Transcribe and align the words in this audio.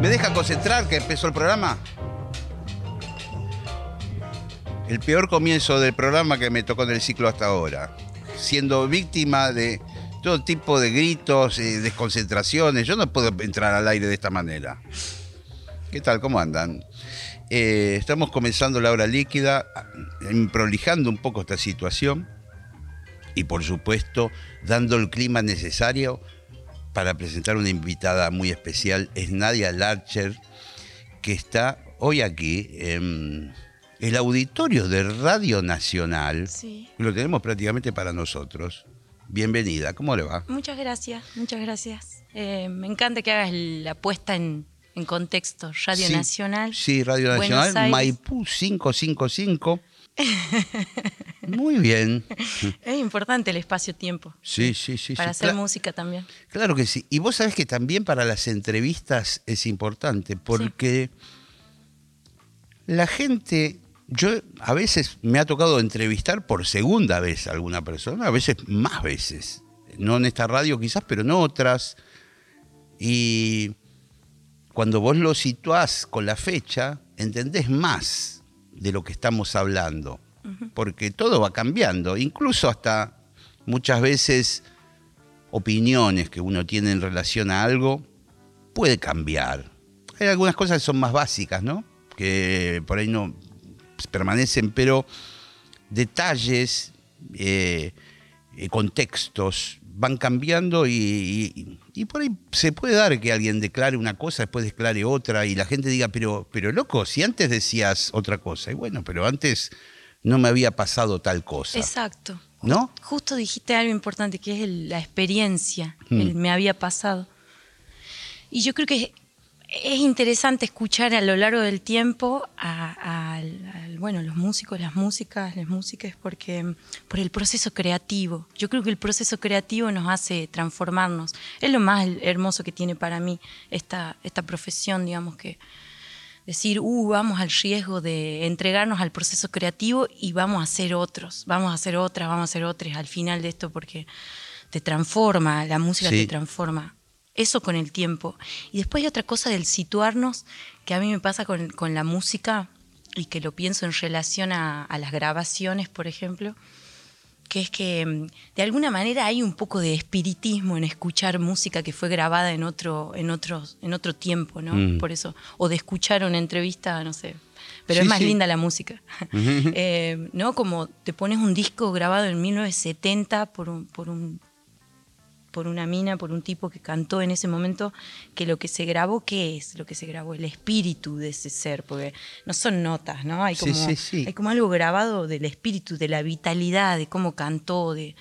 ¿Me 0.00 0.08
deja 0.08 0.32
concentrar 0.32 0.88
que 0.88 0.96
empezó 0.96 1.26
el 1.26 1.34
programa? 1.34 1.76
El 4.88 4.98
peor 5.00 5.28
comienzo 5.28 5.78
del 5.78 5.92
programa 5.92 6.38
que 6.38 6.48
me 6.48 6.62
tocó 6.62 6.84
en 6.84 6.90
el 6.92 7.02
ciclo 7.02 7.28
hasta 7.28 7.46
ahora. 7.46 7.94
Siendo 8.34 8.88
víctima 8.88 9.52
de 9.52 9.78
todo 10.22 10.42
tipo 10.42 10.80
de 10.80 10.90
gritos, 10.90 11.58
y 11.58 11.74
desconcentraciones. 11.74 12.86
Yo 12.86 12.96
no 12.96 13.12
puedo 13.12 13.28
entrar 13.42 13.74
al 13.74 13.86
aire 13.88 14.06
de 14.06 14.14
esta 14.14 14.30
manera. 14.30 14.80
¿Qué 15.90 16.00
tal? 16.00 16.20
¿Cómo 16.20 16.40
andan? 16.40 16.82
Eh, 17.50 17.96
estamos 17.98 18.30
comenzando 18.30 18.80
la 18.80 18.92
hora 18.92 19.06
líquida, 19.06 19.66
prolijando 20.50 21.10
un 21.10 21.18
poco 21.18 21.42
esta 21.42 21.58
situación 21.58 22.26
y 23.34 23.44
por 23.44 23.64
supuesto 23.64 24.30
dando 24.64 24.96
el 24.96 25.10
clima 25.10 25.42
necesario 25.42 26.20
para 26.92 27.14
presentar 27.14 27.56
una 27.56 27.68
invitada 27.68 28.30
muy 28.30 28.50
especial. 28.50 29.10
Es 29.14 29.30
Nadia 29.30 29.72
Larcher, 29.72 30.36
que 31.22 31.32
está 31.32 31.78
hoy 31.98 32.20
aquí 32.22 32.68
en 32.72 33.52
el 34.00 34.16
auditorio 34.16 34.88
de 34.88 35.04
Radio 35.04 35.62
Nacional. 35.62 36.48
Sí. 36.48 36.88
Lo 36.98 37.14
tenemos 37.14 37.42
prácticamente 37.42 37.92
para 37.92 38.12
nosotros. 38.12 38.86
Bienvenida, 39.28 39.92
¿cómo 39.92 40.16
le 40.16 40.24
va? 40.24 40.44
Muchas 40.48 40.76
gracias, 40.76 41.22
muchas 41.36 41.60
gracias. 41.60 42.24
Eh, 42.34 42.68
me 42.68 42.86
encanta 42.88 43.22
que 43.22 43.30
hagas 43.30 43.52
la 43.52 43.94
puesta 43.94 44.34
en, 44.34 44.66
en 44.96 45.04
contexto. 45.04 45.70
Radio 45.86 46.08
Sí, 46.08 46.12
Nacional. 46.12 46.74
Sí, 46.74 47.04
Radio 47.04 47.36
Nacional. 47.36 47.90
Maipú 47.90 48.44
555. 48.44 49.78
Muy 51.46 51.78
bien. 51.78 52.24
Es 52.82 52.98
importante 52.98 53.50
el 53.50 53.56
espacio-tiempo. 53.56 54.34
Sí, 54.42 54.74
sí, 54.74 54.96
sí. 54.98 55.14
Para 55.14 55.32
sí. 55.32 55.44
hacer 55.44 55.54
Cla- 55.54 55.58
música 55.58 55.92
también. 55.92 56.26
Claro 56.48 56.74
que 56.74 56.86
sí. 56.86 57.06
Y 57.10 57.18
vos 57.18 57.36
sabés 57.36 57.54
que 57.54 57.66
también 57.66 58.04
para 58.04 58.24
las 58.24 58.46
entrevistas 58.46 59.42
es 59.46 59.66
importante, 59.66 60.36
porque 60.36 61.10
la 62.86 63.06
gente, 63.06 63.80
yo 64.08 64.30
a 64.60 64.74
veces 64.74 65.18
me 65.22 65.38
ha 65.38 65.46
tocado 65.46 65.80
entrevistar 65.80 66.46
por 66.46 66.66
segunda 66.66 67.20
vez 67.20 67.46
a 67.46 67.52
alguna 67.52 67.82
persona, 67.82 68.26
a 68.26 68.30
veces 68.30 68.56
más 68.66 69.02
veces. 69.02 69.62
No 69.98 70.16
en 70.16 70.26
esta 70.26 70.46
radio 70.46 70.78
quizás, 70.78 71.04
pero 71.06 71.22
en 71.22 71.30
otras. 71.30 71.96
Y 72.98 73.72
cuando 74.72 75.00
vos 75.00 75.16
lo 75.16 75.34
situás 75.34 76.06
con 76.06 76.26
la 76.26 76.36
fecha, 76.36 77.00
entendés 77.16 77.68
más 77.68 78.39
de 78.72 78.92
lo 78.92 79.02
que 79.02 79.12
estamos 79.12 79.56
hablando. 79.56 80.20
Porque 80.74 81.10
todo 81.10 81.40
va 81.40 81.52
cambiando, 81.52 82.16
incluso 82.16 82.68
hasta 82.68 83.18
muchas 83.66 84.00
veces 84.00 84.64
opiniones 85.50 86.30
que 86.30 86.40
uno 86.40 86.64
tiene 86.64 86.92
en 86.92 87.00
relación 87.00 87.50
a 87.50 87.62
algo 87.62 88.02
puede 88.72 88.98
cambiar. 88.98 89.70
Hay 90.18 90.28
algunas 90.28 90.56
cosas 90.56 90.78
que 90.78 90.84
son 90.84 90.98
más 90.98 91.12
básicas, 91.12 91.62
¿no? 91.62 91.84
Que 92.16 92.82
por 92.86 92.98
ahí 92.98 93.08
no 93.08 93.34
permanecen, 94.10 94.70
pero 94.70 95.04
detalles, 95.90 96.92
eh, 97.34 97.92
eh, 98.56 98.68
contextos 98.68 99.79
van 99.92 100.16
cambiando 100.16 100.86
y, 100.86 100.92
y- 101.54 101.80
y 101.94 102.04
por 102.06 102.22
ahí 102.22 102.30
se 102.52 102.72
puede 102.72 102.94
dar 102.94 103.20
que 103.20 103.32
alguien 103.32 103.60
declare 103.60 103.96
una 103.96 104.14
cosa, 104.16 104.44
después 104.44 104.64
declare 104.64 105.04
otra 105.04 105.44
y 105.46 105.54
la 105.54 105.64
gente 105.66 105.88
diga, 105.88 106.08
pero, 106.08 106.48
pero 106.52 106.72
loco, 106.72 107.04
si 107.06 107.22
antes 107.22 107.50
decías 107.50 108.10
otra 108.12 108.38
cosa, 108.38 108.70
y 108.70 108.74
bueno, 108.74 109.02
pero 109.04 109.26
antes 109.26 109.70
no 110.22 110.38
me 110.38 110.48
había 110.48 110.70
pasado 110.70 111.20
tal 111.20 111.44
cosa, 111.44 111.78
Exacto. 111.78 112.40
¿no? 112.62 112.92
Justo 113.02 113.36
dijiste 113.36 113.74
algo 113.74 113.90
importante 113.90 114.38
que 114.38 114.56
es 114.56 114.62
el- 114.62 114.88
la 114.88 114.98
experiencia, 114.98 115.96
Hmm. 116.08 116.20
el 116.20 116.34
me 116.34 116.50
había 116.50 116.78
pasado. 116.78 117.28
Y 118.50 118.62
yo 118.62 118.74
creo 118.74 118.86
que 118.86 119.12
es, 119.70 119.80
es 119.84 119.98
interesante 120.00 120.64
escuchar 120.64 121.14
a 121.14 121.20
lo 121.20 121.36
largo 121.36 121.60
del 121.60 121.80
tiempo 121.80 122.48
a, 122.56 122.92
a- 123.00 123.34
al- 123.36 123.98
bueno, 123.98 124.22
los 124.22 124.34
músicos, 124.36 124.80
las 124.80 124.94
músicas, 124.94 125.56
las 125.56 125.66
músicas, 125.68 126.14
porque 126.22 126.74
por 127.08 127.20
el 127.20 127.30
proceso 127.30 127.72
creativo. 127.72 128.48
Yo 128.56 128.68
creo 128.70 128.82
que 128.82 128.90
el 128.90 128.96
proceso 128.96 129.38
creativo 129.38 129.90
nos 129.92 130.08
hace 130.08 130.48
transformarnos. 130.48 131.32
Es 131.60 131.70
lo 131.70 131.80
más 131.80 132.08
hermoso 132.22 132.64
que 132.64 132.72
tiene 132.72 132.96
para 132.96 133.20
mí 133.20 133.38
esta, 133.70 134.16
esta 134.22 134.42
profesión, 134.42 135.04
digamos 135.04 135.36
que 135.36 135.58
decir, 136.46 136.80
uh, 136.80 137.08
vamos 137.08 137.38
al 137.40 137.50
riesgo 137.50 138.00
de 138.00 138.46
entregarnos 138.46 139.00
al 139.00 139.12
proceso 139.12 139.50
creativo 139.50 140.08
y 140.18 140.32
vamos 140.32 140.60
a 140.60 140.64
hacer 140.64 140.94
otros, 140.94 141.44
vamos 141.46 141.70
a 141.70 141.74
hacer 141.74 141.96
otras, 141.96 142.28
vamos 142.28 142.40
a 142.42 142.44
hacer 142.44 142.64
otras 142.64 142.96
al 142.96 143.06
final 143.06 143.42
de 143.42 143.48
esto 143.48 143.70
porque 143.70 144.06
te 144.70 144.80
transforma, 144.80 145.64
la 145.66 145.78
música 145.78 146.10
Sí. 146.10 146.16
te 146.22 146.26
transforma. 146.26 146.96
Eso 147.34 147.60
con 147.60 147.76
el 147.76 147.92
tiempo. 147.92 148.36
Y 148.72 148.78
después 148.78 149.02
hay 149.02 149.06
otra 149.08 149.22
cosa 149.22 149.50
del 149.50 149.64
situarnos 149.64 150.44
que 150.84 150.94
a 150.94 151.00
mí 151.00 151.10
me 151.10 151.20
pasa 151.20 151.44
con, 151.44 151.70
con 151.70 151.94
la 151.94 152.04
música 152.04 152.68
y 153.14 153.26
que 153.26 153.40
lo 153.40 153.52
pienso 153.52 153.86
en 153.86 153.92
relación 153.92 154.52
a, 154.52 154.84
a 154.84 154.98
las 154.98 155.12
grabaciones, 155.12 155.88
por 155.88 156.06
ejemplo, 156.06 156.54
que 157.48 157.60
es 157.60 157.70
que 157.70 158.06
mm, 158.06 158.26
de 158.56 158.62
alguna 158.62 158.90
manera 158.90 159.26
hay 159.26 159.42
un 159.42 159.54
poco 159.54 159.80
de 159.80 159.94
espiritismo 159.94 160.76
en 160.76 160.84
escuchar 160.84 161.38
música 161.38 161.82
que 161.82 161.92
fue 161.92 162.08
grabada 162.08 162.52
en 162.52 162.62
otro, 162.62 163.12
en 163.14 163.30
otro, 163.30 163.64
en 163.82 163.92
otro 163.92 164.14
tiempo, 164.14 164.62
¿no? 164.62 164.74
Mm. 164.74 164.98
Por 164.98 165.12
eso, 165.12 165.34
o 165.58 165.68
de 165.68 165.76
escuchar 165.76 166.24
una 166.24 166.38
entrevista, 166.38 167.02
no 167.04 167.12
sé. 167.12 167.34
Pero 167.86 168.00
Sí, 168.00 168.04
es 168.04 168.08
más 168.08 168.18
sí. 168.18 168.24
linda 168.26 168.46
la 168.46 168.56
música. 168.56 169.02
Eh, 169.32 170.28
¿No? 170.32 170.54
Como 170.54 170.86
te 170.86 171.12
pones 171.12 171.38
un 171.38 171.52
disco 171.54 171.92
grabado 171.92 172.26
en 172.26 172.40
1970 172.40 173.46
por 173.46 173.68
un, 173.68 173.86
por 173.86 174.08
un 174.08 174.40
por 175.50 175.66
una 175.66 175.86
mina, 175.86 176.16
por 176.16 176.32
un 176.32 176.42
tipo 176.42 176.70
que 176.70 176.80
cantó 176.80 177.20
en 177.22 177.30
ese 177.30 177.48
momento, 177.48 177.92
que 178.34 178.46
lo 178.46 178.58
que 178.58 178.68
se 178.68 178.84
grabó, 178.84 179.24
¿qué 179.24 179.56
es 179.56 179.76
lo 179.78 179.84
que 179.86 179.94
se 179.94 180.06
grabó? 180.06 180.34
El 180.34 180.44
espíritu 180.44 181.16
de 181.16 181.30
ese 181.30 181.50
ser, 181.50 181.82
porque 181.84 182.12
no 182.46 182.52
son 182.54 182.82
notas, 182.82 183.24
¿no? 183.24 183.42
Hay 183.44 183.54
Sí, 183.56 183.70
como, 183.72 183.86
sí, 183.88 183.96
sí. 183.96 184.24
hay 184.26 184.32
como 184.32 184.50
algo 184.50 184.68
grabado 184.68 185.26
del 185.26 185.44
espíritu, 185.44 185.96
de 185.98 186.08
la 186.08 186.22
vitalidad, 186.22 186.98
de 186.98 187.06
cómo 187.08 187.34
cantó, 187.34 187.94
de 187.94 188.14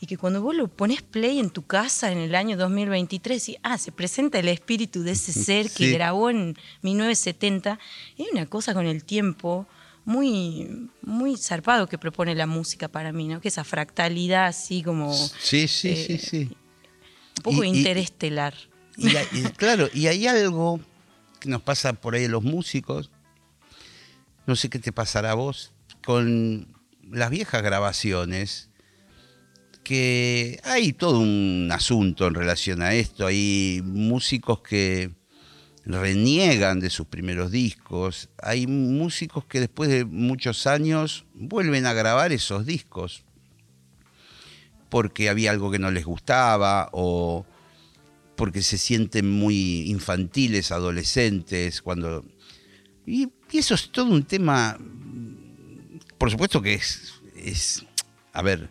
y 0.00 0.06
que 0.06 0.18
cuando 0.18 0.42
vos 0.42 0.54
lo 0.54 0.68
pones 0.68 1.00
play 1.00 1.38
en 1.38 1.48
tu 1.48 1.62
casa 1.66 2.12
en 2.12 2.18
el 2.18 2.34
año 2.34 2.58
2023, 2.58 3.48
y 3.48 3.56
ah, 3.62 3.78
se 3.78 3.90
presenta 3.90 4.38
el 4.38 4.48
espíritu 4.48 5.02
de 5.02 5.12
ese 5.12 5.32
ser 5.46 5.70
que 5.70 5.86
Sí. 5.86 5.92
grabó 5.92 6.28
en 6.28 6.54
1970, 6.82 7.78
y 8.16 8.22
hay 8.24 8.28
una 8.32 8.46
cosa 8.46 8.74
con 8.74 8.86
el 8.86 9.04
tiempo 9.04 9.66
muy, 10.04 10.90
muy 11.00 11.36
zarpado 11.38 11.86
que 11.88 11.96
propone 11.96 12.34
la 12.34 12.46
música 12.46 12.88
para 12.88 13.12
mí, 13.12 13.26
¿no? 13.28 13.40
Que 13.40 13.48
esa 13.48 13.64
fractalidad 13.64 14.46
así 14.46 14.82
como 14.82 15.12
Sí, 15.14 15.66
sí, 15.66 15.88
Eh, 15.88 16.04
sí, 16.06 16.18
sí. 16.18 16.50
Un 17.38 17.42
poco 17.42 17.64
Y- 17.64 17.68
interestelar. 17.68 18.54
Y, 18.96 19.16
hay- 19.16 19.26
y 19.32 19.42
claro, 19.56 19.88
y 19.92 20.06
hay 20.06 20.26
algo 20.26 20.80
que 21.40 21.48
nos 21.48 21.62
pasa 21.62 21.92
por 21.94 22.14
ahí 22.14 22.26
a 22.26 22.28
los 22.28 22.42
músicos, 22.44 23.10
no 24.46 24.56
sé 24.56 24.68
qué 24.70 24.78
te 24.78 24.92
pasará 24.92 25.32
a 25.32 25.34
vos, 25.34 25.72
con 26.04 26.68
las 27.10 27.30
viejas 27.30 27.62
grabaciones, 27.62 28.70
que 29.82 30.60
hay 30.64 30.92
todo 30.92 31.18
un 31.20 31.68
asunto 31.72 32.26
en 32.26 32.34
relación 32.34 32.80
a 32.82 32.94
esto, 32.94 33.26
hay 33.26 33.82
músicos 33.84 34.60
que 34.62 35.10
reniegan 35.84 36.80
de 36.80 36.88
sus 36.88 37.06
primeros 37.06 37.50
discos, 37.50 38.30
hay 38.38 38.66
músicos 38.66 39.44
que 39.44 39.60
después 39.60 39.90
de 39.90 40.04
muchos 40.06 40.66
años 40.66 41.26
vuelven 41.34 41.84
a 41.84 41.92
grabar 41.92 42.32
esos 42.32 42.64
discos 42.64 43.23
porque 44.94 45.28
había 45.28 45.50
algo 45.50 45.72
que 45.72 45.80
no 45.80 45.90
les 45.90 46.04
gustaba 46.04 46.88
o 46.92 47.44
porque 48.36 48.62
se 48.62 48.78
sienten 48.78 49.28
muy 49.28 49.90
infantiles, 49.90 50.70
adolescentes, 50.70 51.82
cuando... 51.82 52.24
Y, 53.04 53.28
y 53.50 53.58
eso 53.58 53.74
es 53.74 53.90
todo 53.90 54.12
un 54.12 54.22
tema, 54.22 54.78
por 56.16 56.30
supuesto 56.30 56.62
que 56.62 56.74
es, 56.74 57.14
es, 57.34 57.84
a 58.32 58.42
ver, 58.42 58.70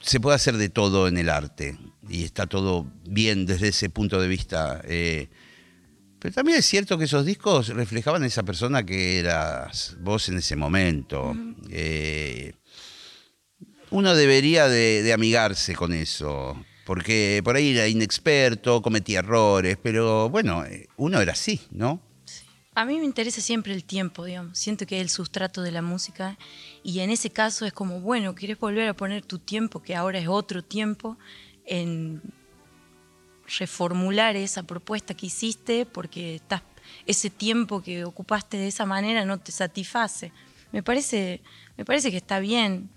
se 0.00 0.20
puede 0.20 0.36
hacer 0.36 0.56
de 0.56 0.70
todo 0.70 1.06
en 1.06 1.18
el 1.18 1.28
arte 1.28 1.76
y 2.08 2.24
está 2.24 2.46
todo 2.46 2.90
bien 3.04 3.44
desde 3.44 3.68
ese 3.68 3.90
punto 3.90 4.18
de 4.22 4.28
vista. 4.28 4.80
eh, 4.84 5.28
pero 6.18 6.34
también 6.34 6.56
es 6.60 6.64
cierto 6.64 6.96
que 6.96 7.04
esos 7.04 7.26
discos 7.26 7.68
reflejaban 7.68 8.22
a 8.22 8.26
esa 8.26 8.42
persona 8.42 8.86
que 8.86 9.18
eras 9.18 9.98
vos 10.00 10.30
en 10.30 10.38
ese 10.38 10.56
momento. 10.56 11.36
Eh, 11.68 12.54
uno 13.92 14.14
debería 14.14 14.68
de, 14.68 15.12
amigarse 15.12 15.74
con 15.74 15.92
eso. 15.92 16.56
porque 16.84 17.40
por 17.44 17.54
ahí 17.54 17.70
era 17.70 17.86
inexperto, 17.86 18.82
cometía 18.82 19.20
errores, 19.20 19.78
pero 19.80 20.28
bueno, 20.28 20.64
eh, 20.64 20.88
uno 20.96 21.20
era 21.20 21.32
así, 21.32 21.60
¿no? 21.70 22.00
A 22.74 22.84
mí 22.86 22.98
me 22.98 23.04
interesa 23.04 23.40
siempre 23.40 23.74
el 23.74 23.84
tiempo, 23.84 24.24
digamos. 24.24 24.58
Siento 24.58 24.86
que 24.86 24.96
es 24.96 25.02
el 25.02 25.10
sustrato 25.10 25.62
de 25.62 25.70
la 25.70 25.82
música 25.82 26.38
y 26.82 27.00
en 27.00 27.10
ese 27.10 27.30
caso 27.30 27.66
es 27.66 27.72
como, 27.72 28.00
bueno, 28.00 28.34
quieres 28.34 28.58
volver 28.58 28.88
a 28.88 28.94
poner 28.94 29.24
tu 29.24 29.38
tiempo, 29.38 29.82
que 29.82 29.94
ahora 29.94 30.18
es 30.18 30.26
otro 30.26 30.64
tiempo, 30.64 31.18
en 31.66 32.22
reformular 33.58 34.36
esa 34.36 34.62
propuesta 34.62 35.14
que 35.14 35.26
hiciste 35.26 35.84
porque 35.84 36.36
estás, 36.36 36.62
ese 37.06 37.28
tiempo 37.30 37.82
que 37.82 38.04
ocupaste 38.04 38.56
de 38.56 38.68
esa 38.68 38.86
manera 38.86 39.24
no 39.24 39.38
te 39.38 39.52
satisface. 39.52 40.32
Me 40.72 40.82
parece, 40.82 41.42
me 41.76 41.84
parece 41.84 42.10
que 42.10 42.16
está 42.16 42.40
bien. 42.40 42.88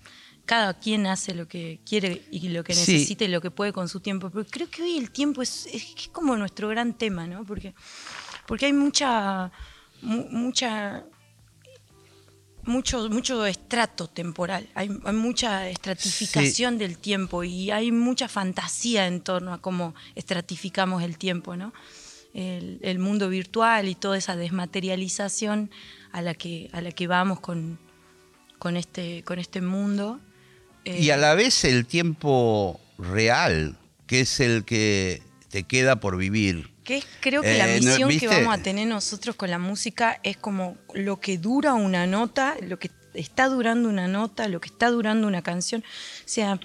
Cada 0.46 0.78
quien 0.78 1.06
hace 1.06 1.34
lo 1.34 1.46
que 1.46 1.80
quiere 1.84 2.22
y 2.30 2.48
lo 2.48 2.64
que 2.64 2.74
necesita 2.74 3.24
y 3.24 3.28
lo 3.28 3.40
que 3.40 3.50
puede 3.50 3.72
con 3.72 3.88
su 3.88 4.00
tiempo. 4.00 4.30
Pero 4.30 4.46
creo 4.48 4.70
que 4.70 4.82
hoy 4.82 4.96
el 4.96 5.10
tiempo 5.10 5.42
es, 5.42 5.66
es 5.66 6.08
como 6.12 6.36
nuestro 6.36 6.68
gran 6.68 6.94
tema, 6.94 7.26
¿no? 7.26 7.44
Porque 7.44 7.74
porque 8.46 8.66
hay 8.66 8.72
mucha, 8.72 9.50
mucha 10.02 11.04
mucho, 12.62 13.08
mucho 13.08 13.46
estrato 13.46 14.08
temporal, 14.08 14.68
hay, 14.74 14.88
mucha 14.88 15.68
estratificación 15.68 16.78
del 16.78 16.98
tiempo 16.98 17.44
y 17.44 17.70
hay 17.70 17.92
mucha 17.92 18.28
fantasía 18.28 19.06
en 19.06 19.20
torno 19.20 19.52
a 19.52 19.60
cómo 19.60 19.94
estratificamos 20.14 21.02
el 21.02 21.16
tiempo, 21.16 21.56
¿no? 21.56 21.72
El, 22.34 22.98
mundo 22.98 23.30
virtual 23.30 23.88
y 23.88 23.94
toda 23.94 24.18
esa 24.18 24.36
desmaterialización 24.36 25.70
a 26.12 26.20
la 26.20 26.34
que, 26.34 26.68
a 26.72 26.82
la 26.82 26.90
que 26.90 27.06
vamos 27.06 27.40
con, 27.40 27.78
con, 28.58 28.76
este, 28.76 29.22
con 29.22 29.38
este 29.38 29.62
mundo. 29.62 30.20
Y 30.86 31.10
a 31.10 31.16
la 31.16 31.34
vez 31.34 31.64
el 31.64 31.84
tiempo 31.86 32.80
real, 32.98 33.76
que 34.06 34.20
es 34.20 34.40
el 34.40 34.64
que 34.64 35.22
te 35.50 35.64
queda 35.64 36.00
por 36.00 36.16
vivir 36.16 36.70
creo 37.20 37.42
que 37.42 37.58
la 37.58 37.68
eh, 37.68 37.80
misión 37.80 38.10
que 38.18 38.28
vamos 38.28 38.54
a 38.54 38.62
tener 38.62 38.86
nosotros 38.86 39.36
con 39.36 39.50
la 39.50 39.58
música 39.58 40.20
es 40.22 40.36
como 40.36 40.76
lo 40.94 41.20
que 41.20 41.38
dura 41.38 41.74
una 41.74 42.06
nota, 42.06 42.56
lo 42.62 42.78
que 42.78 42.90
está 43.14 43.48
durando 43.48 43.88
una 43.88 44.08
nota, 44.08 44.48
lo 44.48 44.60
que 44.60 44.68
está 44.68 44.90
durando 44.90 45.26
una 45.26 45.42
canción. 45.42 45.82
O 45.82 46.28
sea, 46.28 46.60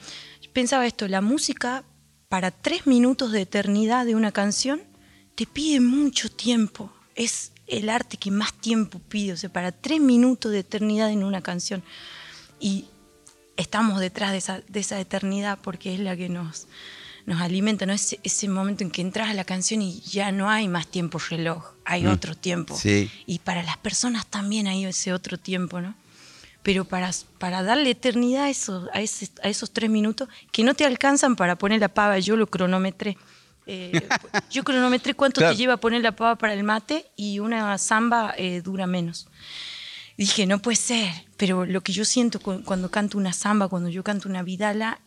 pensaba 0.53 0.85
esto, 0.85 1.07
la 1.07 1.21
música 1.21 1.83
para 2.29 2.51
tres 2.51 2.88
minutos 2.88 3.31
de 3.31 3.41
eternidad 3.41 4.06
de 4.06 4.15
una 4.15 4.31
canción 4.31 4.81
te 5.35 5.45
pide 5.45 5.79
mucho 5.79 6.29
tiempo. 6.29 6.94
Es 7.15 7.51
el 7.67 7.89
arte 7.89 8.17
que 8.17 8.31
más 8.31 8.53
tiempo 8.53 9.00
pide, 9.00 9.33
o 9.33 9.38
sea, 9.38 9.51
para 9.51 9.71
tres 9.71 10.00
minutos 10.00 10.51
de 10.51 10.59
eternidad 10.59 11.09
en 11.12 11.24
una 11.24 11.41
canción. 11.41 11.83
Y 12.59 12.85
estamos 13.57 14.00
detrás 14.00 14.31
de 14.31 14.38
esa, 14.38 14.62
de 14.68 14.80
esa 14.80 15.00
eternidad 15.00 15.59
porque 15.62 15.94
es 15.94 16.00
la 16.00 16.15
que 16.15 16.30
nos, 16.30 16.68
nos 17.25 17.42
alimenta, 17.42 17.86
¿no? 17.86 17.94
Ese, 17.94 18.19
ese 18.24 18.48
momento 18.48 18.83
en 18.83 18.92
que 18.92 19.01
entras 19.01 19.30
a 19.30 19.33
la 19.33 19.44
canción 19.44 19.81
y 19.81 20.01
ya 20.01 20.31
no 20.31 20.50
hay 20.50 20.68
más 20.68 20.88
tiempo 20.88 21.19
reloj, 21.30 21.74
hay 21.86 22.03
mm. 22.03 22.09
otro 22.09 22.36
tiempo. 22.36 22.77
Y 23.25 23.39
para 23.39 23.63
las 23.63 23.77
personas 23.77 24.25
también 24.27 24.68
hay 24.68 24.86
ese 24.86 25.13
otro 25.13 25.38
tiempo, 25.38 25.81
¿no? 25.81 25.95
Pero 26.63 26.86
para, 26.86 27.09
para 27.39 27.63
darle 27.63 27.89
eternidad 27.89 28.44
a, 28.44 28.50
eso, 28.50 28.88
a, 28.94 29.00
a 29.00 29.50
esos 29.50 29.71
tres 29.71 29.89
minutos 29.89 30.30
que 30.51 30.63
no 30.63 30.75
te 30.75 30.86
alcanzan 30.86 31.36
para 31.36 31.57
poner 31.57 31.80
la 31.80 31.89
pava, 31.89 32.19
yo 32.19 32.36
lo 32.36 32.48
cronometré. 32.48 33.18
Eh, 33.68 34.07
yo 34.51 34.63
cronometré 34.63 35.13
cuánto 35.13 35.42
te 35.42 35.56
lleva 35.56 35.77
poner 35.77 36.01
la 36.01 36.15
pava 36.15 36.36
para 36.36 36.53
el 36.53 36.63
mate 36.63 37.06
y 37.15 37.39
una 37.39 37.77
samba 37.77 38.33
eh, 38.38 38.62
dura 38.62 38.88
menos. 38.88 39.27
Dije, 40.21 40.45
no 40.45 40.62
puede 40.62 40.75
ser, 40.75 41.12
pero 41.35 41.65
lo 41.65 41.81
que 41.81 41.94
yo 41.94 42.06
siento 42.06 42.39
cuando 42.39 42.91
canto 42.91 43.18
una 43.18 43.33
samba, 43.33 43.68
cuando 43.69 43.89
yo 43.89 44.03
canto 44.03 44.29
una 44.29 44.44
vidala, 44.44 45.00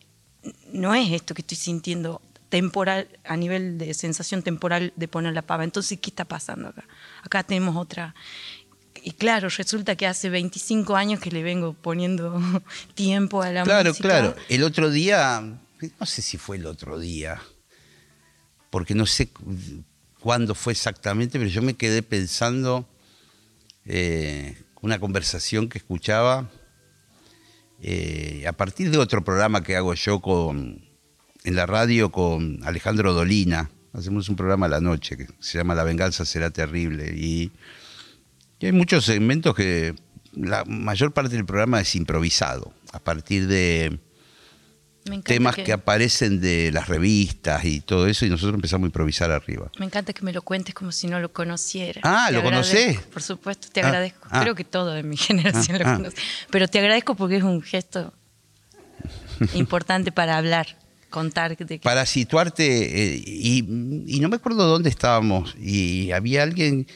no 0.73 0.93
es 0.93 1.09
esto 1.09 1.33
que 1.33 1.41
estoy 1.41 1.55
sintiendo 1.55 2.21
temporal, 2.49 3.07
a 3.23 3.37
nivel 3.37 3.77
de 3.77 3.93
sensación 3.93 4.43
temporal 4.43 4.91
de 4.97 5.07
poner 5.07 5.33
la 5.33 5.41
pava. 5.41 5.63
Entonces, 5.63 6.01
¿qué 6.01 6.09
está 6.09 6.25
pasando 6.25 6.67
acá? 6.67 6.83
Acá 7.23 7.43
tenemos 7.43 7.77
otra. 7.77 8.13
Y 9.03 9.11
claro, 9.11 9.47
resulta 9.47 9.95
que 9.95 10.05
hace 10.05 10.29
25 10.29 10.97
años 10.97 11.21
que 11.21 11.31
le 11.31 11.43
vengo 11.43 11.71
poniendo 11.71 12.37
tiempo 12.93 13.41
a 13.41 13.51
la 13.51 13.63
claro, 13.63 13.91
música. 13.91 14.09
Claro, 14.09 14.33
claro. 14.33 14.47
El 14.49 14.63
otro 14.63 14.89
día, 14.89 15.41
no 15.97 16.05
sé 16.05 16.23
si 16.23 16.37
fue 16.37 16.57
el 16.57 16.65
otro 16.65 16.99
día, 16.99 17.41
porque 18.69 18.95
no 18.95 19.05
sé 19.05 19.29
cuándo 20.19 20.55
fue 20.55 20.73
exactamente, 20.73 21.39
pero 21.39 21.49
yo 21.49 21.61
me 21.61 21.75
quedé 21.75 22.03
pensando 22.03 22.85
eh, 23.85 24.57
una 24.85 24.99
conversación 24.99 25.67
que 25.67 25.79
escuchaba 25.79 26.47
eh, 27.81 28.45
a 28.47 28.53
partir 28.53 28.91
de 28.91 28.99
otro 28.99 29.23
programa 29.23 29.63
que 29.63 29.75
hago 29.75 29.95
yo 29.95 30.21
con, 30.21 30.85
en 31.43 31.55
la 31.55 31.65
radio 31.65 32.11
con 32.11 32.59
Alejandro 32.63 33.13
Dolina, 33.13 33.71
hacemos 33.93 34.29
un 34.29 34.35
programa 34.35 34.67
a 34.67 34.69
la 34.69 34.81
noche 34.81 35.17
que 35.17 35.25
se 35.39 35.57
llama 35.57 35.73
La 35.73 35.83
venganza 35.83 36.23
será 36.23 36.51
terrible. 36.51 37.15
Y, 37.17 37.51
hay 38.61 38.71
muchos 38.73 39.05
segmentos 39.05 39.55
que 39.55 39.95
la 40.33 40.63
mayor 40.65 41.13
parte 41.13 41.35
del 41.35 41.45
programa 41.45 41.81
es 41.81 41.95
improvisado, 41.95 42.71
a 42.93 42.99
partir 42.99 43.47
de 43.47 43.99
temas 45.23 45.55
que... 45.55 45.71
aparecen 45.71 46.41
de 46.41 46.71
las 46.71 46.87
revistas 46.87 47.63
y 47.65 47.79
todo 47.79 48.07
eso, 48.07 48.25
y 48.25 48.29
nosotros 48.29 48.55
empezamos 48.55 48.85
a 48.85 48.87
improvisar 48.87 49.31
arriba. 49.31 49.71
Me 49.79 49.85
encanta 49.85 50.13
que 50.13 50.23
me 50.23 50.33
lo 50.33 50.41
cuentes 50.41 50.73
como 50.73 50.91
si 50.91 51.07
no 51.07 51.19
lo 51.19 51.31
conociera. 51.31 52.01
Ah, 52.03 52.31
¿lo 52.31 52.41
conocés? 52.41 52.99
Por 53.01 53.21
supuesto, 53.21 53.67
te 53.71 53.81
ah, 53.81 53.87
agradezco. 53.87 54.27
Ah. 54.31 54.41
Creo 54.41 54.55
que 54.55 54.63
todo 54.63 54.91
de 54.93 55.03
mi 55.03 55.17
generación 55.17 55.79
lo 55.79 55.87
ah, 55.87 55.97
conoce. 55.97 56.17
Pero 56.49 56.67
te 56.67 56.79
agradezco 56.79 57.15
porque 57.15 57.37
es 57.37 57.43
un 57.43 57.61
gesto 57.61 58.13
importante 59.53 60.11
para 60.11 60.37
hablar, 60.37 60.77
contar. 61.09 61.55
De 61.55 61.79
Para 61.79 62.05
situarte, 62.05 63.13
eh, 63.15 63.23
y, 63.25 63.61
no 64.19 64.29
me 64.29 64.37
acuerdo 64.37 64.65
dónde 64.65 64.89
estábamos, 64.89 65.55
y 65.59 66.11
había 66.11 66.43
alguien 66.43 66.87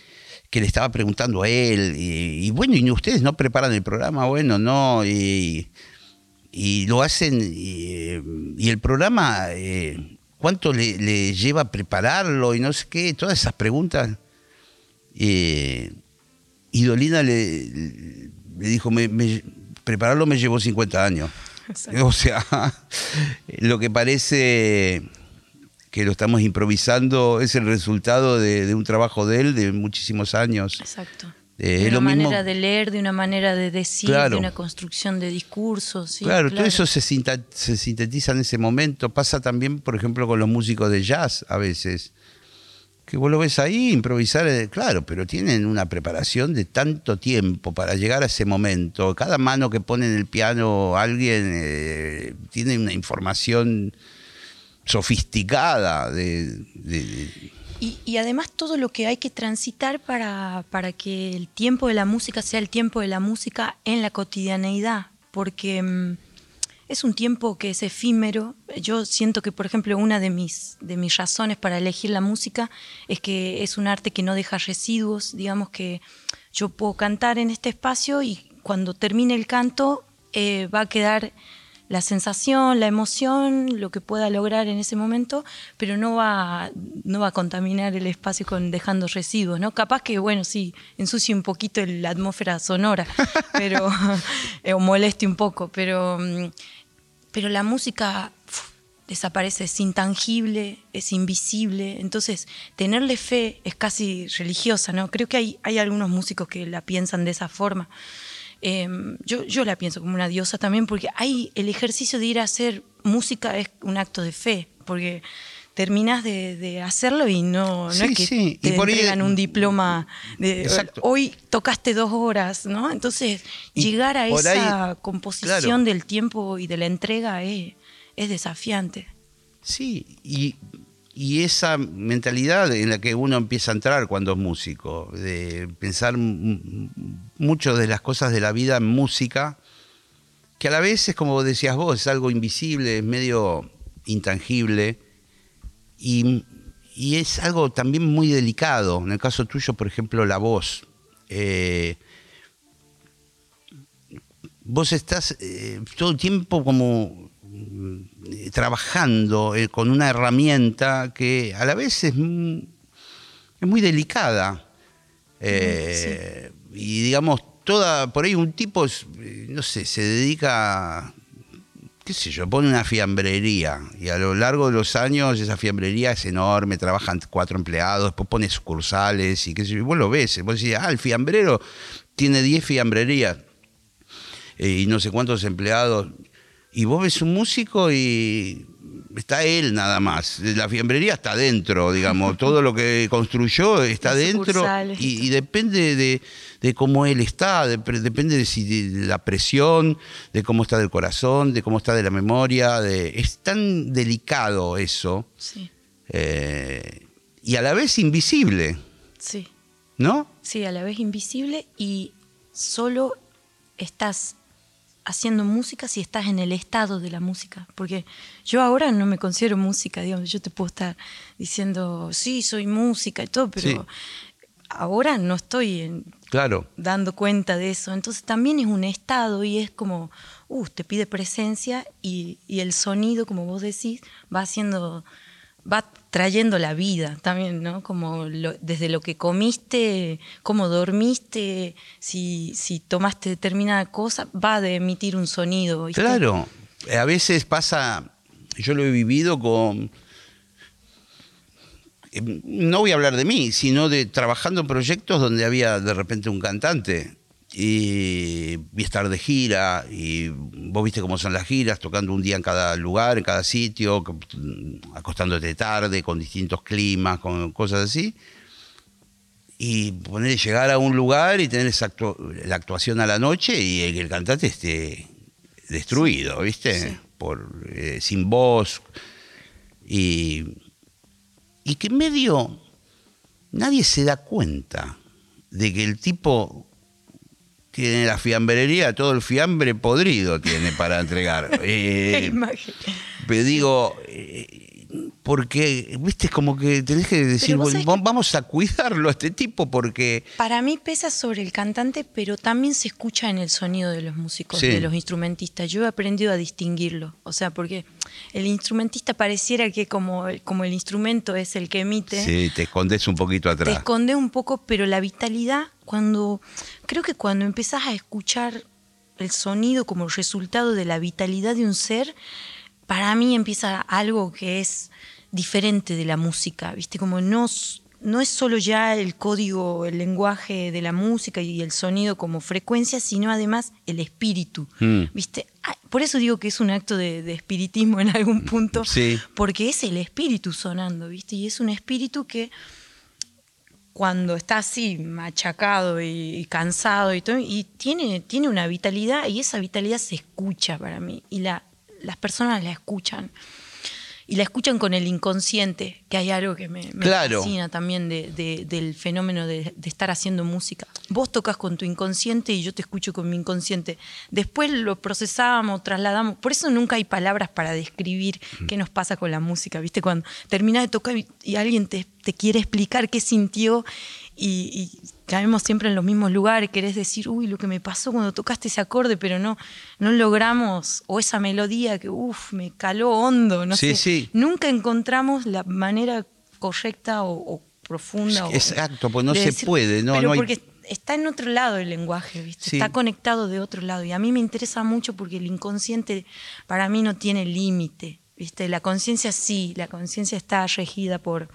que 0.50 0.62
le 0.62 0.66
estaba 0.66 0.90
preguntando 0.90 1.44
a 1.44 1.48
él, 1.48 1.96
y, 1.96 2.48
y 2.48 2.50
bueno, 2.50 2.76
y 2.76 2.90
ustedes 2.90 3.22
no 3.22 3.34
preparan 3.38 3.72
el 3.72 3.84
programa, 3.84 4.26
bueno, 4.26 4.58
no, 4.58 5.06
y 5.06 5.70
y 6.52 6.88
lo 6.88 7.02
hacen, 7.02 7.40
y, 7.42 8.70
el 8.70 8.80
programa, 8.80 9.48
eh, 9.50 10.18
¿cuánto 10.38 10.74
le, 10.74 11.34
lleva 11.34 11.72
prepararlo? 11.72 12.56
Y 12.56 12.60
no 12.60 12.74
sé 12.74 12.88
qué, 12.90 13.14
todas 13.14 13.40
esas 13.40 13.54
preguntas. 13.54 14.10
Eh, 15.16 15.94
y 16.72 16.84
Dolina 16.84 17.24
le, 17.24 17.66
le 18.58 18.68
dijo, 18.68 18.92
me, 18.92 19.10
prepararlo 19.84 20.26
me 20.26 20.38
llevó 20.38 20.60
50 20.60 21.06
años. 21.06 21.30
O 22.02 22.12
sea, 22.12 22.44
lo 23.60 23.78
que 23.78 23.92
parece 23.92 25.04
que 25.92 26.04
lo 26.04 26.12
estamos 26.12 26.42
improvisando 26.42 27.42
es 27.42 27.54
el 27.54 27.68
resultado 27.68 28.40
de, 28.40 28.66
de, 28.66 28.74
un 28.74 28.84
trabajo 28.84 29.28
de 29.28 29.40
él 29.40 29.54
de 29.54 29.72
muchísimos 29.72 30.34
años. 30.34 30.80
Exacto. 30.82 31.32
Eh, 31.62 31.84
de 31.84 31.90
una 31.90 32.00
manera 32.00 32.42
de 32.42 32.56
leer, 32.56 32.90
de 32.90 33.00
una 33.00 33.12
manera 33.12 33.54
de 33.54 33.70
decir, 33.70 34.10
de 34.10 34.36
una 34.38 34.52
construcción 34.52 35.20
de 35.20 35.30
discursos. 35.30 36.20
claro, 36.20 36.50
todo 36.50 36.64
eso 36.64 36.86
se, 36.86 37.02
sintetiza 37.02 38.32
en 38.32 38.40
ese 38.40 38.58
momento. 38.58 39.10
Pasa 39.10 39.42
también, 39.42 39.80
por 39.80 39.94
ejemplo, 39.94 40.26
con 40.26 40.40
los 40.40 40.48
músicos 40.48 40.90
de 40.90 41.04
jazz 41.04 41.46
a 41.50 41.58
veces. 41.58 42.14
Que 43.04 43.18
vos 43.18 43.30
lo 43.30 43.40
ves 43.40 43.60
ahí, 43.60 43.92
improvisar, 43.92 44.48
eh, 44.48 44.70
claro, 44.70 45.06
pero 45.06 45.28
tienen 45.28 45.66
una 45.66 45.90
preparación 45.90 46.54
de 46.54 46.64
tanto 46.64 47.18
tiempo 47.18 47.74
para 47.74 47.96
llegar 47.96 48.24
a 48.24 48.28
ese 48.28 48.46
momento. 48.46 49.14
Cada 49.16 49.38
mano 49.38 49.70
que 49.70 49.82
pone 49.82 50.06
en 50.06 50.16
el 50.16 50.28
piano 50.28 50.96
alguien 50.96 51.52
eh, 51.56 52.36
tiene 52.52 52.78
una 52.78 52.94
información 52.94 53.94
sofisticada 54.86 56.10
de 56.12 56.64
y, 57.80 58.18
además 58.18 58.52
todo 58.52 58.76
lo 58.76 58.90
que 58.90 59.08
hay 59.08 59.18
que 59.18 59.30
transitar 59.30 60.00
para, 60.00 60.66
para, 60.70 60.92
que 60.92 61.32
el 61.32 61.48
tiempo 61.48 61.88
de 61.88 61.94
la 61.94 62.06
música 62.06 62.42
sea 62.42 62.60
el 62.60 62.70
tiempo 62.70 63.00
de 63.00 63.08
la 63.08 63.20
música 63.20 63.78
en 63.86 64.02
la 64.02 64.10
cotidianeidad, 64.10 65.08
porque 65.32 65.82
mm, 65.82 66.18
es 66.90 67.04
un 67.04 67.14
tiempo 67.14 67.58
que 67.58 67.70
es 67.70 67.84
efímero. 67.84 68.56
Yo 68.82 69.06
siento 69.06 69.42
que, 69.42 69.52
por 69.52 69.66
ejemplo, 69.66 69.98
una 69.98 70.20
de 70.20 70.30
mis, 70.30 70.78
de 70.82 70.98
mis 70.98 71.16
razones 71.16 71.56
para 71.56 71.78
elegir 71.78 72.10
la 72.10 72.20
música 72.20 72.70
es 73.08 73.22
que 73.22 73.64
es 73.64 73.78
un 73.78 73.88
arte 73.88 74.12
que 74.12 74.24
no 74.24 74.34
deja 74.34 74.58
residuos, 74.58 75.36
digamos 75.38 75.70
que 75.70 76.02
yo 76.52 76.70
puedo 76.70 76.96
cantar 76.96 77.38
en 77.38 77.50
este 77.52 77.70
espacio 77.70 78.22
y 78.24 78.50
cuando 78.64 78.94
termine 78.94 79.36
el 79.36 79.48
canto 79.48 80.04
eh, 80.34 80.68
va 80.68 80.82
a 80.82 80.90
quedar 80.90 81.32
la 81.90 82.02
sensación, 82.02 82.80
la 82.80 82.86
emoción, 82.86 83.80
lo 83.80 83.90
que 83.90 84.00
pueda 84.00 84.30
lograr 84.30 84.68
en 84.68 84.78
ese 84.78 84.96
momento, 84.96 85.44
pero 85.76 85.98
no 85.98 86.16
va, 86.16 86.72
no 87.04 87.20
va 87.20 87.28
a 87.28 87.32
contaminar 87.32 87.96
el 87.96 88.06
espacio 88.06 88.46
con 88.46 88.70
dejando 88.70 89.08
residuos, 89.08 89.60
¿no? 89.60 89.72
Capaz 89.72 90.04
que, 90.04 90.20
bueno, 90.20 90.44
sí, 90.44 90.74
ensucie 91.00 91.34
un 91.34 91.42
poquito 91.42 91.84
la 91.86 92.12
atmósfera 92.12 92.60
sonora, 92.60 93.08
pero, 93.54 93.90
eh, 94.64 94.74
o 94.74 94.80
moleste 94.80 95.26
un 95.26 95.36
poco, 95.36 95.70
pero, 95.70 96.20
mm, 96.20 96.52
pero 97.32 97.50
la 97.50 97.64
música 97.64 98.32
desaparece, 99.08 99.64
es 99.64 99.80
intangible, 99.80 100.78
es 100.94 101.12
invisible, 101.12 102.00
entonces 102.00 102.48
tenerle 102.76 103.18
fe 103.18 103.62
es 103.64 103.74
casi 103.74 104.28
religiosa, 104.28 104.94
¿no? 104.94 105.10
Creo 105.10 105.28
que 105.28 105.38
hay, 105.38 105.60
hay 105.64 105.80
algunos 105.80 106.10
músicos 106.10 106.48
que 106.48 106.68
la 106.68 106.82
piensan 106.82 107.26
de 107.26 107.32
esa 107.32 107.50
forma. 107.50 107.90
Em, 108.62 109.18
yo, 109.24 109.44
yo 109.44 109.64
la 109.64 109.78
pienso 109.78 110.02
como 110.02 110.16
una 110.16 110.28
diosa 110.28 110.58
también 110.58 110.86
porque 110.86 111.08
hay 111.16 111.52
el 111.56 111.70
ejercicio 111.70 112.20
de 112.20 112.26
ir 112.26 112.40
a 112.40 112.44
hacer 112.44 112.84
música 113.04 113.58
es 113.58 113.70
un 113.82 113.98
acto 113.98 114.22
de 114.22 114.32
fe, 114.32 114.68
porque 114.86 115.22
terminas 115.74 116.26
de, 116.26 116.82
hacerlo 116.84 117.28
y 117.30 117.42
no, 117.42 117.86
no 117.86 117.92
es 117.92 118.18
que 118.18 118.26
sí. 118.26 118.60
te 118.62 118.70
y 118.70 118.72
por 118.74 118.90
entregan 118.90 119.22
un 119.22 119.34
diploma 119.34 120.08
de 120.38 120.64
Exacto. 120.64 121.00
hoy 121.06 121.34
tocaste 121.50 121.94
dos 121.94 122.12
horas, 122.12 122.66
¿no? 122.66 122.92
Entonces, 122.92 123.44
Y 123.74 123.84
llegar 123.84 124.18
a 124.18 124.28
esa 124.28 124.90
ahí, 124.90 124.96
composición 125.02 125.62
claro. 125.62 125.84
del 125.86 126.04
tiempo 126.04 126.58
y 126.60 126.68
de 126.68 126.76
la 126.76 126.86
entrega 126.86 127.44
es, 127.44 127.76
es 128.18 128.28
desafiante. 128.28 129.08
Sí, 129.62 130.18
y, 130.22 130.56
y 131.14 131.44
esa 131.44 131.78
mentalidad 131.78 132.74
en 132.74 132.90
la 132.90 133.00
que 133.00 133.16
uno 133.16 133.38
empieza 133.38 133.72
a 133.72 133.76
entrar 133.76 134.08
cuando 134.08 134.34
es 134.34 134.38
músico, 134.38 135.12
de 135.14 135.68
pensar 135.80 136.16
mucho 136.18 137.76
de 137.76 137.88
las 137.88 138.02
cosas 138.02 138.32
de 138.32 138.40
la 138.40 138.52
vida 138.52 138.78
en 138.78 138.86
música, 138.86 139.58
que 140.60 140.68
a 140.68 140.72
la 140.72 140.80
vez 140.80 141.10
es 141.10 141.16
como 141.16 141.42
decías 141.44 141.76
vos, 141.76 142.02
es 142.02 142.08
algo 142.08 142.32
invisible, 142.32 143.00
es 143.00 143.04
medio 143.04 143.72
intangible, 144.06 145.00
y, 145.98 146.46
es 146.96 147.40
algo 147.40 147.72
también 147.72 148.06
muy 148.06 148.28
delicado. 148.28 149.00
En 149.00 149.12
el 149.12 149.20
caso 149.20 149.46
tuyo, 149.46 149.74
por 149.74 149.88
ejemplo, 149.88 150.26
la 150.26 150.38
voz. 150.38 150.86
Eh, 151.30 151.96
vos 154.62 154.92
estás 154.92 155.38
eh, 155.40 155.82
todo 155.98 156.12
el 156.12 156.18
tiempo 156.18 156.64
como 156.64 157.32
trabajando 158.52 159.56
eh, 159.56 159.70
con 159.70 159.90
una 159.90 160.10
herramienta 160.10 161.14
que 161.14 161.54
a 161.56 161.66
la 161.66 161.76
vez 161.76 162.04
es, 162.04 162.14
es 162.14 163.68
muy 163.68 163.82
delicada. 163.82 164.66
Eh, 165.40 166.52
Y 166.72 167.02
digamos, 167.02 167.42
toda, 167.64 168.12
por 168.12 168.26
ahí 168.26 168.36
un 168.36 168.54
tipo, 168.54 168.86
es, 168.86 169.06
eh, 169.20 169.48
no 169.50 169.62
sé, 169.62 169.86
se 169.86 170.02
dedica, 170.02 171.14
qué 172.04 172.14
sé 172.14 172.32
yo, 172.32 172.48
pone 172.50 172.68
una 172.68 172.84
fiambrería 172.84 173.80
y 174.00 174.10
a 174.10 174.18
lo 174.18 174.36
largo 174.36 174.68
de 174.68 174.74
los 174.74 174.96
años 174.96 175.40
esa 175.40 175.58
fiambrería 175.58 176.12
es 176.12 176.26
enorme, 176.26 176.78
trabajan 176.78 177.20
cuatro 177.30 177.58
empleados, 177.58 178.06
después 178.06 178.28
pone 178.30 178.50
sucursales 178.50 179.48
y 179.48 179.54
qué 179.54 179.64
sé 179.64 179.72
yo, 179.72 179.78
y 179.78 179.82
vos 179.82 179.98
lo 179.98 180.10
ves, 180.10 180.42
vos 180.44 180.60
decís, 180.60 180.78
ah, 180.80 180.90
el 180.90 180.98
fiambrero 180.98 181.62
tiene 182.16 182.42
10 182.42 182.66
fiambrerías 182.66 183.38
eh, 184.58 184.70
y 184.82 184.86
no 184.88 185.00
sé 185.00 185.10
cuántos 185.10 185.44
empleados. 185.44 186.08
Y 186.72 186.86
vos 186.86 187.02
ves 187.02 187.22
un 187.22 187.34
músico 187.34 187.92
y 187.92 188.66
está 189.16 189.44
él 189.44 189.74
nada 189.74 190.00
más. 190.00 190.40
La 190.40 190.70
fiambrería 190.70 191.14
está 191.16 191.36
dentro, 191.36 191.92
digamos. 191.92 192.38
Todo 192.38 192.62
lo 192.62 192.74
que 192.76 193.08
construyó 193.10 193.82
está 193.84 194.10
Las 194.14 194.20
dentro 194.20 194.64
y 195.00 195.06
y, 195.06 195.26
y 195.26 195.30
depende 195.30 195.96
de, 195.96 196.22
de 196.62 196.74
cómo 196.76 197.06
él 197.08 197.20
está, 197.22 197.66
de- 197.68 197.78
depende 198.00 198.38
de, 198.38 198.46
si, 198.46 198.90
de 198.90 199.08
la 199.08 199.18
presión, 199.26 199.98
de 200.32 200.44
cómo 200.44 200.62
está 200.64 200.78
del 200.78 200.90
corazón, 200.92 201.54
de 201.54 201.64
cómo 201.64 201.78
está 201.80 201.96
de 201.96 202.04
la 202.04 202.12
memoria. 202.12 202.82
De, 202.82 203.20
es 203.20 203.40
tan 203.40 203.92
delicado 203.92 204.78
eso 204.78 205.26
Sí, 205.38 205.72
eh, 206.10 207.08
y 207.42 207.56
a 207.56 207.62
la 207.64 207.74
vez 207.74 207.98
invisible, 207.98 208.78
sí. 209.18 209.48
¿no? 209.98 210.28
Sí, 210.44 210.66
a 210.66 210.72
la 210.72 210.84
vez 210.84 211.00
invisible 211.00 211.66
y 211.78 212.12
solo 212.52 213.14
estás 213.78 214.36
haciendo 215.06 215.44
música 215.44 215.88
si 215.88 216.02
estás 216.02 216.28
en 216.28 216.40
el 216.40 216.52
estado 216.52 217.00
de 217.00 217.10
la 217.10 217.20
música. 217.20 217.68
Porque 217.76 218.06
yo 218.46 218.62
ahora 218.62 218.92
no 218.92 219.06
me 219.06 219.18
considero 219.18 219.58
música, 219.58 220.02
digamos, 220.02 220.30
yo 220.32 220.42
te 220.42 220.50
puedo 220.50 220.68
estar 220.68 220.98
diciendo, 221.38 222.10
sí, 222.14 222.42
soy 222.42 222.68
música 222.68 223.24
y 223.24 223.28
todo, 223.28 223.50
pero 223.50 223.70
Sí. 223.70 223.78
ahora 224.70 225.18
no 225.18 225.36
estoy 225.36 225.82
en- 225.82 226.06
Claro. 226.30 226.68
dando 226.78 227.16
cuenta 227.16 227.58
de 227.58 227.72
eso. 227.72 227.92
Entonces 227.92 228.24
también 228.24 228.60
es 228.60 228.68
un 228.68 228.84
estado 228.84 229.44
y 229.44 229.58
es 229.58 229.72
como, 229.72 230.12
uh, 230.48 230.68
te 230.68 230.84
pide 230.84 231.08
presencia 231.08 231.88
y, 232.04 232.38
y 232.48 232.60
el 232.60 232.72
sonido, 232.74 233.26
como 233.26 233.46
vos 233.46 233.62
decís, 233.64 234.02
va 234.34 234.42
haciendo, 234.42 235.04
va 235.72 235.86
trayendo 236.10 236.58
la 236.58 236.74
vida 236.74 237.18
también, 237.22 237.62
¿no? 237.62 237.84
Como 237.84 238.26
lo- 238.26 238.56
desde 238.62 238.90
lo 238.90 239.00
que 239.02 239.16
comiste, 239.18 240.20
cómo 240.44 240.68
dormiste, 240.68 241.76
si, 242.00 242.54
si 242.56 242.80
tomaste 242.80 243.30
determinada 243.30 243.86
cosa, 243.92 244.28
va 244.34 244.60
de 244.62 244.76
emitir 244.76 245.16
un 245.16 245.28
sonido. 245.28 245.88
Claro, 245.94 246.48
a 246.98 247.06
veces 247.06 247.46
pasa, 247.46 248.12
yo 248.58 248.74
lo 248.74 248.84
he 248.84 248.92
vivido 248.92 249.38
con, 249.40 249.92
eh, 252.12 252.22
no 252.44 252.80
voy 252.80 252.92
a 252.92 252.96
hablar 252.96 253.16
de 253.16 253.26
mí, 253.26 253.52
sino 253.52 253.88
de 253.90 254.06
trabajando 254.08 254.62
en 254.62 254.68
proyectos 254.68 255.22
donde 255.22 255.46
había 255.46 255.80
de 255.80 255.94
repente 255.94 256.30
un 256.30 256.40
cantante 256.40 257.16
y, 257.52 258.58
y 258.76 258.84
estar 258.84 259.10
de 259.10 259.18
gira 259.18 259.86
y 259.90 260.30
vos 260.30 260.84
viste 260.84 261.02
cómo 261.02 261.18
son 261.18 261.34
las 261.34 261.46
giras, 261.48 261.80
tocando 261.80 262.14
un 262.14 262.22
día 262.22 262.36
en 262.36 262.42
cada 262.42 262.76
lugar, 262.76 263.18
en 263.18 263.24
cada 263.24 263.44
sitio, 263.44 264.04
co- 264.04 264.20
acostándote 264.94 265.56
tarde, 265.56 266.04
con 266.04 266.20
distintos 266.20 266.62
climas, 266.62 267.20
con 267.20 267.52
cosas 267.52 267.86
así. 267.90 268.16
Y 269.58 269.92
poner, 269.92 270.38
llegar 270.38 270.70
a 270.72 270.78
un 270.78 270.96
lugar 270.96 271.42
y 271.42 271.48
tener 271.50 271.68
esa 271.68 271.90
actu- 271.94 272.16
la 272.46 272.56
actuación 272.56 273.02
a 273.02 273.06
la 273.08 273.20
noche 273.20 273.60
y 273.62 273.82
el, 273.82 273.98
el 273.98 274.08
cantante 274.08 274.48
esté 274.48 275.08
destruido, 275.68 276.42
¿viste? 276.42 276.80
Sí. 276.92 276.98
Por, 277.18 277.68
eh, 277.74 278.00
sin 278.00 278.30
voz. 278.30 278.82
Y, 279.86 280.46
y 281.66 281.76
que 281.76 281.90
medio 281.90 282.58
nadie 283.52 283.84
se 283.84 284.04
da 284.06 284.18
cuenta 284.18 284.98
de 285.52 285.74
que 285.74 285.84
el 285.84 286.00
tipo 286.00 286.69
tiene 287.80 288.06
la 288.06 288.18
fiambrería, 288.18 288.94
todo 288.94 289.12
el 289.12 289.22
fiambre 289.22 289.76
podrido 289.76 290.40
tiene 290.42 290.72
para 290.74 291.00
entregar. 291.00 291.50
Eh, 291.64 292.26
Imagen. 292.32 292.74
pero 293.28 293.44
digo, 293.44 293.96
eh, 294.08 294.66
porque, 295.22 295.96
viste, 296.00 296.26
es 296.28 296.32
como 296.32 296.58
que 296.58 296.82
tenés 296.82 297.08
que 297.08 297.24
decir, 297.24 297.56
bueno, 297.58 297.80
vamos 298.02 298.34
a 298.34 298.42
cuidarlo 298.42 299.08
a 299.10 299.12
este 299.12 299.30
tipo 299.30 299.70
porque... 299.70 300.24
Para 300.38 300.62
mí 300.64 300.80
pesa 300.84 301.12
sobre 301.12 301.44
el 301.44 301.52
cantante, 301.52 302.04
pero 302.04 302.36
también 302.38 302.74
se 302.74 302.88
escucha 302.88 303.30
en 303.30 303.38
el 303.38 303.50
sonido 303.50 303.92
de 303.92 304.02
los 304.02 304.16
músicos, 304.16 304.60
Sí. 304.60 304.68
de 304.68 304.82
los 304.82 304.94
instrumentistas. 304.96 305.70
Yo 305.70 305.84
he 305.84 305.88
aprendido 305.88 306.32
a 306.32 306.38
distinguirlo. 306.38 307.16
O 307.24 307.32
sea, 307.34 307.52
porque 307.52 307.86
el 308.34 308.48
instrumentista 308.48 309.14
pareciera 309.14 309.70
que 309.70 309.88
como, 309.88 310.26
como 310.44 310.64
el 310.64 310.74
instrumento 310.74 311.36
es 311.36 311.56
el 311.56 311.70
que 311.70 311.82
emite, 311.82 312.24
Sí, 312.26 312.52
te 312.56 312.64
escondes 312.64 313.08
un 313.08 313.14
poquito 313.16 313.50
te 313.56 313.62
atrás. 313.64 313.78
esconde 313.78 314.16
un 314.16 314.32
poco, 314.32 314.66
pero 314.66 314.88
la 314.88 315.00
vitalidad, 315.00 315.66
cuando 315.90 316.40
creo 316.86 317.02
que 317.02 317.16
cuando 317.16 317.46
empezás 317.46 317.88
a 317.88 317.94
escuchar 317.94 318.64
el 319.18 319.32
sonido 319.32 319.86
como 319.86 320.08
resultado 320.08 320.74
de 320.74 320.86
la 320.86 321.00
vitalidad 321.00 321.56
de 321.56 321.66
un 321.66 321.74
ser, 321.74 322.14
para 322.86 323.16
mí 323.16 323.34
empieza 323.34 323.82
algo 323.82 324.32
que 324.32 324.60
es 324.60 324.92
diferente 325.32 325.96
de 325.96 326.06
la 326.06 326.16
música, 326.16 326.74
¿viste? 326.76 327.00
Como 327.00 327.22
no, 327.22 327.48
no 328.02 328.22
es 328.22 328.30
solo 328.30 328.60
ya 328.60 328.96
el 328.96 329.16
código, 329.16 329.88
el 329.88 329.98
lenguaje 329.98 330.72
de 330.72 330.82
la 330.84 330.92
música 330.94 331.42
y 331.42 331.60
el 331.64 331.72
sonido 331.72 332.18
como 332.18 332.40
frecuencia, 332.40 333.00
sino 333.00 333.32
además 333.32 333.74
el 333.88 334.00
espíritu, 334.00 334.68
Mm. 334.80 335.06
¿viste? 335.16 335.48
Por 335.90 336.04
eso 336.04 336.20
digo 336.20 336.38
que 336.38 336.50
es 336.50 336.60
un 336.60 336.70
acto 336.70 336.98
de, 336.98 337.24
de 337.24 337.34
espiritismo 337.34 338.00
en 338.00 338.10
algún 338.16 338.46
punto, 338.46 338.86
Sí. 338.86 339.18
porque 339.36 339.70
es 339.70 339.84
el 339.84 339.98
espíritu 339.98 340.54
sonando, 340.54 341.10
¿viste? 341.10 341.36
Y 341.36 341.48
es 341.48 341.60
un 341.60 341.70
espíritu 341.70 342.26
que 342.28 342.52
cuando 343.94 344.36
está 344.36 344.60
así 344.60 344.98
machacado 344.98 346.02
y, 346.02 346.46
cansado 346.50 347.14
y 347.14 347.22
todo, 347.22 347.38
y 347.38 347.66
tiene, 347.78 348.20
tiene 348.22 348.48
una 348.48 348.68
vitalidad 348.68 349.28
y 349.28 349.40
esa 349.40 349.60
vitalidad 349.60 349.98
se 349.98 350.16
escucha 350.16 350.78
para 350.78 351.00
mí 351.00 351.24
y 351.30 351.40
la, 351.40 351.64
las 352.02 352.18
personas 352.18 352.64
la 352.64 352.72
escuchan. 352.72 353.32
Y 354.32 354.36
la 354.36 354.44
escuchan 354.44 354.78
con 354.78 354.94
el 354.94 355.08
inconsciente, 355.08 356.04
que 356.08 356.18
hay 356.18 356.30
algo 356.30 356.56
que 356.56 356.70
me, 356.70 356.84
me 356.94 357.06
Claro. 357.06 357.40
fascina 357.40 357.68
también 357.68 358.10
de- 358.10 358.32
de- 358.32 358.64
del 358.66 358.94
fenómeno 358.94 359.48
de, 359.48 359.74
de 359.76 359.90
estar 359.90 360.12
haciendo 360.12 360.44
música. 360.44 360.86
Vos 361.10 361.32
tocas 361.32 361.58
con 361.58 361.78
tu 361.78 361.86
inconsciente 361.86 362.54
y 362.54 362.62
yo 362.62 362.72
te 362.74 362.84
escucho 362.84 363.12
con 363.12 363.28
mi 363.28 363.36
inconsciente. 363.38 363.98
Después 364.30 364.70
lo 364.70 364.98
procesamos, 365.02 365.84
trasladamos. 365.84 366.36
Por 366.38 366.52
eso 366.52 366.70
nunca 366.70 366.96
hay 366.98 367.06
palabras 367.06 367.50
para 367.50 367.72
describir 367.72 368.40
qué 368.68 368.78
nos 368.78 368.90
pasa 368.90 369.18
con 369.18 369.32
la 369.32 369.40
música. 369.40 369.80
¿Viste? 369.80 370.02
Cuando 370.02 370.26
terminas 370.48 370.84
de 370.84 370.90
tocar 370.90 371.18
y, 371.18 371.26
y 371.44 371.56
alguien 371.56 371.88
te, 371.88 372.06
te 372.24 372.34
quiere 372.34 372.60
explicar 372.60 373.10
qué 373.10 373.20
sintió 373.22 373.84
y, 374.36 374.92
y 374.94 375.00
caemos 375.30 375.62
siempre 375.64 375.88
en 375.90 375.96
los 375.96 376.04
mismos 376.04 376.32
lugares, 376.32 376.70
querés 376.72 376.96
decir, 376.96 377.30
uy, 377.30 377.48
lo 377.48 377.58
que 377.58 377.68
me 377.68 377.80
pasó 377.80 378.12
cuando 378.12 378.34
tocaste 378.34 378.68
ese 378.68 378.82
acorde, 378.82 379.16
pero 379.16 379.38
no, 379.40 379.58
no 380.00 380.12
logramos, 380.12 381.04
o 381.08 381.20
esa 381.20 381.40
melodía 381.40 382.00
que, 382.00 382.10
uff, 382.10 382.52
me 382.52 382.72
caló 382.76 383.12
hondo, 383.12 383.66
no 383.66 383.78
Sí, 383.78 383.92
sé. 383.92 383.96
sí. 383.96 384.30
Nunca 384.34 384.68
encontramos 384.68 385.46
la 385.46 385.64
manera 385.64 386.26
correcta 386.58 387.24
o, 387.24 387.54
o 387.54 387.62
profunda. 387.88 388.48
o- 388.48 388.52
Exacto, 388.52 389.10
pues 389.10 389.26
no 389.26 389.34
de 389.34 389.52
se 389.52 389.66
puede, 389.66 390.04
no, 390.04 390.14
pero 390.14 390.28
no 390.28 390.32
hay- 390.34 390.40
porque 390.40 390.62
está 390.90 391.14
en 391.14 391.28
otro 391.28 391.50
lado 391.52 391.78
el 391.78 391.90
lenguaje, 391.90 392.42
¿viste? 392.42 392.76
Está 392.78 392.90
conectado 392.92 393.48
de 393.48 393.60
otro 393.60 393.82
lado. 393.84 394.04
Y 394.04 394.12
a 394.12 394.20
mí 394.20 394.32
me 394.32 394.40
interesa 394.40 394.84
mucho 394.84 395.14
porque 395.14 395.38
el 395.38 395.46
inconsciente 395.46 396.26
para 396.68 396.90
mí 396.90 397.04
no 397.04 397.16
tiene 397.16 397.46
límite, 397.46 398.20
¿viste? 398.36 398.68
La 398.68 398.80
conciencia 398.80 399.32
sí, 399.32 399.74
la 399.78 399.88
conciencia 399.88 400.38
está 400.38 400.66
regida 400.68 401.20
por 401.20 401.50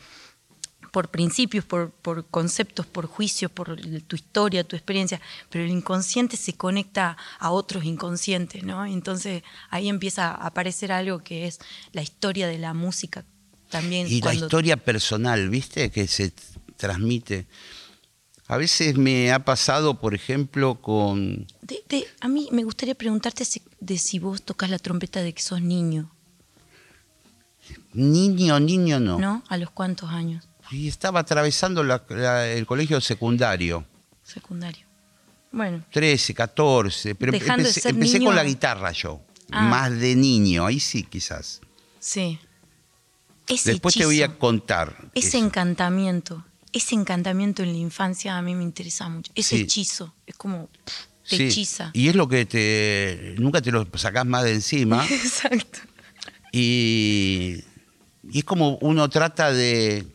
por 0.95 1.09
principios, 1.09 1.65
por, 1.65 1.91
por 1.91 2.25
conceptos, 2.29 2.87
por 2.87 3.07
juicios, 3.07 3.51
por 3.51 3.77
tu 4.03 4.15
historia, 4.15 4.63
tu 4.63 4.77
experiencia, 4.77 5.21
pero 5.51 5.65
el 5.65 5.73
inconsciente 5.73 6.37
se 6.37 6.53
conecta 6.53 7.17
a 7.41 7.51
otros 7.51 7.85
inconscientes, 7.85 8.63
¿no? 8.63 8.87
Entonces 8.87 9.43
ahí 9.71 9.89
empieza 9.89 10.29
a 10.29 10.47
aparecer 10.47 10.93
algo 10.93 11.19
que 11.19 11.49
es 11.49 11.59
la 11.91 12.01
historia 12.01 12.47
de 12.47 12.59
la 12.59 12.75
música 12.75 13.25
también. 13.71 14.07
Y 14.09 14.21
la 14.21 14.35
historia 14.35 14.77
personal, 14.77 15.51
¿viste? 15.51 15.91
Que 15.91 16.07
se 16.07 16.33
transmite. 16.77 17.49
A 18.47 18.57
veces 18.57 18.97
me 18.97 19.33
ha 19.33 19.45
pasado, 19.45 19.99
por 19.99 20.15
ejemplo, 20.15 20.81
con... 20.81 21.49
a 22.21 22.29
mí 22.29 22.49
me 22.53 22.63
gustaría 22.63 22.95
preguntarte 22.95 23.45
de 23.81 23.99
si 23.99 24.19
vos 24.21 24.43
tocas 24.43 24.71
la 24.71 24.79
trompeta 24.79 25.23
de 25.23 25.35
que 25.35 25.43
sos 25.43 25.61
niño. 25.61 26.13
Niño, 27.95 28.61
niño 28.61 29.01
no. 29.01 29.19
¿No? 29.19 29.43
¿A 29.49 29.57
los 29.57 29.71
cuántos 29.71 30.11
años? 30.11 30.47
Y 30.71 30.89
estaba 30.89 31.21
atravesando 31.21 31.83
el 31.83 32.67
colegio 32.67 33.01
secundario. 33.01 33.85
Secundario. 34.23 34.87
Bueno. 35.53 35.85
13, 35.93 36.35
14. 36.35 37.15
Pero 37.15 37.33
empecé, 37.33 38.21
con 38.21 38.35
la 38.35 38.45
guitarra 38.45 38.91
yo. 38.93 39.21
Ah. 39.51 39.63
Más 39.63 39.99
de 39.99 40.17
niño, 40.17 40.67
ahí 40.67 40.81
sí, 40.81 41.05
quizás. 41.05 41.61
Sí. 42.01 42.39
Después 43.47 43.95
te 43.95 44.05
voy 44.05 44.23
a 44.23 44.37
contar. 44.37 45.11
Ese 45.15 45.39
encantamiento, 45.39 46.45
ese 46.73 46.95
encantamiento 46.95 47.63
en 47.63 47.73
la 47.73 47.79
infancia 47.79 48.37
a 48.37 48.43
mí 48.43 48.55
me 48.55 48.63
interesa 48.63 49.09
mucho. 49.09 49.31
Ese 49.35 49.57
hechizo, 49.57 50.15
es 50.27 50.35
como 50.35 50.71
te 51.29 51.47
hechiza. 51.47 51.91
Y 51.93 52.09
es 52.09 52.17
lo 52.17 52.27
que 52.27 52.47
te 52.47 53.35
nunca 53.39 53.61
te 53.61 53.71
lo 53.71 53.87
sacás 53.95 54.25
más 54.25 54.45
de 54.45 54.55
encima. 54.55 55.07
Exacto. 55.11 55.81
Y, 56.53 57.63
y 58.31 58.39
es 58.39 58.45
como 58.45 58.79
uno 58.79 59.09
trata 59.11 59.53
de 59.53 60.07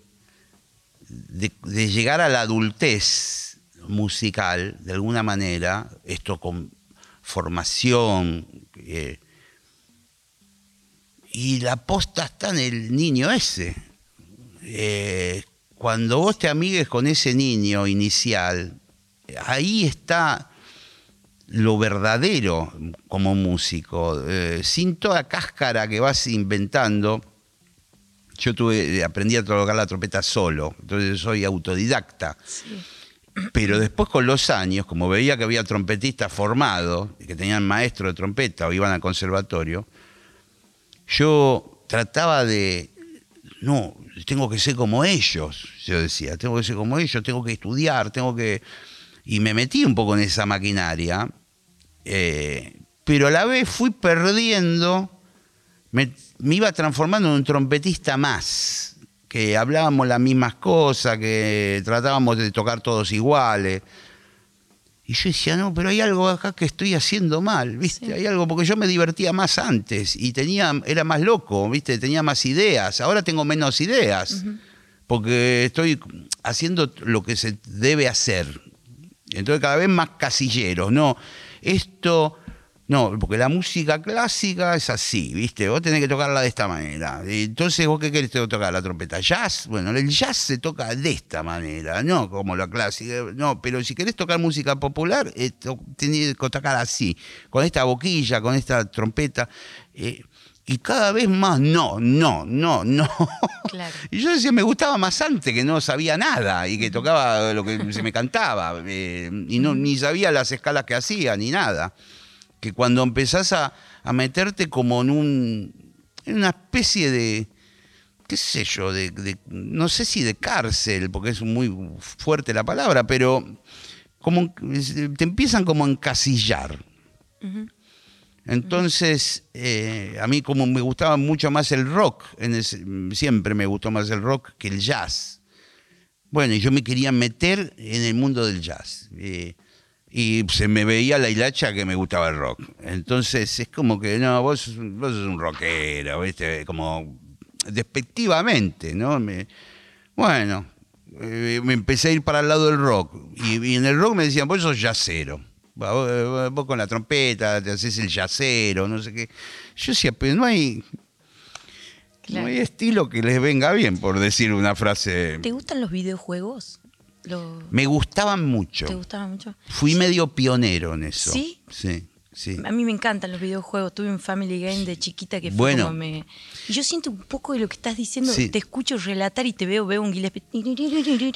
de, 1.09 1.51
llegar 1.89 2.21
a 2.21 2.29
la 2.29 2.41
adultez 2.41 3.59
musical, 3.87 4.77
de 4.79 4.93
alguna 4.93 5.23
manera, 5.23 5.89
esto 6.05 6.39
con 6.39 6.71
formación, 7.21 8.47
y 11.31 11.59
la 11.59 11.75
posta 11.75 12.25
está 12.25 12.49
en 12.49 12.59
el 12.59 12.95
niño 12.95 13.31
ese. 13.31 13.75
Eh, 14.63 15.43
cuando 15.75 16.19
vos 16.19 16.37
te 16.37 16.49
amigues 16.49 16.87
con 16.87 17.07
ese 17.07 17.33
niño 17.33 17.87
inicial, 17.87 18.79
ahí 19.45 19.85
está 19.85 20.49
lo 21.47 21.77
verdadero 21.77 22.71
como 23.07 23.33
músico, 23.35 24.21
eh, 24.27 24.61
sin 24.63 24.97
toda 24.97 25.27
cáscara 25.27 25.87
que 25.87 25.99
vas 25.99 26.27
inventando 26.27 27.21
yo 28.39 28.55
tuve, 28.55 28.98
eh, 28.98 29.03
aprendí 29.03 29.36
a 29.36 29.43
tocar 29.43 29.75
la 29.75 29.86
trompeta 29.86 30.22
solo, 30.22 30.75
entonces 30.79 31.19
soy 31.19 31.43
autodidacta. 31.43 32.38
Pero 33.53 33.79
después 33.79 34.10
con 34.10 34.25
los 34.25 34.50
años, 34.50 34.86
como 34.86 35.08
veía 35.08 35.38
que 35.38 35.43
había 35.43 35.63
trompetistas 35.63 36.31
formados, 36.31 37.10
que 37.25 37.36
tenían 37.36 37.65
maestro 37.65 38.08
de 38.08 38.13
trompeta 38.13 38.67
o 38.67 38.74
iban 38.74 38.91
al 38.91 39.00
conservatorio, 39.00 39.88
yo 41.08 41.86
trataba 41.88 42.43
de, 42.43 42.89
no, 43.62 43.96
tengo 44.25 44.50
que 44.50 44.60
ser 44.60 44.75
como 44.75 45.05
ellos, 45.05 45.69
yo 45.86 46.01
decía, 46.01 46.38
tengo 46.38 46.58
que 46.58 46.63
ser 46.63 46.75
como 46.75 47.00
ellos, 47.00 47.24
tengo 47.24 47.43
que 47.43 47.53
estudiar, 47.53 48.12
tengo 48.12 48.36
que... 48.36 48.62
Y 49.25 49.39
me 49.39 49.53
metí 49.53 49.86
un 49.86 49.96
poco 49.96 50.15
en 50.15 50.24
esa 50.24 50.46
maquinaria, 50.46 51.29
eh, 52.03 52.81
pero 53.03 53.27
a 53.27 53.31
la 53.31 53.46
vez 53.46 53.69
fui 53.69 53.91
perdiendo 53.91 55.19
me, 55.91 56.12
iba 56.43 56.72
transformando 56.72 57.29
en 57.29 57.36
un 57.36 57.43
trompetista 57.43 58.17
más, 58.17 58.98
que 59.27 59.58
hablábamos 59.58 60.08
las 60.08 60.19
mismas 60.19 60.55
cosas, 60.55 61.17
que 61.17 61.81
tratábamos 61.86 62.38
de 62.38 62.51
tocar 62.51 62.81
todos 62.81 63.12
iguales. 63.12 63.81
Y 65.05 65.13
yo 65.13 65.29
decía, 65.29 65.58
no, 65.58 65.74
pero 65.74 65.89
hay 65.89 66.01
algo 66.01 66.29
acá 66.29 66.53
que 66.53 66.65
estoy 66.65 66.93
haciendo 66.93 67.41
mal, 67.41 67.77
¿viste? 67.77 68.13
Hay 68.13 68.25
algo, 68.25 68.48
porque 68.48 68.65
yo 68.65 68.75
me 68.75 68.88
divertía 68.88 69.34
más 69.34 69.58
antes 69.58 70.15
y 70.15 70.34
tenía, 70.34 70.72
era 70.86 71.03
más 71.03 71.22
loco, 71.22 71.70
¿viste? 71.70 71.98
Tenía 71.98 72.22
más 72.22 72.46
ideas. 72.46 73.01
Ahora 73.01 73.24
tengo 73.24 73.44
menos 73.44 73.81
ideas, 73.81 74.46
porque 75.07 75.66
estoy 75.66 76.00
haciendo 76.44 76.94
lo 77.05 77.24
que 77.24 77.35
se 77.35 77.57
debe 77.66 78.07
hacer. 78.07 78.61
Entonces 79.31 79.61
cada 79.61 79.77
vez 79.77 79.90
más 79.90 80.11
casilleros, 80.18 80.92
¿no? 80.92 81.18
Esto 81.61 82.37
no, 82.89 83.15
porque 83.19 83.37
la 83.37 83.49
música 83.49 84.01
clásica 84.01 84.73
es 84.73 84.89
así, 84.89 85.31
¿viste? 85.35 85.69
Vos 85.69 85.79
tenés 85.79 85.99
que 85.99 86.07
tocarla 86.07 86.41
de 86.41 86.47
esta 86.47 86.67
manera. 86.67 87.21
Entonces, 87.23 87.85
¿vos 87.85 87.99
qué 87.99 88.11
querés 88.11 88.31
tocar? 88.31 88.73
¿La 88.73 88.81
trompeta? 88.81 89.19
¿Jazz? 89.19 89.67
Bueno, 89.67 89.91
el 89.91 90.09
jazz 90.09 90.37
se 90.37 90.57
toca 90.57 90.95
de 90.95 91.11
esta 91.11 91.43
manera, 91.43 92.01
no 92.01 92.31
como 92.31 92.55
la 92.55 92.67
clásica. 92.67 93.25
No, 93.35 93.61
pero 93.61 93.83
si 93.83 93.93
querés 93.93 94.15
tocar 94.15 94.39
música 94.39 94.79
popular, 94.79 95.31
eh, 95.35 95.51
tenés 95.97 96.35
que 96.35 96.49
tocar 96.49 96.77
así, 96.77 97.15
con 97.51 97.63
esta 97.63 97.83
boquilla, 97.83 98.41
con 98.41 98.55
esta 98.55 98.83
trompeta. 98.89 99.47
Eh, 99.93 100.23
y 100.65 100.79
cada 100.79 101.11
vez 101.11 101.29
más 101.29 101.59
no, 101.59 101.99
no, 101.99 102.43
no, 102.43 102.83
no. 102.83 103.07
Y 104.09 104.19
yo 104.19 104.31
decía, 104.31 104.51
me 104.51 104.63
gustaba 104.63 104.97
más 104.97 105.21
antes, 105.21 105.53
que 105.53 105.63
no 105.63 105.79
sabía 105.79 106.17
nada 106.17 106.67
y 106.67 106.79
que 106.79 106.89
tocaba 106.89 107.53
lo 107.53 107.63
que 107.63 107.93
se 107.93 108.01
me 108.01 108.11
cantaba. 108.11 108.81
Eh, 108.83 109.29
y 109.47 109.59
no, 109.59 109.75
ni 109.75 109.95
sabía 109.95 110.31
las 110.31 110.51
escalas 110.51 110.85
que 110.85 110.95
hacía, 110.95 111.37
ni 111.37 111.51
nada 111.51 111.93
que 112.59 112.74
cuando 112.74 113.03
empezás 113.03 113.53
a, 113.53 113.74
meterte 114.13 114.69
como 114.69 115.01
en, 115.01 115.09
un, 115.09 115.93
en 116.25 116.37
una 116.37 116.50
especie 116.50 117.11
de, 117.11 117.48
qué 118.27 118.37
sé 118.37 118.63
yo, 118.63 118.91
de, 118.91 119.37
no 119.48 119.89
sé 119.89 120.05
si 120.05 120.24
de 120.24 120.35
cárcel, 120.35 121.09
porque 121.11 121.29
es 121.29 121.41
muy 121.41 121.75
fuerte 122.00 122.53
la 122.53 122.63
palabra, 122.63 123.05
pero 123.05 123.43
como 124.19 124.53
te 124.53 125.24
empiezan 125.24 125.65
como 125.65 125.85
a 125.85 125.89
encasillar. 125.89 126.83
Entonces, 128.45 129.43
eh, 129.53 130.17
a 130.22 130.27
mí 130.27 130.41
como 130.41 130.65
me 130.65 130.81
gustaba 130.81 131.17
mucho 131.17 131.51
más 131.51 131.72
el 131.72 131.85
rock, 131.85 132.25
siempre 133.13 133.53
me 133.53 133.65
gustó 133.65 133.91
más 133.91 134.09
el 134.09 134.22
rock 134.22 134.51
que 134.57 134.69
el 134.69 134.79
jazz. 134.79 135.41
Bueno, 136.31 136.53
y 136.53 136.59
yo 136.59 136.72
me 136.72 136.83
quería 136.83 137.11
meter 137.11 137.74
en 137.77 138.03
el 138.03 138.13
mundo 138.13 138.45
del 138.45 138.61
jazz. 138.61 139.09
Eh, 139.17 139.55
y 140.11 140.45
se 140.50 140.67
me 140.67 140.85
veía 140.85 141.17
la 141.17 141.29
hilacha 141.29 141.74
que 141.74 141.85
me 141.85 141.95
gustaba 141.95 142.29
el 142.29 142.37
rock. 142.37 142.61
Entonces 142.81 143.59
es 143.59 143.67
como 143.67 144.00
que, 144.00 144.17
no, 144.17 144.41
vos, 144.41 144.75
vos 144.77 145.11
sos 145.11 145.27
un 145.27 145.39
rockero, 145.39 146.22
¿viste? 146.22 146.65
Como 146.65 147.19
despectivamente, 147.65 148.95
¿no? 148.95 149.19
Me, 149.19 149.48
bueno, 150.15 150.65
eh, 151.22 151.61
me 151.63 151.74
empecé 151.74 152.09
a 152.09 152.11
ir 152.11 152.24
para 152.24 152.39
el 152.39 152.48
lado 152.48 152.67
del 152.67 152.79
rock. 152.79 153.13
Y, 153.35 153.75
en 153.75 153.85
el 153.85 153.98
rock 154.00 154.15
me 154.15 154.25
decían, 154.25 154.48
vos 154.48 154.61
sos 154.61 154.79
yacero. 154.81 155.43
Vos, 155.75 156.51
vos, 156.51 156.65
con 156.65 156.77
la 156.77 156.87
trompeta 156.87 157.61
te 157.61 157.72
haces 157.72 157.98
el 158.00 158.09
yacero, 158.09 158.87
no 158.87 159.01
sé 159.01 159.13
qué. 159.13 159.29
Yo 159.75 159.91
decía, 159.91 160.11
pero 160.11 160.35
no 160.35 160.45
hay... 160.45 160.83
No 162.27 162.45
hay 162.45 162.59
estilo 162.59 163.09
que 163.09 163.24
les 163.24 163.41
venga 163.41 163.72
bien, 163.74 163.98
por 163.98 164.19
decir 164.19 164.53
una 164.53 164.75
frase. 164.75 165.39
¿Te 165.41 165.50
gustan 165.50 165.81
los 165.81 165.89
videojuegos? 165.89 166.78
Me 167.70 167.86
gustaban 167.86 168.46
mucho. 168.46 168.86
¿Te 168.86 168.96
gustaban 168.96 169.32
mucho? 169.32 169.55
Fui 169.68 169.96
medio 169.96 170.27
pionero 170.27 170.94
en 170.94 171.03
eso. 171.03 171.32
¿Sí? 171.32 171.62
Sí. 171.70 172.10
Sí. 172.32 172.58
A 172.64 172.72
mí 172.72 172.86
me 172.86 172.92
encantan 172.92 173.32
los 173.34 173.42
videojuegos. 173.42 173.94
Tuve 173.94 174.10
un 174.10 174.20
Family 174.20 174.62
Game 174.62 174.86
de 174.86 174.98
chiquita 174.98 175.42
que 175.42 175.51
fue 175.51 175.75
como 175.75 175.92
me. 175.92 176.25
Y 176.70 176.74
yo 176.74 176.84
siento 176.84 177.10
un 177.10 177.18
poco 177.18 177.51
de 177.51 177.60
lo 177.60 177.68
que 177.68 177.74
estás 177.74 177.98
diciendo. 177.98 178.32
Te 178.34 178.58
escucho 178.58 178.98
relatar 178.98 179.46
y 179.46 179.51
te 179.51 179.66
veo, 179.66 179.86
veo 179.86 180.01
un 180.01 180.14
Gillespie. 180.14 180.44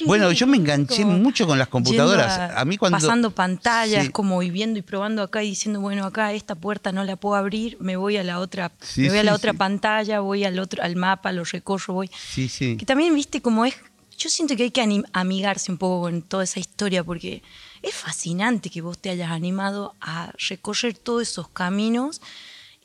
Bueno, 0.06 0.32
yo 0.32 0.46
me 0.46 0.56
enganché 0.56 1.04
mucho 1.04 1.46
con 1.46 1.58
las 1.58 1.68
computadoras. 1.68 2.52
A, 2.56 2.64
mí 2.64 2.78
cuando. 2.78 2.96
Pasando 2.96 3.32
pantallas, 3.32 4.08
como 4.10 4.42
y 4.42 4.50
viendo 4.50 4.78
y 4.78 4.82
probando 4.82 5.22
acá 5.22 5.42
y 5.42 5.50
diciendo, 5.50 5.80
bueno, 5.80 6.06
acá 6.06 6.32
esta 6.32 6.54
puerta 6.54 6.90
no 6.90 7.04
la 7.04 7.16
puedo 7.16 7.34
abrir, 7.34 7.76
me 7.80 7.96
voy 7.96 8.16
a 8.16 8.24
la 8.24 8.38
otra, 8.38 8.72
me 8.96 9.08
voy 9.10 9.18
a 9.18 9.24
la 9.24 9.34
otra 9.34 9.52
pantalla, 9.52 10.20
voy 10.20 10.44
al 10.44 10.58
otro, 10.58 10.82
al 10.82 10.96
mapa, 10.96 11.32
lo 11.32 11.44
recorro, 11.44 11.92
voy. 11.92 12.10
Sí, 12.16 12.48
sí. 12.48 12.76
Que 12.78 12.86
también, 12.86 13.14
viste, 13.14 13.42
como 13.42 13.66
es 13.66 13.74
yo 14.16 14.30
siento 14.30 14.56
que 14.56 14.64
hay 14.64 14.70
que 14.70 15.02
amigarse 15.12 15.70
un 15.70 15.78
poco 15.78 16.02
con 16.02 16.22
toda 16.22 16.44
esa 16.44 16.60
historia 16.60 17.04
porque 17.04 17.42
es 17.82 17.94
fascinante 17.94 18.70
que 18.70 18.80
vos 18.80 18.98
te 18.98 19.10
hayas 19.10 19.30
animado 19.30 19.94
a 20.00 20.32
recorrer 20.48 20.96
todos 20.96 21.22
esos 21.22 21.48
caminos 21.48 22.20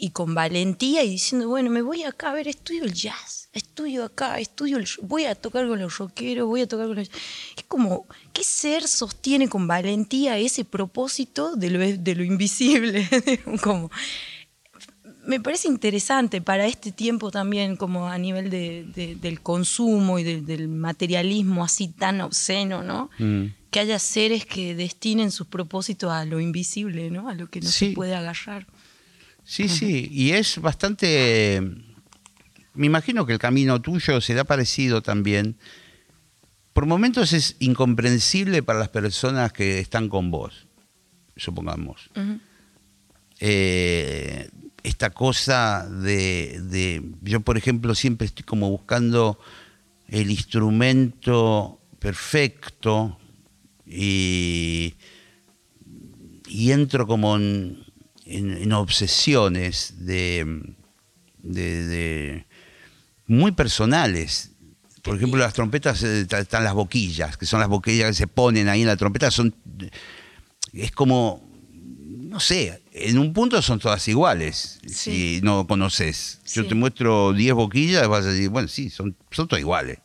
y 0.02 0.12
con 0.12 0.34
valentía 0.34 1.04
y 1.04 1.10
diciendo, 1.10 1.50
bueno, 1.50 1.70
me 1.70 1.82
voy 1.82 2.04
acá 2.04 2.30
a 2.30 2.34
ver, 2.34 2.48
estudio 2.48 2.86
el 2.86 2.94
jazz, 2.94 3.50
estudio 3.52 4.06
acá, 4.06 4.40
estudio 4.40 4.78
el, 4.78 4.88
voy 5.02 5.26
a 5.26 5.36
tocar 5.36 5.68
con 5.68 5.78
los 5.78 5.98
rockeros, 5.98 6.48
voy 6.48 6.62
a 6.62 6.68
tocar 6.68 6.88
con 6.88 6.96
los... 6.96 7.12
Es 7.58 7.64
como, 7.68 8.08
¿qué 8.32 8.46
ser 8.46 8.88
sostiene 8.88 9.50
con 9.50 9.68
valentía 9.68 10.38
ese 10.38 10.64
propósito 10.64 11.58
de 11.58 11.70
lo, 11.70 11.80
de 11.80 12.16
lo 12.16 12.24
invisible? 12.24 13.10
como, 13.62 13.92
me 15.30 15.40
parece 15.40 15.68
interesante 15.68 16.42
para 16.42 16.66
este 16.66 16.92
tiempo 16.92 17.30
también, 17.30 17.76
como 17.76 18.08
a 18.08 18.18
nivel 18.18 18.50
del 18.50 19.42
consumo 19.42 20.18
y 20.18 20.24
del 20.24 20.68
materialismo 20.68 21.64
así 21.64 21.90
tan 21.90 22.20
obsceno, 22.22 22.82
¿no? 22.82 23.12
Mm. 23.20 23.54
Que 23.70 23.80
haya 23.80 24.00
seres 24.00 24.48
que 24.48 24.74
destinen 24.74 25.30
sus 25.30 25.46
propósitos 25.46 26.12
a 26.12 26.26
lo 26.26 26.40
invisible, 26.40 27.12
¿no? 27.12 27.30
A 27.30 27.36
lo 27.36 27.48
que 27.48 27.62
no 27.62 27.70
se 27.70 27.92
puede 27.92 28.16
agarrar. 28.16 28.66
Sí, 29.44 29.70
sí, 29.70 30.10
y 30.12 30.32
es 30.32 30.60
bastante... 30.60 31.62
Me 32.74 32.88
imagino 32.88 33.28
que 33.28 33.34
el 33.34 33.40
camino 33.40 33.80
tuyo 33.80 34.22
se 34.22 34.34
da 34.34 34.46
parecido 34.46 35.04
también, 35.04 35.58
por 36.74 36.88
momentos 36.88 37.34
es 37.34 37.56
incomprensible 37.60 38.64
para 38.64 38.80
las 38.80 38.90
personas 38.90 39.54
que 39.54 39.78
están 39.78 40.10
con 40.10 40.32
vos, 40.32 40.66
supongamos. 41.36 42.10
Eh, 43.40 44.50
esta 44.84 45.10
cosa 45.10 45.88
de, 45.90 46.60
de- 46.64 47.04
Yo, 47.22 47.42
por 47.42 47.58
ejemplo, 47.58 47.96
siempre 47.96 48.28
estoy 48.28 48.44
como 48.46 48.70
buscando 48.70 49.40
el 50.08 50.32
instrumento 50.32 51.80
perfecto 52.00 53.18
y, 53.86 54.96
y 56.48 56.72
entro 56.72 57.06
como 57.08 57.36
en, 57.36 57.84
en- 58.26 58.58
en 58.58 58.74
obsesiones 58.74 59.96
de, 60.06 60.62
de- 61.44 61.86
de- 61.88 62.46
muy 63.28 63.52
personales. 63.52 64.52
Por 65.04 65.16
ejemplo, 65.16 65.40
las 65.40 65.54
trompetas 65.54 66.04
eh, 66.04 66.28
están 66.30 66.64
las 66.64 66.74
boquillas, 66.74 67.38
que 67.38 67.46
son 67.46 67.60
las 67.60 67.70
boquillas 67.70 68.10
que 68.10 68.14
se 68.14 68.28
ponen 68.28 68.68
ahí 68.70 68.82
en 68.82 68.88
la 68.88 68.98
trompeta. 68.98 69.32
Son, 69.32 69.56
es 70.74 70.92
como, 70.92 71.48
no 71.74 72.40
sé, 72.40 72.82
en 73.02 73.18
un 73.20 73.34
punto 73.34 73.62
son 73.62 73.80
todas 73.80 74.08
iguales, 74.08 74.80
Sí. 74.86 75.38
si 75.38 75.40
no 75.44 75.66
conoces. 75.68 76.40
Yo 76.54 76.64
Sí. 76.64 76.70
te 76.70 76.76
muestro 76.76 77.34
10 77.34 77.54
boquillas, 77.54 78.08
vas 78.08 78.26
a 78.26 78.30
decir, 78.32 78.50
bueno, 78.50 78.68
sí, 78.68 78.90
son, 78.90 79.16
son 79.32 79.48
todas 79.48 79.62
iguales. 79.62 80.00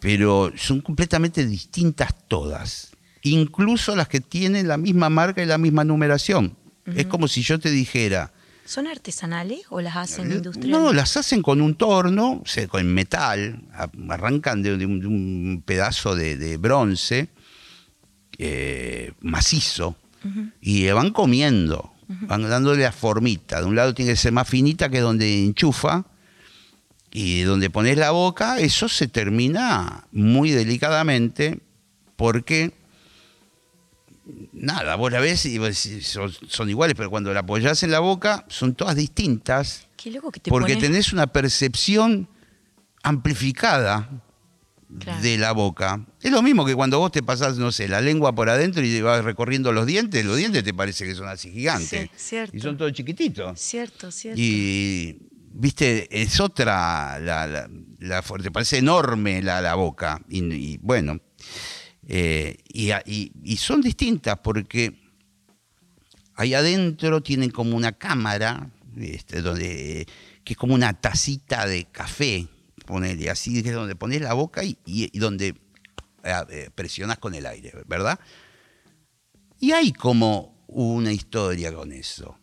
Pero 0.00 0.52
son 0.56 0.80
completamente 0.80 1.44
distintas 1.46 2.14
todas. 2.28 2.90
Incluso 3.22 3.96
las 3.96 4.06
que 4.08 4.20
tienen 4.20 4.68
la 4.68 4.76
misma 4.76 5.08
marca 5.10 5.42
y 5.42 5.46
la 5.46 5.58
misma 5.58 5.82
numeración. 5.84 6.56
Es 6.94 7.06
como 7.06 7.28
si 7.28 7.42
yo 7.42 7.58
te 7.58 7.70
dijera, 7.70 8.32
¿Son 8.64 8.86
artesanales 8.86 9.60
o 9.70 9.80
las 9.80 9.96
hacen 9.96 10.30
industriales? 10.30 10.70
no, 10.70 10.92
las 10.92 11.16
hacen 11.16 11.42
con 11.42 11.60
un 11.62 11.74
torno, 11.74 12.40
o 12.42 12.46
sea, 12.46 12.68
con 12.68 12.86
metal, 12.86 13.62
arrancan 14.08 14.62
de, 14.62 14.74
un, 14.84 15.00
de 15.00 15.06
un 15.06 15.62
pedazo 15.66 16.14
de, 16.14 16.36
de 16.36 16.56
bronce 16.58 17.28
eh, 18.38 19.12
macizo 19.20 19.96
y 20.60 20.86
van 20.90 21.10
comiendo, 21.12 21.92
van 22.08 22.48
dándole 22.48 22.82
la 22.82 22.92
formita. 22.92 23.60
De 23.60 23.66
un 23.66 23.76
lado 23.76 23.94
tiene 23.94 24.12
que 24.12 24.16
ser 24.16 24.32
más 24.32 24.48
finita 24.48 24.88
que 24.88 25.00
donde 25.00 25.44
enchufa. 25.44 26.04
Y 27.10 27.40
donde 27.42 27.70
pones 27.70 27.96
la 27.96 28.10
boca, 28.10 28.58
eso 28.58 28.86
se 28.88 29.08
termina 29.08 30.04
muy 30.12 30.50
delicadamente 30.50 31.58
porque 32.16 32.74
nada, 34.52 34.94
vos 34.96 35.10
la 35.10 35.20
ves 35.20 35.46
y 35.46 35.58
son, 36.02 36.30
son 36.48 36.68
iguales, 36.68 36.94
pero 36.96 37.08
cuando 37.08 37.32
la 37.32 37.40
apoyás 37.40 37.82
en 37.82 37.90
la 37.92 38.00
boca 38.00 38.44
son 38.48 38.74
todas 38.74 38.94
distintas. 38.94 39.86
Qué 39.96 40.10
loco 40.10 40.30
que 40.30 40.40
te 40.40 40.50
porque 40.50 40.74
pones- 40.74 40.80
tenés 40.82 41.12
una 41.14 41.26
percepción 41.28 42.28
amplificada 43.02 44.10
Claro. 45.00 45.20
de 45.20 45.36
la 45.36 45.52
boca. 45.52 46.06
Es 46.22 46.30
lo 46.32 46.40
mismo 46.40 46.64
que 46.64 46.74
cuando 46.74 46.98
vos 46.98 47.12
te 47.12 47.22
pasás, 47.22 47.58
no 47.58 47.70
sé, 47.72 47.88
la 47.88 48.00
lengua 48.00 48.34
por 48.34 48.48
adentro 48.48 48.82
y 48.82 49.00
vas 49.02 49.22
recorriendo 49.22 49.70
los 49.70 49.86
dientes, 49.86 50.24
los 50.24 50.36
dientes 50.38 50.64
te 50.64 50.72
parece 50.72 51.04
que 51.04 51.14
son 51.14 51.28
así 51.28 51.50
gigantes. 51.52 52.08
Sí, 52.16 52.28
cierto. 52.28 52.56
Y 52.56 52.60
son 52.60 52.78
todos 52.78 52.92
chiquititos. 52.94 53.60
Cierto, 53.60 54.10
cierto. 54.10 54.40
Y, 54.40 55.18
viste, 55.52 56.08
es 56.10 56.40
otra, 56.40 57.18
la, 57.20 57.68
la, 57.98 58.22
te 58.42 58.50
parece 58.50 58.78
enorme 58.78 59.42
la, 59.42 59.60
la 59.60 59.74
boca. 59.74 60.22
Y, 60.28 60.42
y, 60.54 60.78
bueno, 60.78 61.20
eh, 62.06 62.56
y, 62.68 62.90
y- 63.04 63.32
y 63.44 63.56
son 63.58 63.82
distintas 63.82 64.38
porque 64.42 64.98
ahí 66.34 66.54
adentro 66.54 67.22
tienen 67.22 67.50
como 67.50 67.76
una 67.76 67.92
cámara, 67.92 68.70
este, 68.96 69.42
donde, 69.42 70.06
que 70.44 70.52
es 70.54 70.56
como 70.56 70.74
una 70.74 70.94
tacita 70.98 71.66
de 71.66 71.84
café, 71.86 72.46
ponele, 72.88 73.30
así 73.30 73.62
que 73.62 73.68
es 73.68 73.74
donde 73.74 73.94
pones 73.94 74.20
la 74.20 74.32
boca 74.32 74.62
y, 74.64 75.18
donde 75.18 75.54
eh, 76.24 76.34
eh, 76.50 76.70
presionas 76.74 77.18
con 77.18 77.34
el 77.34 77.46
aire, 77.46 77.72
¿verdad? 77.86 78.18
Y 79.60 79.70
hay 79.70 79.92
como 79.92 80.64
una 80.66 81.12
historia 81.12 81.72
con 81.72 81.92
eso 81.92 82.36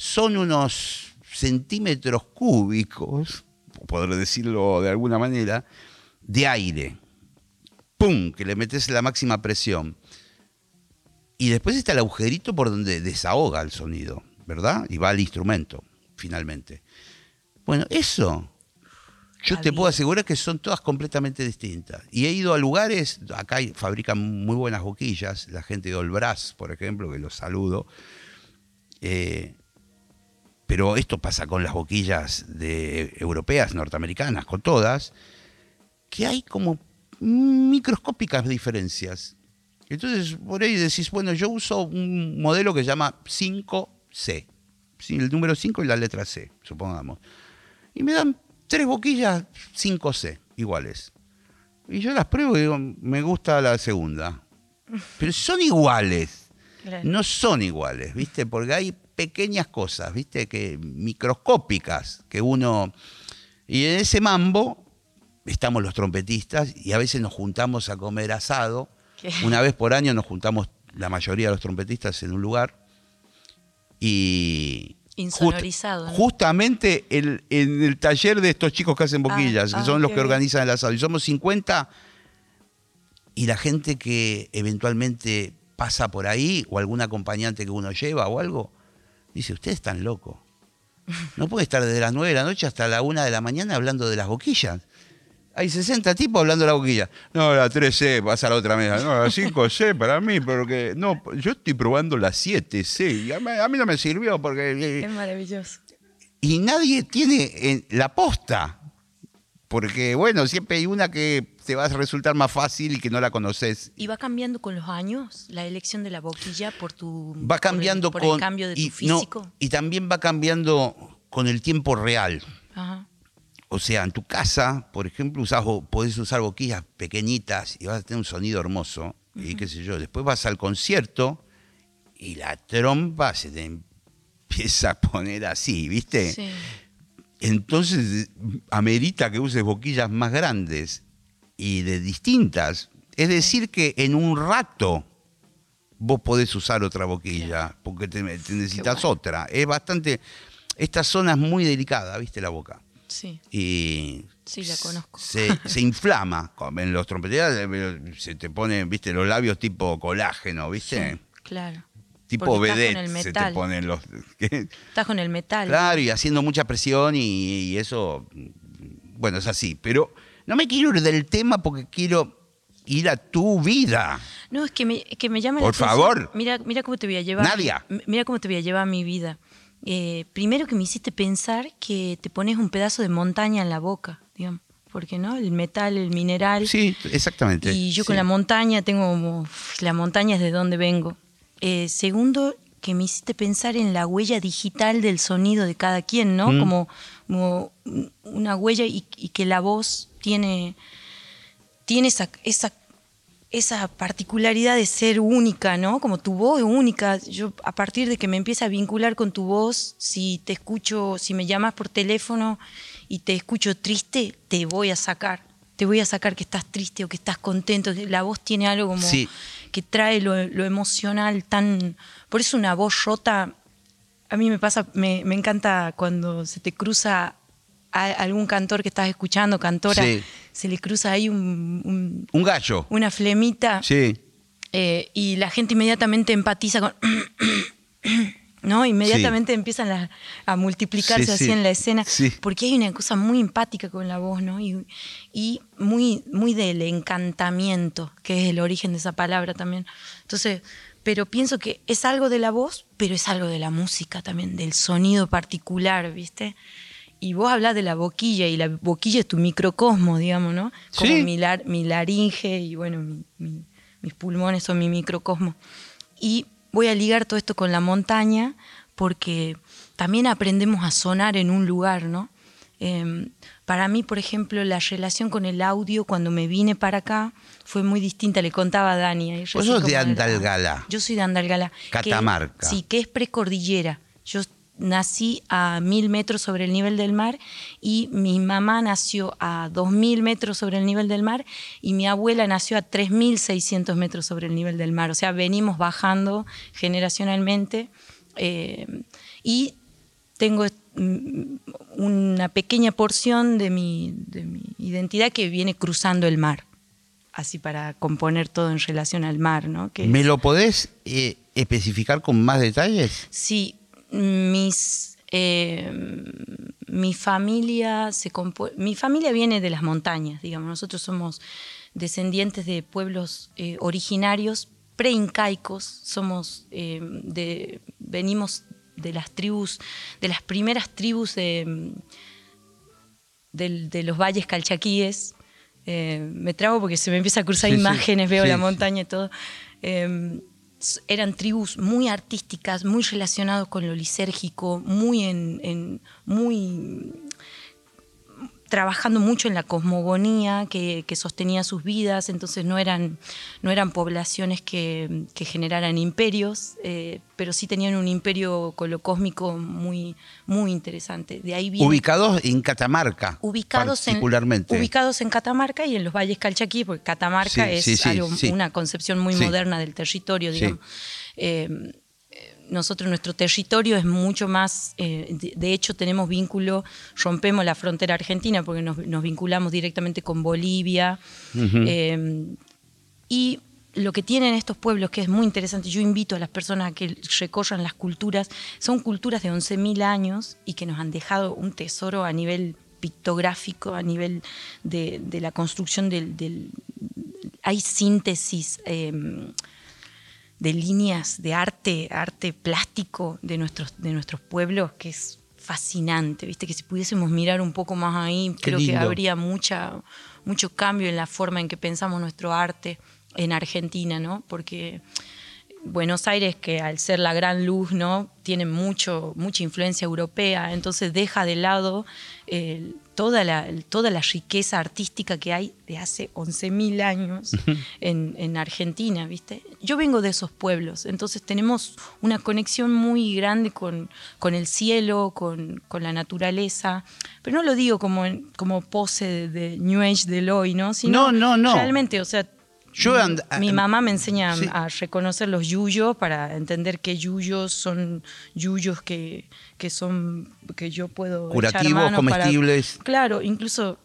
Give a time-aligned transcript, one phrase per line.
[0.00, 3.44] son unos centímetros cúbicos,
[3.86, 5.66] por decirlo de alguna manera,
[6.22, 6.96] de aire.
[7.98, 8.32] ¡Pum!
[8.32, 9.98] Que le metes la máxima presión.
[11.36, 14.86] Y después está el agujerito por donde desahoga el sonido, ¿verdad?
[14.88, 15.84] Y va al instrumento,
[16.16, 16.80] finalmente.
[17.66, 18.49] Bueno, eso.
[19.42, 22.02] Yo te puedo asegurar que son todas completamente distintas.
[22.10, 26.72] Y he ido a lugares, acá fabrican muy buenas boquillas, la gente de Olbras, por
[26.72, 27.86] ejemplo, que los saludo.
[29.00, 29.54] Eh,
[30.66, 35.12] pero esto pasa con las boquillas de, europeas, norteamericanas, con todas,
[36.08, 36.78] que hay como
[37.18, 39.36] microscópicas diferencias.
[39.88, 44.46] Entonces, por ahí decís, bueno, yo uso un modelo que se llama 5C,
[44.98, 47.18] sí, el número 5 y la letra C, supongamos.
[47.92, 48.36] Y me dan
[48.70, 49.44] tres boquillas
[49.76, 51.12] 5C iguales.
[51.88, 54.40] Y yo las pruebo y digo, me gusta la segunda.
[55.18, 56.46] Pero son iguales
[56.82, 57.02] Claro.
[57.04, 58.46] no son iguales, ¿viste?
[58.46, 60.48] Porque hay pequeñas cosas, ¿viste?
[60.48, 62.94] Que microscópicas que uno
[63.66, 64.86] y en ese mambo
[65.44, 68.88] estamos los trompetistas y a veces nos juntamos a comer asado.
[69.20, 69.30] ¿Qué?
[69.44, 72.82] Una vez por año nos juntamos la mayoría de los trompetistas en un lugar
[73.98, 74.59] y
[75.20, 76.12] Insonorizado, ¿no?
[76.12, 80.10] justamente el- en el taller de estos chicos que hacen boquillas, ah, que son los
[80.10, 80.26] que bien.
[80.26, 81.88] organizan el asado y somos 50
[83.34, 88.38] y la gente que eventualmente pasa por ahí, o algún acompañante que uno lleva o
[88.40, 88.72] algo,
[89.34, 90.36] dice, ustedes están locos.
[91.36, 93.74] No puede estar desde las 9 de la noche hasta la 1 de la mañana
[93.76, 94.80] hablando de las boquillas.
[95.54, 97.10] Hay 60 tipos hablando de la boquilla.
[97.34, 98.98] No, la 3C, pasa a la otra mesa.
[99.02, 103.50] No, la 5C para mí, porque no, yo estoy probando la 7C y a mí,
[103.50, 105.00] a mí no me sirvió porque...
[105.04, 105.80] Es maravilloso.
[106.40, 108.76] Y nadie tiene eh, la posta.
[109.68, 113.20] Porque, bueno, siempre hay una que te va a resultar más fácil y que no
[113.20, 113.92] la conoces.
[113.94, 117.60] ¿Y va cambiando con los años la elección de la boquilla por tu Va por
[117.60, 118.34] cambiando el, por con.
[118.34, 119.52] el cambio de tu y, no, físico?
[119.60, 120.96] y también va cambiando
[121.28, 122.42] con el tiempo real.
[122.74, 123.06] Ajá.
[123.72, 128.02] O sea, en tu casa, por ejemplo, usás, podés usar boquillas pequeñitas y vas a
[128.02, 129.14] tener un sonido hermoso.
[129.36, 129.96] Y qué sé yo.
[129.96, 131.44] Después vas al concierto
[132.16, 136.32] y la trompa se te empieza a poner así, ¿viste?
[136.32, 136.50] Sí.
[137.38, 138.30] Entonces
[138.72, 141.04] amerita que uses boquillas más grandes
[141.56, 142.90] y de distintas.
[143.14, 145.04] Es decir, que en un rato
[145.96, 149.10] vos podés usar otra boquilla, porque te, te necesitas bueno.
[149.10, 149.44] otra.
[149.44, 150.20] Es bastante.
[150.76, 152.40] Esta zona es muy delicada, ¿viste?
[152.40, 152.82] La boca.
[153.10, 153.40] Sí.
[153.50, 154.24] Y.
[154.46, 155.18] Sí, la conozco.
[155.20, 156.52] Se, se inflama.
[156.76, 159.12] En los trompeteros eh, se te ponen, ¿viste?
[159.12, 161.12] Los labios tipo colágeno, ¿viste?
[161.14, 161.84] Sí, claro.
[162.26, 163.52] Tipo Porque estás con vedette el se te metal.
[163.52, 164.00] ponen los.
[164.38, 165.66] Estás con el metal.
[165.68, 167.20] Claro, y haciendo mucha presión y,
[167.72, 168.28] y eso,
[169.16, 169.74] bueno, es así.
[169.74, 170.14] Pero
[170.46, 172.38] no me quiero ir del tema porque quiero
[172.86, 174.20] ir a tu vida.
[174.50, 176.30] No, es que me, es que me llama la Por favor.
[176.34, 177.44] Mira, mira cómo te voy a llevar.
[177.44, 177.84] Nadia.
[178.06, 179.38] Mira cómo te voy a llevar mi vida.
[179.84, 183.78] Eh, primero que me hiciste pensar que te pones un pedazo de montaña en la
[183.78, 184.60] boca, digamos.
[184.92, 185.36] Porque, ¿no?
[185.36, 186.66] El metal, el mineral.
[186.66, 187.72] Sí, exactamente.
[187.72, 188.08] Y yo Sí.
[188.08, 189.46] con la montaña tengo
[189.80, 191.16] La montaña es de donde vengo.
[191.60, 196.36] Eh, segundo, que me hiciste pensar en la huella digital del sonido de cada quien,
[196.36, 196.50] ¿no?
[196.50, 196.58] Mm.
[196.58, 196.88] Como,
[197.26, 197.72] como
[198.24, 200.74] una huella y, y que la voz tiene,
[201.84, 202.72] tiene esa, esa,
[203.50, 205.98] esa particularidad de ser única, ¿no?
[206.00, 207.16] Como tu voz es única.
[207.18, 211.16] Yo, a partir de que me empieza a vincular con tu voz, si te escucho,
[211.18, 212.58] si me llamas por teléfono
[213.08, 215.42] y te escucho triste, te voy a sacar.
[215.74, 217.92] Te voy a sacar que estás triste o que estás contento.
[218.06, 219.28] La voz tiene algo como Sí.
[219.72, 221.96] que trae lo, lo emocional tan.
[222.28, 223.54] Por eso una voz rota.
[224.28, 227.34] A mí me pasa, me, me encanta cuando se te cruza
[227.92, 230.22] a algún cantor que estás escuchando, cantora, Sí.
[230.60, 232.86] Se le cruza ahí un- un, Un gallo.
[232.90, 234.16] una flemita Sí.
[234.72, 236.94] eh, y la gente inmediatamente empatiza con...
[238.62, 238.84] ¿No?
[238.84, 240.10] Inmediatamente empiezan las-
[240.44, 241.50] a multiplicarse Sí, así sí.
[241.50, 242.30] en la escena, Sí.
[242.42, 244.60] porque hay una cosa muy empática con la voz, ¿no?
[244.60, 244.84] Y,
[245.32, 249.86] y muy, muy del encantamiento, que es el origen de esa palabra también.
[250.22, 250.60] Entonces,
[251.02, 254.56] pero pienso que es algo de la voz, pero es algo de la música también,
[254.56, 256.54] del sonido particular, ¿viste?
[257.20, 260.72] Y vos hablas de la boquilla, y la boquilla es tu microcosmo, digamos, ¿no?
[260.96, 261.22] Como Sí.
[261.22, 263.64] mi, lar- mi laringe y bueno, mi- mi-
[264.00, 265.54] mis pulmones son mi microcosmo.
[266.18, 268.54] Y voy a ligar todo esto con la montaña
[268.94, 269.56] porque
[269.96, 272.30] también aprendemos a sonar en un lugar, ¿no?
[272.82, 273.28] Eh,
[273.66, 277.34] para mí, por ejemplo, la relación con el audio cuando me vine para acá
[277.66, 278.40] fue muy distinta.
[278.40, 279.32] Le contaba a Dani.
[279.32, 279.98] ahí Vos sos de.
[279.98, 280.86] Andalgalá.
[280.88, 281.70] Yo soy de Andalgalá.
[281.84, 282.66] que- Catamarca.
[282.66, 284.00] sí, que es precordillera.
[284.24, 284.40] Yo
[284.80, 287.38] nací a mil metros sobre el nivel del mar
[287.80, 291.44] y mi mamá nació a dos mil metros sobre el nivel del mar
[291.80, 295.10] y mi abuela nació a tres mil seiscientos metros sobre el nivel del mar.
[295.10, 297.88] O sea, venimos bajando generacionalmente
[298.36, 298.86] eh,
[299.42, 299.74] y
[300.36, 300.64] tengo
[300.96, 301.56] mm,
[301.98, 306.64] una pequeña porción de mi, de mi identidad que viene cruzando el mar,
[307.32, 309.92] así para componer todo en relación al mar, ¿no?
[309.92, 313.26] Que- ¿Me lo podés eh, especificar con más detalles?
[313.30, 313.74] Sí,
[314.12, 315.90] mis, eh,
[316.86, 318.30] mi familia se
[318.76, 320.68] mi familia viene de las montañas, digamos.
[320.68, 321.40] Nosotros somos
[321.94, 325.84] descendientes de pueblos eh, originarios preincaicos.
[325.84, 328.64] Somos eh, de, venimos
[328.96, 329.78] de las tribus,
[330.20, 331.92] de las primeras tribus de,
[333.52, 335.34] del- de los valles calchaquíes.
[335.86, 339.02] Me trago porque se me empieza a cruzar Sí, sí, imágenes, veo sí, la montaña
[339.02, 339.30] y todo.
[341.08, 347.12] Eran tribus muy artísticas, muy relacionados con lo lisérgico, muy en, en- muy
[348.70, 353.18] trabajando mucho en la cosmogonía que, que sostenía sus vidas, entonces no eran,
[353.60, 360.16] no eran poblaciones que, que generaran imperios, eh, pero sí tenían un imperio colocósmico muy,
[360.46, 361.40] muy interesante.
[361.42, 363.38] De ahí viene Ubicados en Catamarca.
[363.42, 364.78] ubicados en, particularmente.
[364.78, 368.34] ubicados en Catamarca y en los valles calchaquí, porque Catamarca Sí, es sí, sí, algo-
[368.34, 368.48] sí.
[368.50, 370.78] una concepción muy moderna del territorio, digamos.
[371.36, 371.68] Eh,
[372.70, 376.84] nosotros, nuestro territorio es mucho más, eh, de, de hecho tenemos vínculo,
[377.16, 381.18] rompemos la frontera argentina porque nos, nos vinculamos directamente con Bolivia.
[381.54, 382.46] Eh,
[383.28, 383.60] y
[383.94, 386.94] lo que tienen estos pueblos, que es muy interesante, yo invito a las personas a
[386.94, 391.72] que recorran las culturas, son culturas de 11.000 años y que nos han dejado un
[391.72, 394.42] tesoro a nivel pictográfico, a nivel
[394.84, 396.36] de, de la construcción del...
[396.36, 396.70] del-
[397.62, 399.12] hay síntesis eh,
[400.60, 406.66] de líneas de arte, arte plástico de nuestros, de nuestros pueblos, que es fascinante, ¿viste?
[406.66, 410.00] Que si pudiésemos mirar un poco más ahí, Qué creo que habría mucha,
[410.44, 412.98] mucho cambio en la forma en que pensamos nuestro arte
[413.36, 414.42] en Argentina, ¿no?
[414.48, 415.00] Porque
[415.82, 418.30] Buenos Aires, que al ser la gran luz, ¿no?
[418.42, 422.04] Tiene mucho, mucha influencia europea, entonces deja de lado
[422.46, 427.52] eh, toda, la, toda la riqueza artística que hay de hace 11.000 años
[428.00, 429.62] en, en Argentina, ¿viste?
[429.80, 435.32] Yo vengo de esos pueblos, entonces tenemos una conexión muy grande con, con el cielo,
[435.34, 437.04] con, con la naturaleza,
[437.42, 438.24] pero no lo digo como,
[438.56, 440.92] como pose de, de New Age del hoy, ¿no?
[440.92, 441.74] Sino No, no, no.
[441.74, 442.46] Realmente, o sea,
[442.92, 444.66] Yo mi- and- mamá me enseña Sí.
[444.72, 448.22] a reconocer los yuyos para entender que yuyos son
[448.54, 449.48] yuyos que,
[449.78, 452.98] que son que yo puedo echar Curativos, mano para- comestibles.
[453.04, 453.98] claro, incluso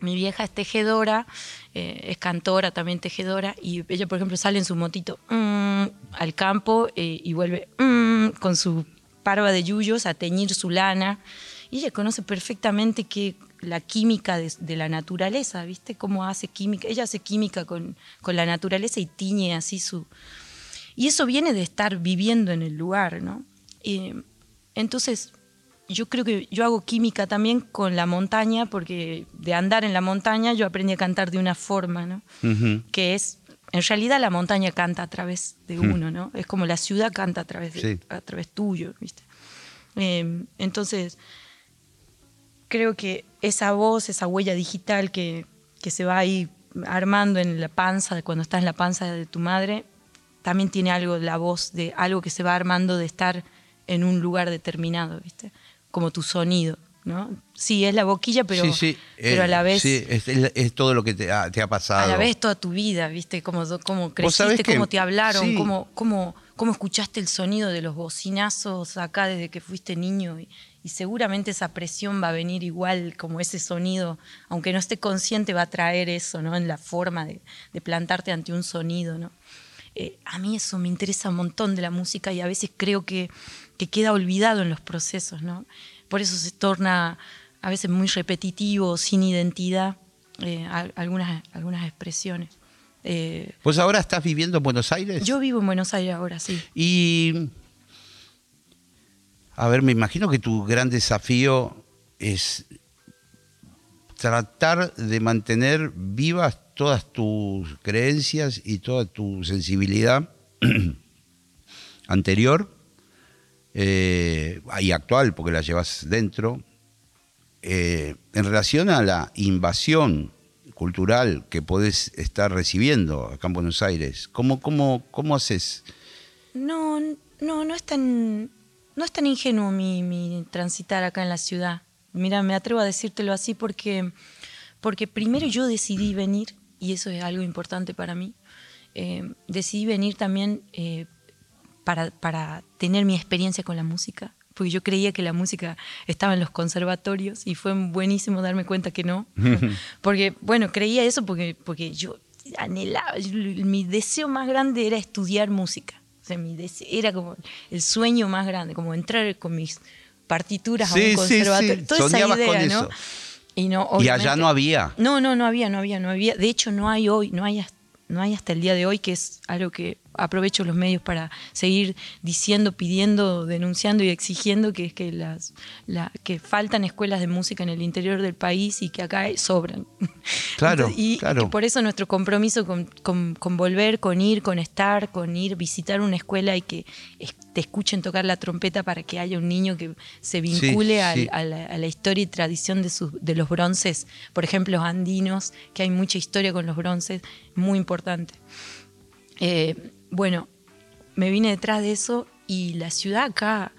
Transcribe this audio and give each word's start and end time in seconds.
mi 0.00 0.14
vieja 0.14 0.44
es 0.44 0.50
tejedora, 0.50 1.26
eh, 1.74 2.00
es 2.04 2.16
cantora, 2.18 2.70
también 2.70 3.00
tejedora, 3.00 3.54
y 3.62 3.82
ella, 3.88 4.06
por 4.06 4.16
ejemplo, 4.16 4.36
sale 4.36 4.58
en 4.58 4.64
su 4.64 4.76
motito 4.76 5.18
mm, 5.28 5.84
al 6.12 6.34
campo 6.34 6.88
eh, 6.96 7.20
y 7.22 7.32
vuelve 7.34 7.68
mm, 7.78 8.28
con 8.40 8.56
su 8.56 8.84
parva 9.22 9.52
de 9.52 9.62
yuyos 9.64 10.06
a 10.06 10.14
teñir 10.14 10.54
su 10.54 10.70
lana. 10.70 11.18
Y 11.70 11.78
ella 11.78 11.90
conoce 11.90 12.22
perfectamente 12.22 13.04
que 13.04 13.34
la 13.60 13.80
química 13.80 14.38
de, 14.38 14.76
la 14.76 14.88
naturaleza, 14.88 15.64
¿viste? 15.64 15.94
Cómo 15.94 16.24
hace 16.24 16.48
química. 16.48 16.88
Ella 16.88 17.04
hace 17.04 17.18
química 17.18 17.64
con, 17.64 17.96
con, 18.22 18.36
la 18.36 18.46
naturaleza 18.46 19.00
y 19.00 19.06
tiñe 19.06 19.54
así 19.54 19.78
su... 19.78 20.06
Y 20.94 21.08
eso 21.08 21.26
viene 21.26 21.52
de 21.52 21.62
estar 21.62 21.98
viviendo 21.98 22.52
en 22.52 22.62
el 22.62 22.76
lugar, 22.76 23.22
¿no? 23.22 23.44
entonces, 24.74 25.32
yo 25.88 26.08
creo 26.08 26.24
que 26.24 26.48
yo 26.50 26.64
hago 26.64 26.84
química 26.84 27.26
también 27.26 27.60
con 27.60 27.94
la 27.94 28.06
montaña, 28.06 28.66
porque 28.66 29.26
de 29.32 29.54
andar 29.54 29.84
en 29.84 29.92
la 29.92 30.00
montaña 30.00 30.52
yo 30.52 30.66
aprendí 30.66 30.94
a 30.94 30.96
cantar 30.96 31.30
de 31.30 31.38
una 31.38 31.54
forma, 31.54 32.06
¿no? 32.06 32.22
Que 32.90 33.14
es, 33.14 33.38
en 33.72 33.82
realidad 33.82 34.20
la 34.20 34.30
montaña 34.30 34.72
canta 34.72 35.02
a 35.04 35.06
través 35.06 35.56
de 35.68 35.78
hmm. 35.78 35.92
uno, 35.92 36.10
¿no? 36.10 36.30
Es 36.34 36.46
como 36.46 36.66
la 36.66 36.76
ciudad 36.76 37.12
canta 37.12 37.42
a 37.42 37.44
través, 37.44 37.74
de, 37.74 38.00
a 38.08 38.20
través 38.20 38.48
tuyo, 38.48 38.94
¿viste? 39.00 39.22
Em, 39.94 40.46
entonces, 40.58 41.18
creo 42.68 42.94
que 42.94 43.24
esa 43.42 43.72
voz, 43.72 44.08
esa 44.08 44.26
huella 44.26 44.54
digital 44.54 45.10
que, 45.10 45.46
que 45.80 45.90
se 45.90 46.04
va 46.04 46.18
ahí 46.18 46.48
armando 46.86 47.38
en 47.38 47.60
la 47.60 47.68
panza, 47.68 48.20
cuando 48.22 48.42
estás 48.42 48.58
en 48.58 48.64
la 48.64 48.72
panza 48.72 49.10
de 49.10 49.26
tu 49.26 49.38
madre, 49.38 49.84
también 50.42 50.70
tiene 50.70 50.90
algo, 50.90 51.18
la 51.18 51.36
voz 51.38 51.72
de 51.72 51.92
algo 51.96 52.20
que 52.20 52.30
se 52.30 52.42
va 52.42 52.54
armando 52.54 52.98
de 52.98 53.06
estar 53.06 53.44
en 53.86 54.04
un 54.04 54.20
lugar 54.20 54.50
determinado, 54.50 55.20
¿viste? 55.20 55.52
Como 55.90 56.10
tu 56.10 56.22
sonido, 56.22 56.78
¿no? 57.04 57.30
Sí, 57.54 57.84
es 57.84 57.94
la 57.94 58.04
boquilla, 58.04 58.44
pero, 58.44 58.64
pero 59.16 59.42
a 59.42 59.46
la 59.46 59.62
vez... 59.62 59.82
Sí, 59.82 60.04
es, 60.08 60.74
todo 60.74 60.92
lo 60.94 61.02
que 61.02 61.14
te 61.14 61.32
ha, 61.32 61.50
pasado. 61.68 62.04
A 62.04 62.06
la 62.06 62.16
vez 62.16 62.38
toda 62.38 62.54
tu 62.54 62.70
vida, 62.70 63.08
¿viste? 63.08 63.42
Cómo, 63.42 63.64
cómo 63.84 64.12
creciste, 64.12 64.64
cómo 64.64 64.86
te 64.86 64.98
hablaron, 64.98 65.54
cómo, 65.54 65.88
cómo, 65.94 66.34
cómo 66.56 66.72
escuchaste 66.72 67.20
el 67.20 67.28
sonido 67.28 67.70
de 67.70 67.82
los 67.82 67.94
bocinazos 67.94 68.96
acá 68.96 69.26
desde 69.26 69.48
que 69.48 69.60
fuiste 69.60 69.96
niño. 69.96 70.38
Y, 70.38 70.48
seguramente 70.88 71.50
esa 71.50 71.72
presión 71.72 72.22
va 72.22 72.28
a 72.28 72.32
venir 72.32 72.62
igual 72.62 73.16
como 73.16 73.40
ese 73.40 73.58
sonido, 73.58 74.18
aunque 74.48 74.72
no 74.72 74.78
esté 74.78 74.98
consciente, 74.98 75.54
va 75.54 75.62
a 75.62 75.70
traer 75.70 76.08
eso, 76.08 76.42
¿no? 76.42 76.56
En 76.56 76.68
la 76.68 76.78
forma 76.78 77.24
de, 77.24 77.40
plantarte 77.82 78.32
ante 78.32 78.52
un 78.52 78.62
sonido, 78.62 79.18
¿no? 79.18 79.30
Eh, 79.94 80.18
a 80.24 80.38
mí 80.38 80.56
eso 80.56 80.78
me 80.78 80.88
interesa 80.88 81.30
un 81.30 81.36
montón 81.36 81.74
de 81.74 81.82
la 81.82 81.90
música 81.90 82.32
y 82.32 82.40
a 82.40 82.46
veces 82.46 82.70
creo 82.76 83.04
que, 83.04 83.30
que 83.78 83.86
queda 83.86 84.12
olvidado 84.12 84.62
en 84.62 84.70
los 84.70 84.80
procesos, 84.80 85.42
¿no? 85.42 85.64
Por 86.08 86.20
eso 86.20 86.36
se 86.36 86.50
torna 86.50 87.18
a 87.62 87.70
veces 87.70 87.90
muy 87.90 88.06
repetitivo, 88.06 88.96
sin 88.96 89.22
identidad, 89.22 89.96
eh, 90.40 90.66
algunas, 90.94 91.42
algunas 91.52 91.86
expresiones. 91.86 92.50
Eh, 93.02 93.52
pues 93.62 93.78
ahora 93.78 94.00
estás 94.00 94.22
viviendo 94.22 94.58
en 94.58 94.62
Buenos 94.62 94.92
Aires. 94.92 95.24
Yo 95.24 95.38
vivo 95.38 95.60
en 95.60 95.66
Buenos 95.66 95.94
Aires 95.94 96.14
ahora, 96.14 96.38
sí. 96.38 96.60
Y, 96.74 97.48
a 99.56 99.68
ver, 99.68 99.82
me 99.82 99.92
imagino 99.92 100.28
que 100.28 100.38
tu 100.38 100.64
gran 100.64 100.90
desafío 100.90 101.84
es 102.18 102.66
tratar 104.18 104.94
de 104.94 105.20
mantener 105.20 105.92
vivas 105.94 106.58
todas 106.74 107.10
tus 107.12 107.78
creencias 107.82 108.60
y 108.64 108.78
toda 108.78 109.06
tu 109.06 109.44
sensibilidad 109.44 110.30
anterior 112.06 112.70
eh, 113.72 114.60
y 114.80 114.90
actual, 114.92 115.34
porque 115.34 115.52
la 115.52 115.62
llevas 115.62 116.06
dentro, 116.08 116.62
eh, 117.62 118.14
en 118.34 118.44
relación 118.44 118.90
a 118.90 119.02
la 119.02 119.32
invasión 119.34 120.32
cultural 120.74 121.46
que 121.48 121.62
podés 121.62 122.12
estar 122.16 122.52
recibiendo 122.52 123.24
acá 123.24 123.46
en 123.48 123.54
Buenos 123.54 123.80
Aires? 123.80 124.28
¿Cómo, 124.28 124.60
cómo, 124.60 125.02
cómo 125.10 125.34
haces? 125.34 125.82
No, 126.52 127.00
no, 127.40 127.64
no 127.64 127.74
es 127.74 127.82
tan, 127.82 128.50
no 128.96 129.04
es 129.04 129.12
tan 129.12 129.26
ingenuo 129.26 129.70
mi, 129.70 130.44
transitar 130.50 131.04
acá 131.04 131.22
en 131.22 131.28
la 131.28 131.38
ciudad. 131.38 131.82
Mira, 132.12 132.42
me 132.42 132.54
atrevo 132.54 132.80
a 132.80 132.84
decírtelo 132.84 133.32
así 133.32 133.54
porque, 133.54 134.10
porque 134.80 135.06
primero 135.06 135.46
yo 135.46 135.66
decidí 135.66 136.14
venir, 136.14 136.56
y 136.78 136.94
eso 136.94 137.10
es 137.10 137.22
algo 137.22 137.42
importante 137.42 137.92
para 137.94 138.14
mí, 138.14 138.34
eh, 138.94 139.34
decidí 139.46 139.84
venir 139.84 140.16
también 140.16 140.62
eh, 140.72 141.04
para, 141.84 142.10
para 142.10 142.64
tener 142.78 143.04
mi 143.04 143.14
experiencia 143.14 143.62
con 143.62 143.76
la 143.76 143.84
música, 143.84 144.34
porque 144.54 144.70
yo 144.70 144.82
creía 144.82 145.12
que 145.12 145.22
la 145.22 145.34
música 145.34 145.76
estaba 146.06 146.32
en 146.32 146.40
los 146.40 146.48
conservatorios 146.48 147.46
y 147.46 147.54
fue 147.54 147.74
buenísimo 147.74 148.40
darme 148.40 148.64
cuenta 148.64 148.90
que 148.90 149.04
no. 149.04 149.26
porque, 150.00 150.34
bueno, 150.40 150.72
creía 150.72 151.04
eso 151.04 151.26
porque, 151.26 151.54
porque 151.62 151.92
yo 151.92 152.18
anhelaba, 152.56 153.12
mi 153.30 153.84
deseo 153.84 154.28
más 154.28 154.48
grande 154.48 154.86
era 154.86 154.96
estudiar 154.96 155.50
música. 155.50 156.00
Sea, 156.26 156.38
mi 156.38 156.56
era 156.90 157.12
como 157.12 157.36
el 157.70 157.80
sueño 157.80 158.26
más 158.26 158.48
grande, 158.48 158.74
como 158.74 158.94
entrar 158.94 159.36
con 159.36 159.54
mis 159.54 159.78
partituras 160.26 160.90
a 160.90 160.94
un 160.96 161.14
conservatorio. 161.14 161.86
Toda 161.86 162.06
esa 162.08 162.18
idea, 162.34 162.66
¿no? 162.66 162.88
Y, 163.54 163.68
no, 163.68 163.88
y 164.00 164.08
allá 164.08 164.34
no 164.34 164.48
había. 164.48 164.92
No, 164.96 165.20
no, 165.20 165.36
no 165.36 165.46
había, 165.46 165.70
no 165.70 165.78
había, 165.78 166.00
no 166.00 166.10
había. 166.10 166.34
De 166.34 166.48
hecho, 166.48 166.72
no 166.72 166.90
hay 166.90 167.08
hoy, 167.08 167.30
no 167.30 167.44
hay, 167.44 167.64
no 168.08 168.20
hay 168.20 168.34
hasta 168.34 168.52
el 168.52 168.60
día 168.60 168.74
de 168.74 168.86
hoy, 168.86 168.98
que 168.98 169.12
es 169.12 169.40
algo 169.46 169.70
que 169.70 169.98
aprovecho 170.18 170.64
los 170.64 170.76
medios 170.76 171.02
para 171.02 171.30
seguir 171.52 171.96
diciendo, 172.22 172.72
pidiendo, 172.72 173.46
denunciando 173.46 174.04
y 174.04 174.08
exigiendo 174.08 174.72
que, 174.72 174.92
que, 174.92 175.12
las, 175.12 175.54
que 176.22 176.38
faltan 176.38 176.84
escuelas 176.84 177.20
de 177.20 177.26
música 177.26 177.62
en 177.62 177.68
el 177.68 177.82
interior 177.82 178.22
del 178.22 178.34
país 178.34 178.82
y 178.82 178.90
que 178.90 179.02
acá 179.02 179.26
sobran. 179.36 179.86
Claro, 180.56 180.90
y, 180.96 181.18
claro. 181.18 181.50
por 181.50 181.64
eso 181.64 181.82
nuestro 181.82 182.08
compromiso 182.08 182.66
con, 182.66 182.86
con, 182.86 183.56
volver, 183.56 184.00
con 184.00 184.20
ir, 184.20 184.42
con 184.42 184.58
estar, 184.58 185.10
con 185.12 185.36
ir, 185.36 185.54
visitar 185.56 186.00
una 186.00 186.16
escuela 186.16 186.56
y 186.56 186.62
que 186.62 186.86
te 187.52 187.60
escuchen 187.60 188.02
tocar 188.02 188.24
la 188.24 188.36
trompeta 188.36 188.82
para 188.82 189.02
que 189.02 189.18
haya 189.18 189.38
un 189.38 189.48
niño 189.48 189.76
que 189.76 189.94
se 190.20 190.40
vincule 190.40 191.02
a, 191.02 191.14
la, 191.44 191.86
historia 191.86 192.22
y 192.22 192.26
tradición 192.26 192.82
de, 192.82 192.90
sus, 192.90 193.12
de 193.20 193.34
los 193.34 193.48
bronces, 193.48 194.06
por 194.32 194.44
ejemplo, 194.44 194.80
andinos, 194.80 195.52
que 195.74 195.82
hay 195.82 195.90
mucha 195.90 196.18
historia 196.18 196.52
con 196.52 196.66
los 196.66 196.76
bronces, 196.76 197.22
muy 197.54 197.78
importante. 197.78 198.34
Eh, 199.40 199.92
bueno, 200.10 200.48
me 201.14 201.30
vine 201.30 201.50
detrás 201.50 201.82
de 201.82 201.92
eso 201.92 202.26
y 202.46 202.74
la 202.74 202.90
ciudad 202.90 203.24
acá, 203.24 203.72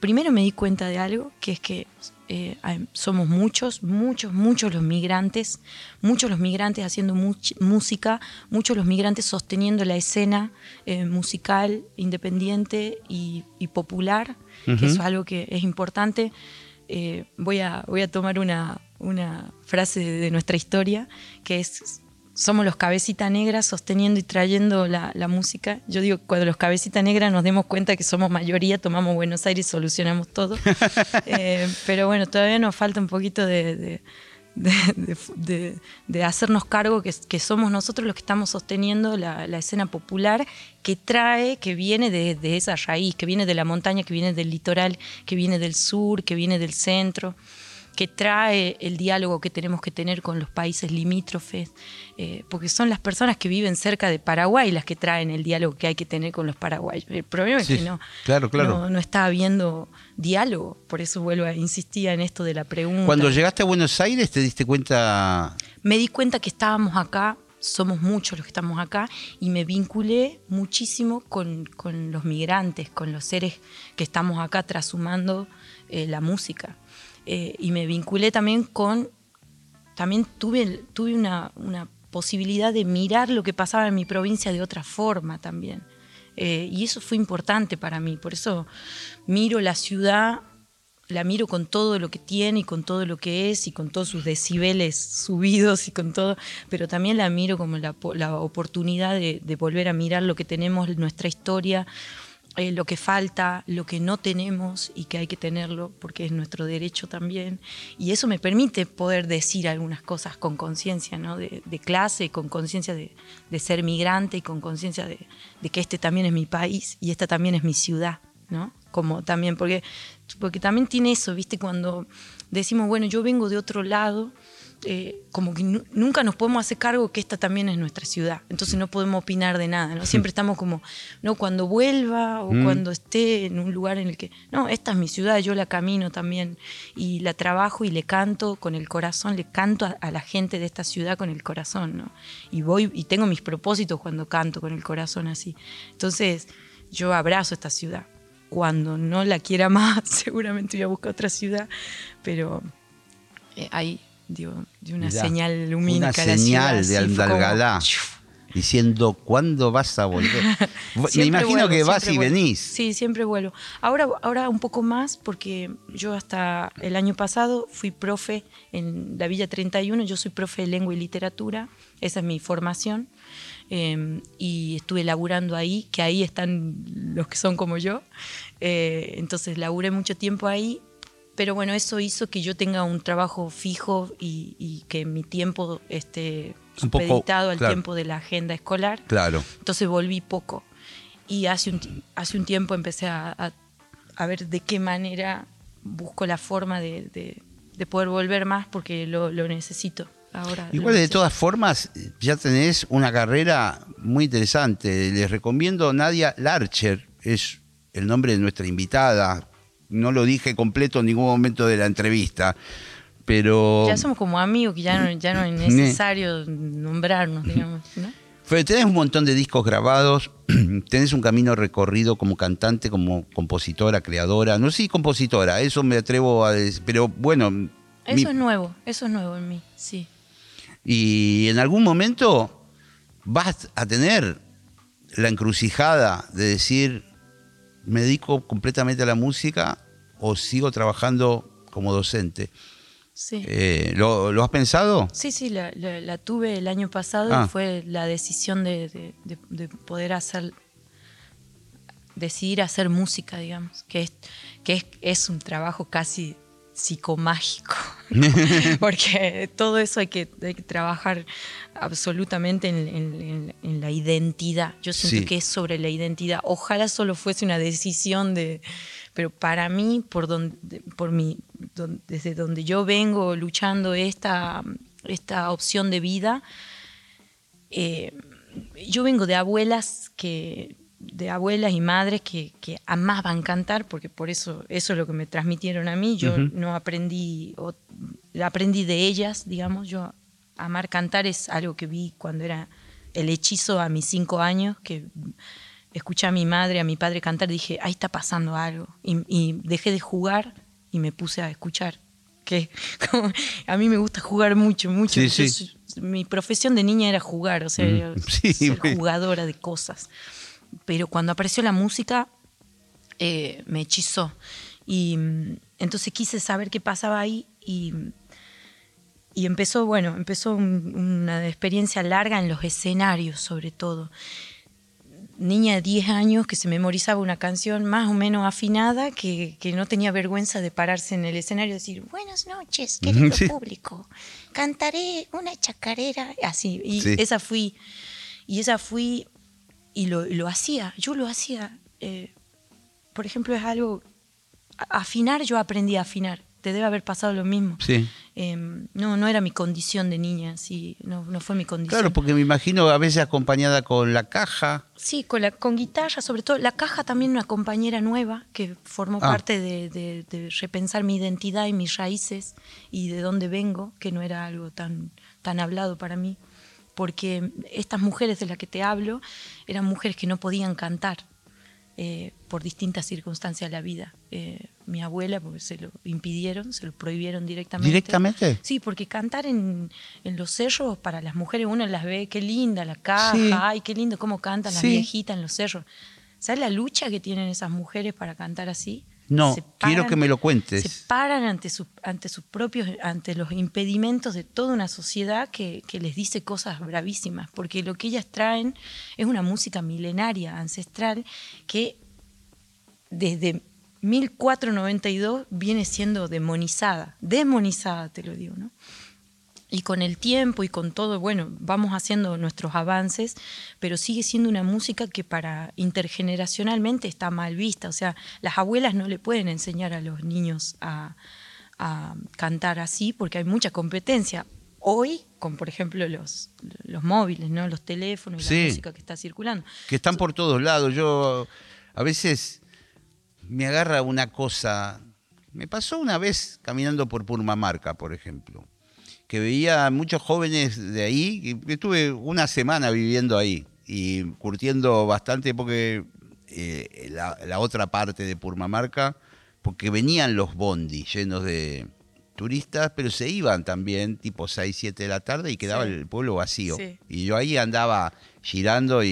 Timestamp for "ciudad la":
89.74-91.24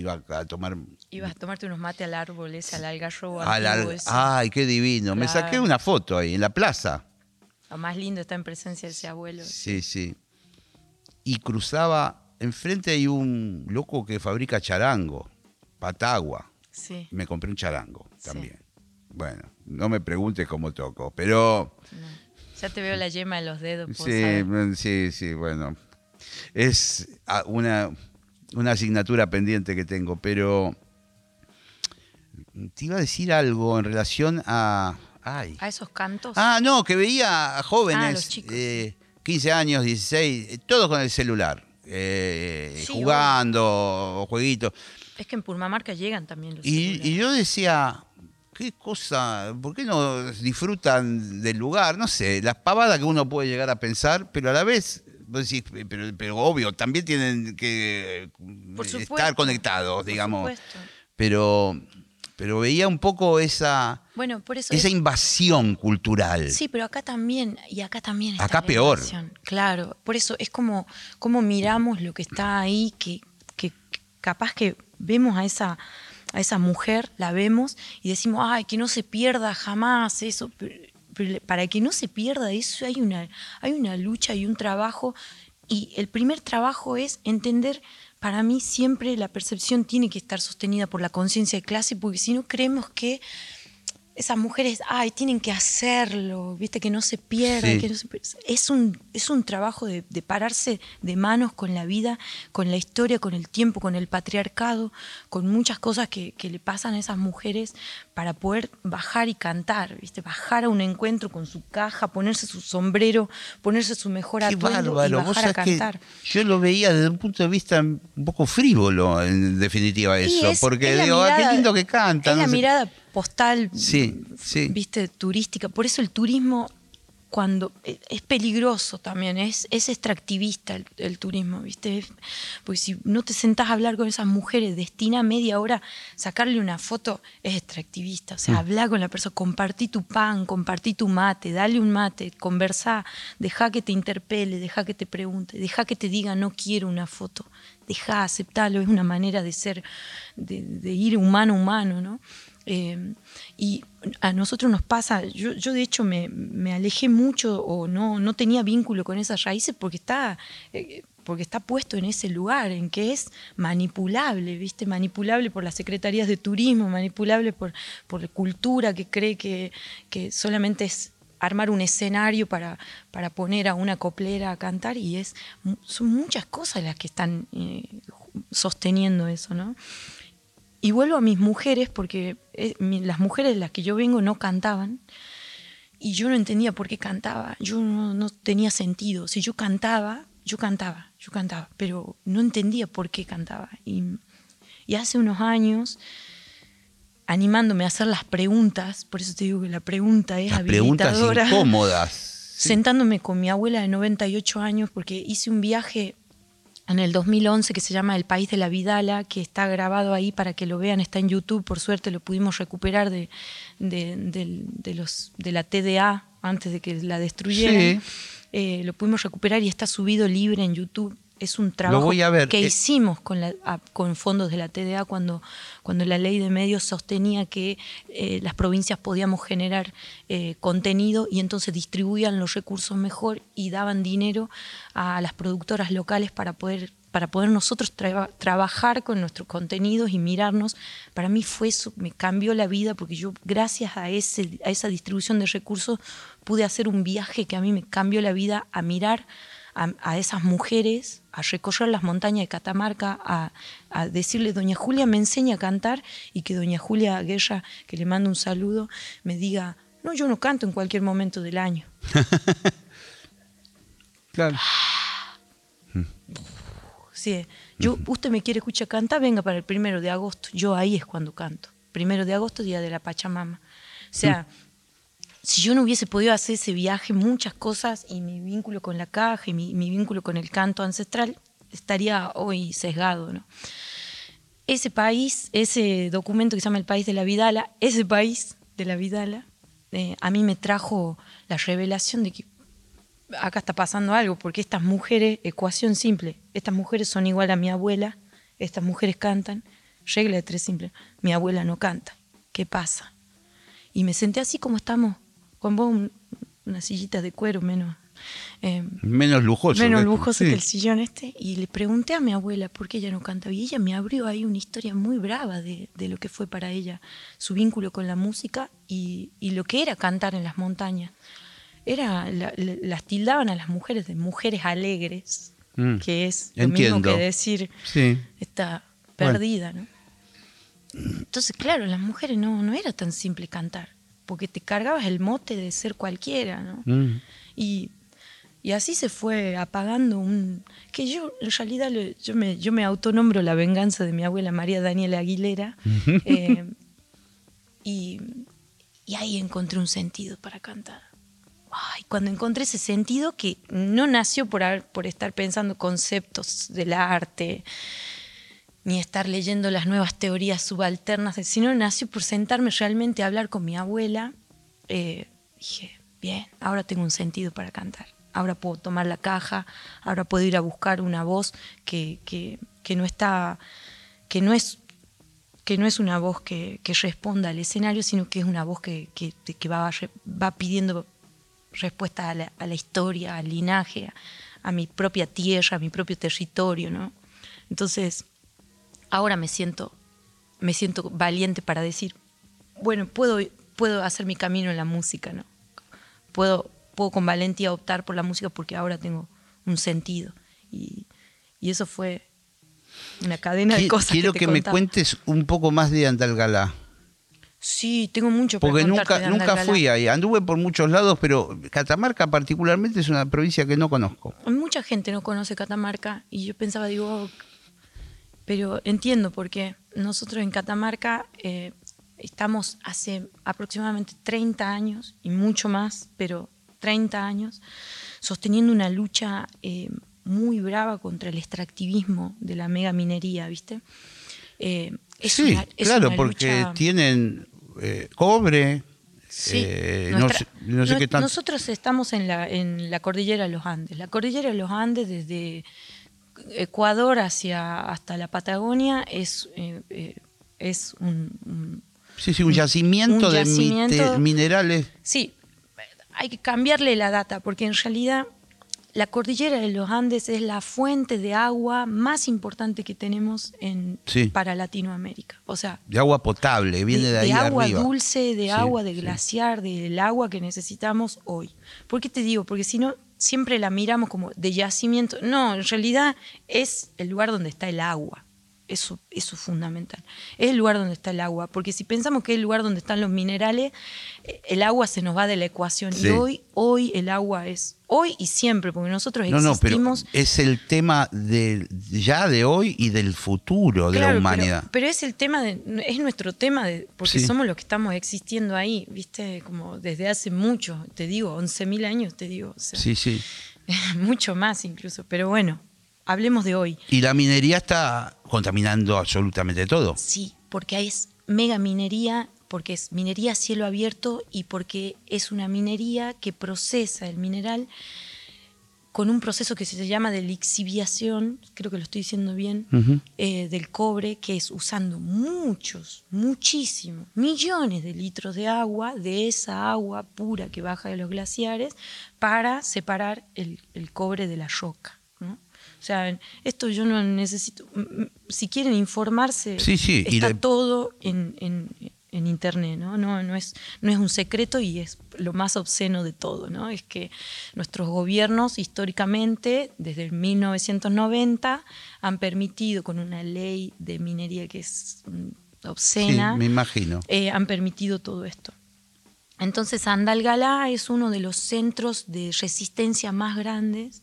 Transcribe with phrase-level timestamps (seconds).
[0.00, 0.76] iba a tomar
[1.12, 3.40] Ibas a tomarte unos mates al árbol, ese, al algarrobo.
[3.40, 4.10] al antiguo al- ese.
[4.12, 5.14] Ay, qué divino.
[5.14, 7.04] Me saqué una foto ahí en la plaza.
[7.70, 9.44] Lo más lindo está en presencia de ese abuelo.
[9.44, 10.16] Sí, sí.
[11.24, 15.30] Y cruzaba, enfrente hay un loco que fabrica charango,
[15.78, 16.50] patagua.
[16.72, 17.06] Sí.
[17.12, 18.24] Me compré un charango Sí.
[18.30, 18.58] también.
[19.12, 21.76] Bueno, no me preguntes cómo toco, pero
[22.60, 23.96] Ya te veo la yema de los dedos.
[23.96, 24.44] sí, saber.
[24.44, 25.76] mm, sí, sí, bueno.
[26.54, 27.90] Es ah, una,
[28.54, 30.76] una asignatura pendiente que tengo, pero
[32.74, 34.98] te iba a decir algo en relación a...
[35.22, 35.56] Ay.
[35.60, 36.32] A esos cantos.
[36.36, 40.88] Ah, no, que veía a jóvenes, Ah, los chicos, eh, 15 años, 16, eh, todos
[40.88, 44.72] con el celular, eh, Sí, jugando, jueguitos.
[45.18, 48.02] Es que en Purmamarca llegan también los Y, y yo decía,
[48.54, 51.98] qué cosa, ¿por qué no disfrutan del lugar?
[51.98, 55.48] No sé, las pavadas que uno puede llegar a pensar, pero a la vez, vos
[55.48, 58.30] decís, pero, pero obvio, también tienen que
[58.74, 60.40] Por estar conectados, por digamos.
[60.50, 60.78] supuesto.
[61.16, 61.78] Pero,
[62.40, 64.72] pero veía un poco esa, Bueno, por eso.
[64.72, 66.50] esa es- invasión cultural.
[66.50, 68.96] Sí, pero acá también, y acá también está Acá la peor.
[68.98, 69.32] invasión.
[69.44, 70.86] Claro, por eso es como,
[71.18, 73.20] como miramos lo que está ahí, que,
[73.56, 73.72] que
[74.22, 75.78] capaz que vemos a esa,
[76.32, 80.50] a esa mujer, la vemos y decimos, ay, que no se pierda jamás eso.
[80.56, 80.74] Pero,
[81.12, 83.28] pero para que no se pierda eso hay una,
[83.60, 85.14] hay una lucha y un trabajo.
[85.68, 87.82] Y el primer trabajo es entender,
[88.20, 92.18] para mí siempre la percepción tiene que estar sostenida por la conciencia de clase, porque
[92.18, 93.20] si no creemos que
[94.20, 97.68] esas mujeres, ay, tienen que hacerlo, viste, que no se pierda.
[97.68, 97.78] Sí.
[97.78, 98.06] que no se
[98.46, 102.18] es, un, es un trabajo de, de pararse de manos con la vida,
[102.52, 104.92] con la historia, con el tiempo, con el patriarcado,
[105.28, 107.74] con muchas cosas que, que le pasan a esas mujeres
[108.14, 112.60] para poder bajar y cantar, viste, bajar a un encuentro con su caja, ponerse su
[112.60, 113.30] sombrero,
[113.62, 116.00] ponerse su mejor atuendo y bajar a cantar.
[116.24, 120.48] yo lo veía desde un punto de vista un poco frívolo, en definitiva, eso.
[120.50, 122.30] es- porque es digo, ah, qué lindo que canta.
[122.32, 122.54] Es no la sé.
[122.56, 124.68] mirada postal, Sí, sí.
[124.68, 125.68] viste, turística.
[125.68, 126.68] Por eso el turismo,
[127.28, 132.04] cuando e, es peligroso también, es, es extractivista el, el turismo, viste.
[132.64, 135.80] Porque si no te sentás a hablar con esas mujeres, destina media hora
[136.16, 138.34] sacarle una foto, es extractivista.
[138.34, 138.58] O sea, Mm.
[138.58, 143.04] habla con la persona, compartí tu pan, compartí tu mate, dale un mate, conversá,
[143.38, 147.06] deja que te interpele, deja que te pregunte, deja que te diga no quiero una
[147.06, 147.46] foto,
[147.86, 149.84] deja, aceptarlo, es una manera de ser,
[150.34, 152.18] de, de ir humano a humano, ¿no?
[152.72, 153.14] Eh,
[153.56, 153.84] y
[154.20, 158.34] a nosotros nos pasa, yo, yo de hecho me, me alejé mucho o no, no
[158.34, 160.38] tenía vínculo con esas raíces porque está,
[160.72, 164.86] eh, porque está puesto en ese lugar, en que es manipulable, ¿viste?
[164.86, 167.72] Manipulable por las secretarías de turismo, manipulable por,
[168.06, 169.72] por cultura que cree que,
[170.08, 171.10] que solamente es
[171.40, 172.78] armar un escenario para,
[173.10, 175.34] para poner a una coplera a cantar y es
[175.82, 177.82] son muchas cosas las que están eh,
[178.52, 179.74] sosteniendo eso, ¿no?
[180.80, 184.22] Y vuelvo a mis mujeres, porque eh, mi- las mujeres de las que yo vengo
[184.22, 185.00] no cantaban,
[185.98, 189.28] y yo no entendía por qué cantaba, yo no, no tenía sentido.
[189.28, 193.68] Si yo cantaba, yo cantaba, yo cantaba, pero no entendía por qué cantaba.
[193.84, 194.02] Y,
[194.86, 195.98] y hace unos años,
[197.26, 201.08] animándome a hacer las preguntas, por eso te digo que la pregunta es Las preguntas
[201.08, 202.12] habilitadora incómodas.
[202.12, 202.68] Sí.
[202.70, 206.16] sentándome con mi abuela de 98 años, porque hice un viaje
[206.90, 210.32] en el 2011 que se llama El País de la Vidala, que está grabado ahí
[210.32, 213.28] para que lo vean, está en YouTube, por suerte lo pudimos recuperar de,
[213.78, 218.00] de, los, de la TDA antes de que la destruyeran.
[218.00, 218.10] Sí.
[218.52, 221.16] Eh, lo pudimos recuperar y está subido libre en YouTube.
[221.40, 222.48] Es un trabajo voy a ver.
[222.48, 225.42] que Eh, hicimos con, la- a- con fondos de la TDA cuando,
[225.82, 227.78] cuando la ley de medios sostenía que
[228.08, 229.92] eh, las provincias podíamos generar
[230.28, 234.50] eh, contenido y entonces distribuían los recursos mejor y daban dinero
[234.94, 237.92] a las productoras locales para poder para poder nosotros
[238.38, 240.76] trabajar con nuestros contenidos y mirarnos,
[241.12, 244.86] para mí fue eso, me cambió la vida porque yo gracias a, ese, a esa
[244.86, 245.98] distribución de recursos
[246.44, 249.26] pude hacer un viaje que a mí me cambió la vida a mirar
[249.74, 253.52] a, esas mujeres, a recorrer las montañas de Catamarca, a,
[253.90, 256.02] a, decirle, doña Julia me enseña a cantar
[256.32, 258.88] y que doña Julia Guerra, que le mando un saludo,
[259.22, 261.84] me diga, no, yo no canto en cualquier momento del año.
[264.32, 264.56] claro.
[267.12, 267.46] Sí,
[267.78, 270.48] yo, usted me quiere escuchar cantar, venga para el primero de agosto.
[270.54, 271.68] Yo ahí es cuando canto.
[271.92, 273.60] Primero de agosto, día de la Pachamama.
[273.60, 274.46] O sea,
[275.42, 279.06] si yo no hubiese podido hacer ese viaje, muchas cosas y mi vínculo con la
[279.06, 281.38] caja y mi, vínculo con el canto ancestral
[281.70, 283.32] estaría hoy sesgado.
[283.32, 283.44] ¿no?
[284.66, 288.84] Ese país, ese documento que se llama El País de la Vidala, ese país de
[288.84, 289.46] la Vidala,
[289.92, 291.18] eh, a mí me trajo
[291.48, 292.44] la revelación de que
[293.38, 297.70] acá está pasando algo, porque estas mujeres, ecuación simple, estas mujeres son igual a mi
[297.70, 298.18] abuela,
[298.58, 299.64] estas mujeres cantan,
[300.04, 302.16] regla de tres simple, mi abuela no canta,
[302.52, 303.14] ¿qué pasa?
[303.92, 305.16] Y me senté así como estamos,
[305.60, 306.10] con vos,
[306.66, 307.96] una sillita de cuero menos...
[308.60, 309.82] Eh, menos lujoso.
[309.82, 311.32] Menos lujoso que el sillón este.
[311.38, 313.50] Y le pregunté a mi abuela por qué ella no canta.
[313.50, 317.00] Y ella me abrió ahí una historia muy brava de, lo que fue para ella
[317.38, 321.12] su vínculo con la música y, y lo que era cantar en las montañas
[321.86, 325.98] era las tildaban a las mujeres de mujeres alegres, mm.
[325.98, 327.70] que es lo mismo que decir
[328.38, 328.84] está
[329.16, 329.86] perdida, ¿no?
[330.92, 333.90] Entonces, claro, las mujeres no, no era tan simple cantar,
[334.30, 336.82] porque te cargabas el mote de ser cualquiera, ¿no?
[336.86, 337.20] Mm.
[337.56, 337.90] Y,
[338.72, 340.62] así se fue apagando un...
[340.92, 341.90] que yo en realidad
[342.22, 345.76] yo me, yo me autonombro la venganza de mi abuela María Daniela Aguilera,
[346.24, 346.64] eh,
[347.82, 348.20] y,
[349.04, 351.10] y ahí encontré un sentido para cantar
[352.08, 357.64] cuando encontré ese sentido que no nació por, por estar pensando conceptos del arte,
[358.84, 363.64] ni estar leyendo las nuevas teorías subalternas, sino nació por sentarme realmente a hablar con
[363.64, 364.32] mi abuela.
[364.88, 365.28] Eh,
[365.58, 368.06] dije, bien, ahora tengo un sentido para cantar.
[368.32, 369.66] Ahora puedo tomar la caja,
[370.02, 371.52] ahora puedo ir a buscar una voz
[371.84, 372.58] que,
[372.96, 373.58] no está,
[374.28, 374.78] que no es
[375.64, 379.08] que no es una voz que, responda al escenario, sino que es una voz que,
[379.70, 379.90] va,
[380.26, 381.06] va pidiendo
[381.72, 384.12] respuesta a la, historia, al linaje,
[384.62, 387.12] a, mi propia tierra, a mi propio territorio, ¿no?
[387.68, 388.24] Entonces,
[389.10, 389.92] ahora me siento,
[390.60, 392.14] me siento valiente para decir,
[392.82, 393.38] bueno, puedo,
[393.76, 395.44] puedo hacer mi camino en la música, ¿no?
[396.32, 399.28] Puedo, puedo con valentía optar por la música porque ahora tengo
[399.66, 400.32] un sentido.
[400.70, 401.06] Y,
[401.60, 402.26] eso fue
[403.22, 404.12] una cadena de cosas.
[404.12, 406.72] Quiero que, me cuentes un poco más de Andalgalá.
[407.58, 410.08] Sí, tengo mucho para Porque nunca, nunca fui ahí.
[410.08, 414.34] Anduve por muchos lados, pero Catamarca particularmente es una provincia que no conozco.
[414.46, 417.28] Mucha gente no conoce Catamarca y yo pensaba, digo,
[418.50, 421.70] pero entiendo porque nosotros en Catamarca eh,
[422.18, 427.62] estamos hace aproximadamente 30 años y mucho más, pero 30 años,
[428.18, 429.88] sosteniendo una lucha eh,
[430.24, 433.82] muy brava contra el extractivismo de la mega minería, ¿viste?
[434.58, 437.46] Eh, sí, claro, porque tienen
[437.80, 438.82] eh, cobre.
[439.52, 441.20] Eh, no, sé, qué tanto.
[441.20, 443.96] Nosotros estamos en la, en la cordillera de los Andes.
[443.96, 445.64] La cordillera de los Andes, desde
[446.50, 450.16] Ecuador hacia hasta la Patagonia, es, eh,
[450.58, 451.82] es un,
[452.16, 454.90] Sí, sí, un yacimiento, de, de minerales.
[455.02, 455.32] Sí,
[456.12, 458.26] hay que cambiarle la data, porque en realidad
[458.92, 463.98] la cordillera de los Andes es la fuente de agua más importante que tenemos en,
[464.32, 465.40] para Latinoamérica.
[465.46, 467.80] O sea, de agua potable, viene de, ahí de agua arriba.
[467.80, 471.50] dulce, de agua de glaciar, del agua que necesitamos hoy.
[471.86, 472.44] ¿Por qué te digo?
[472.44, 475.18] Porque si no, siempre la miramos como de yacimiento.
[475.22, 476.16] No, en realidad
[476.48, 478.24] es el lugar donde está el agua.
[478.70, 480.02] Eso, eso es fundamental.
[480.38, 482.78] Es el lugar donde está el agua, porque si pensamos que es el lugar donde
[482.78, 483.72] están los minerales,
[484.22, 485.92] eh, el agua se nos va de la ecuación.
[486.00, 490.04] Y hoy, hoy el agua es, hoy y siempre, porque nosotros existimos.
[490.04, 494.64] No, pero es el tema de, ya de hoy y del futuro de la humanidad.
[494.70, 498.54] Pero, es el tema, de, es nuestro tema, de, porque somos los que estamos existiendo
[498.54, 499.42] ahí, ¿viste?
[499.44, 502.54] Como desde hace mucho, te digo, 11.000 años, te digo.
[502.56, 503.20] sí, sí.
[503.96, 505.60] mucho más incluso, pero bueno,
[506.12, 506.78] hablemos de hoy.
[506.88, 509.94] Y la minería está contaminando absolutamente todo.
[509.96, 515.48] Sí, porque es mega minería, porque es minería a cielo abierto y porque es una
[515.48, 517.68] minería que procesa el mineral
[518.92, 522.66] con un proceso que se llama de lixiviación, creo que lo estoy diciendo bien,
[523.18, 529.70] eh, del cobre, que es usando muchos, muchísimos, millones de litros de agua, de esa
[529.70, 531.76] agua pura que baja de los glaciares,
[532.18, 534.99] para separar el, el cobre de la roca.
[535.80, 537.66] O sea, esto yo no necesito.
[538.28, 541.70] Si quieren informarse, Sí, sí, y está todo en, en-
[542.12, 542.98] en internet, ¿no?
[542.98, 546.68] No, no, es, no es un secreto y es lo más obsceno de todo, ¿no?
[546.68, 547.10] Es que
[547.54, 551.64] nuestros gobiernos históricamente, desde el 1990,
[552.00, 555.28] han permitido con una ley de minería que es mm,
[555.62, 557.00] Sí, obscena, me imagino.
[557.08, 558.52] eh, han permitido todo esto.
[559.38, 564.02] Entonces Andalgalá es uno de los centros de resistencia más grandes.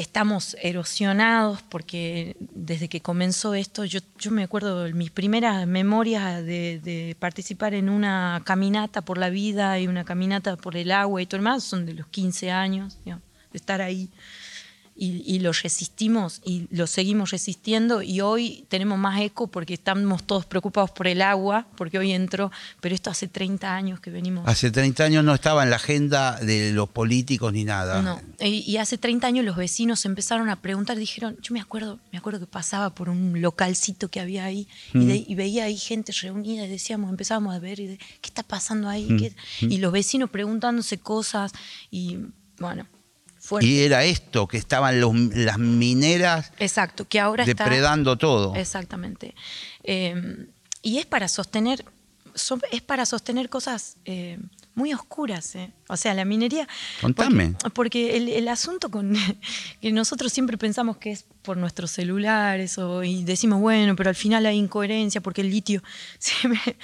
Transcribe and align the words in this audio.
Estamos 0.00 0.56
erosionados 0.62 1.60
porque 1.60 2.34
desde 2.40 2.88
que 2.88 3.02
comenzó 3.02 3.52
esto, 3.52 3.84
yo, 3.84 4.00
yo 4.18 4.30
me 4.30 4.42
acuerdo 4.42 4.88
mis 4.94 5.10
primeras 5.10 5.66
memorias 5.66 6.42
de, 6.42 7.14
participar 7.18 7.74
en 7.74 7.90
una 7.90 8.40
caminata 8.46 9.02
por 9.02 9.18
la 9.18 9.28
vida 9.28 9.78
y 9.78 9.88
una 9.88 10.06
caminata 10.06 10.56
por 10.56 10.78
el 10.78 10.90
agua 10.90 11.20
y 11.20 11.26
todo 11.26 11.42
lo 11.42 11.44
demás, 11.44 11.64
son 11.64 11.84
de 11.84 11.92
los 11.92 12.06
15 12.06 12.50
años, 12.50 12.96
de 13.04 13.18
estar 13.52 13.82
ahí 13.82 14.08
y, 15.02 15.22
y 15.24 15.38
lo 15.38 15.50
resistimos 15.52 16.42
y 16.44 16.68
lo 16.70 16.86
seguimos 16.86 17.30
resistiendo 17.30 18.02
y 18.02 18.20
hoy 18.20 18.66
tenemos 18.68 18.98
más 18.98 19.18
eco 19.22 19.46
porque 19.46 19.72
estamos 19.74 20.24
todos 20.24 20.44
preocupados 20.44 20.90
por 20.90 21.06
el 21.06 21.22
agua, 21.22 21.66
porque 21.76 21.98
hoy 21.98 22.12
entró, 22.12 22.52
pero 22.82 22.94
esto 22.94 23.08
hace 23.08 23.26
30 23.26 23.74
años 23.74 23.98
que 24.00 24.10
venimos. 24.10 24.46
Hace 24.46 24.70
30 24.70 25.02
años 25.04 25.24
no 25.24 25.32
estaba 25.34 25.62
en 25.62 25.70
la 25.70 25.76
agenda 25.76 26.38
de 26.40 26.72
los 26.72 26.90
políticos 26.90 27.50
ni 27.52 27.64
nada. 27.64 28.02
No, 28.02 28.20
y, 28.40 28.58
y 28.70 28.76
hace 28.76 28.98
30 28.98 29.26
años 29.26 29.44
los 29.46 29.56
vecinos 29.56 30.04
empezaron 30.04 30.50
a 30.50 30.60
preguntar, 30.60 30.98
dijeron, 30.98 31.38
yo 31.40 31.54
me 31.54 31.60
acuerdo, 31.62 31.98
me 32.12 32.18
acuerdo 32.18 32.38
que 32.38 32.46
pasaba 32.46 32.94
por 32.94 33.08
un 33.08 33.40
localcito 33.40 34.08
que 34.10 34.20
había 34.20 34.44
ahí 34.44 34.68
y, 34.92 35.06
de- 35.06 35.24
y 35.26 35.34
veía 35.34 35.64
ahí 35.64 35.78
gente 35.78 36.12
reunida 36.12 36.66
y 36.66 36.68
decíamos, 36.68 37.08
empezábamos 37.10 37.54
a 37.54 37.58
ver, 37.58 37.80
y 37.80 37.86
de, 37.86 37.96
¿qué 37.96 38.28
está 38.28 38.42
pasando 38.42 38.88
ahí? 38.90 39.08
¿Qué-?" 39.18 39.34
Y 39.62 39.78
los 39.78 39.92
vecinos 39.92 40.28
preguntándose 40.28 40.98
cosas 40.98 41.52
y 41.90 42.18
bueno, 42.58 42.86
fuerte. 43.50 43.66
Y 43.68 43.80
era 43.80 44.04
esto, 44.04 44.46
que 44.48 44.56
estaban 44.56 45.00
los- 45.00 45.14
las 45.34 45.58
mineras 45.58 46.52
Exacto, 46.58 47.06
que 47.06 47.20
ahora 47.20 47.44
está... 47.44 47.64
depredando 47.64 48.16
todo. 48.16 48.54
Exactamente. 48.56 49.34
Eh, 49.84 50.46
y 50.82 50.98
es 50.98 51.06
para 51.06 51.28
sostener, 51.28 51.84
es 52.70 52.80
para 52.82 53.04
sostener 53.06 53.48
cosas 53.50 53.96
eh, 54.04 54.38
muy 54.74 54.92
oscuras. 54.94 55.54
eh. 55.56 55.72
O 55.88 55.96
sea, 55.96 56.14
la 56.14 56.24
minería. 56.24 56.68
Contame. 57.00 57.52
Porque, 57.52 57.70
porque 57.74 58.16
el, 58.16 58.28
el 58.28 58.48
asunto 58.48 58.90
con 58.90 59.14
que 59.80 59.92
nosotros 59.92 60.32
siempre 60.32 60.56
pensamos 60.56 60.96
que 60.98 61.10
es 61.10 61.24
por 61.42 61.56
nuestros 61.56 61.90
celulares 61.90 62.76
o, 62.78 63.02
y 63.02 63.24
decimos, 63.24 63.60
bueno, 63.60 63.96
pero 63.96 64.10
al 64.10 64.14
final 64.14 64.44
hay 64.46 64.56
incoherencia 64.58 65.20
porque 65.20 65.40
el 65.40 65.50
litio. 65.50 65.82
siempre- 66.18 66.76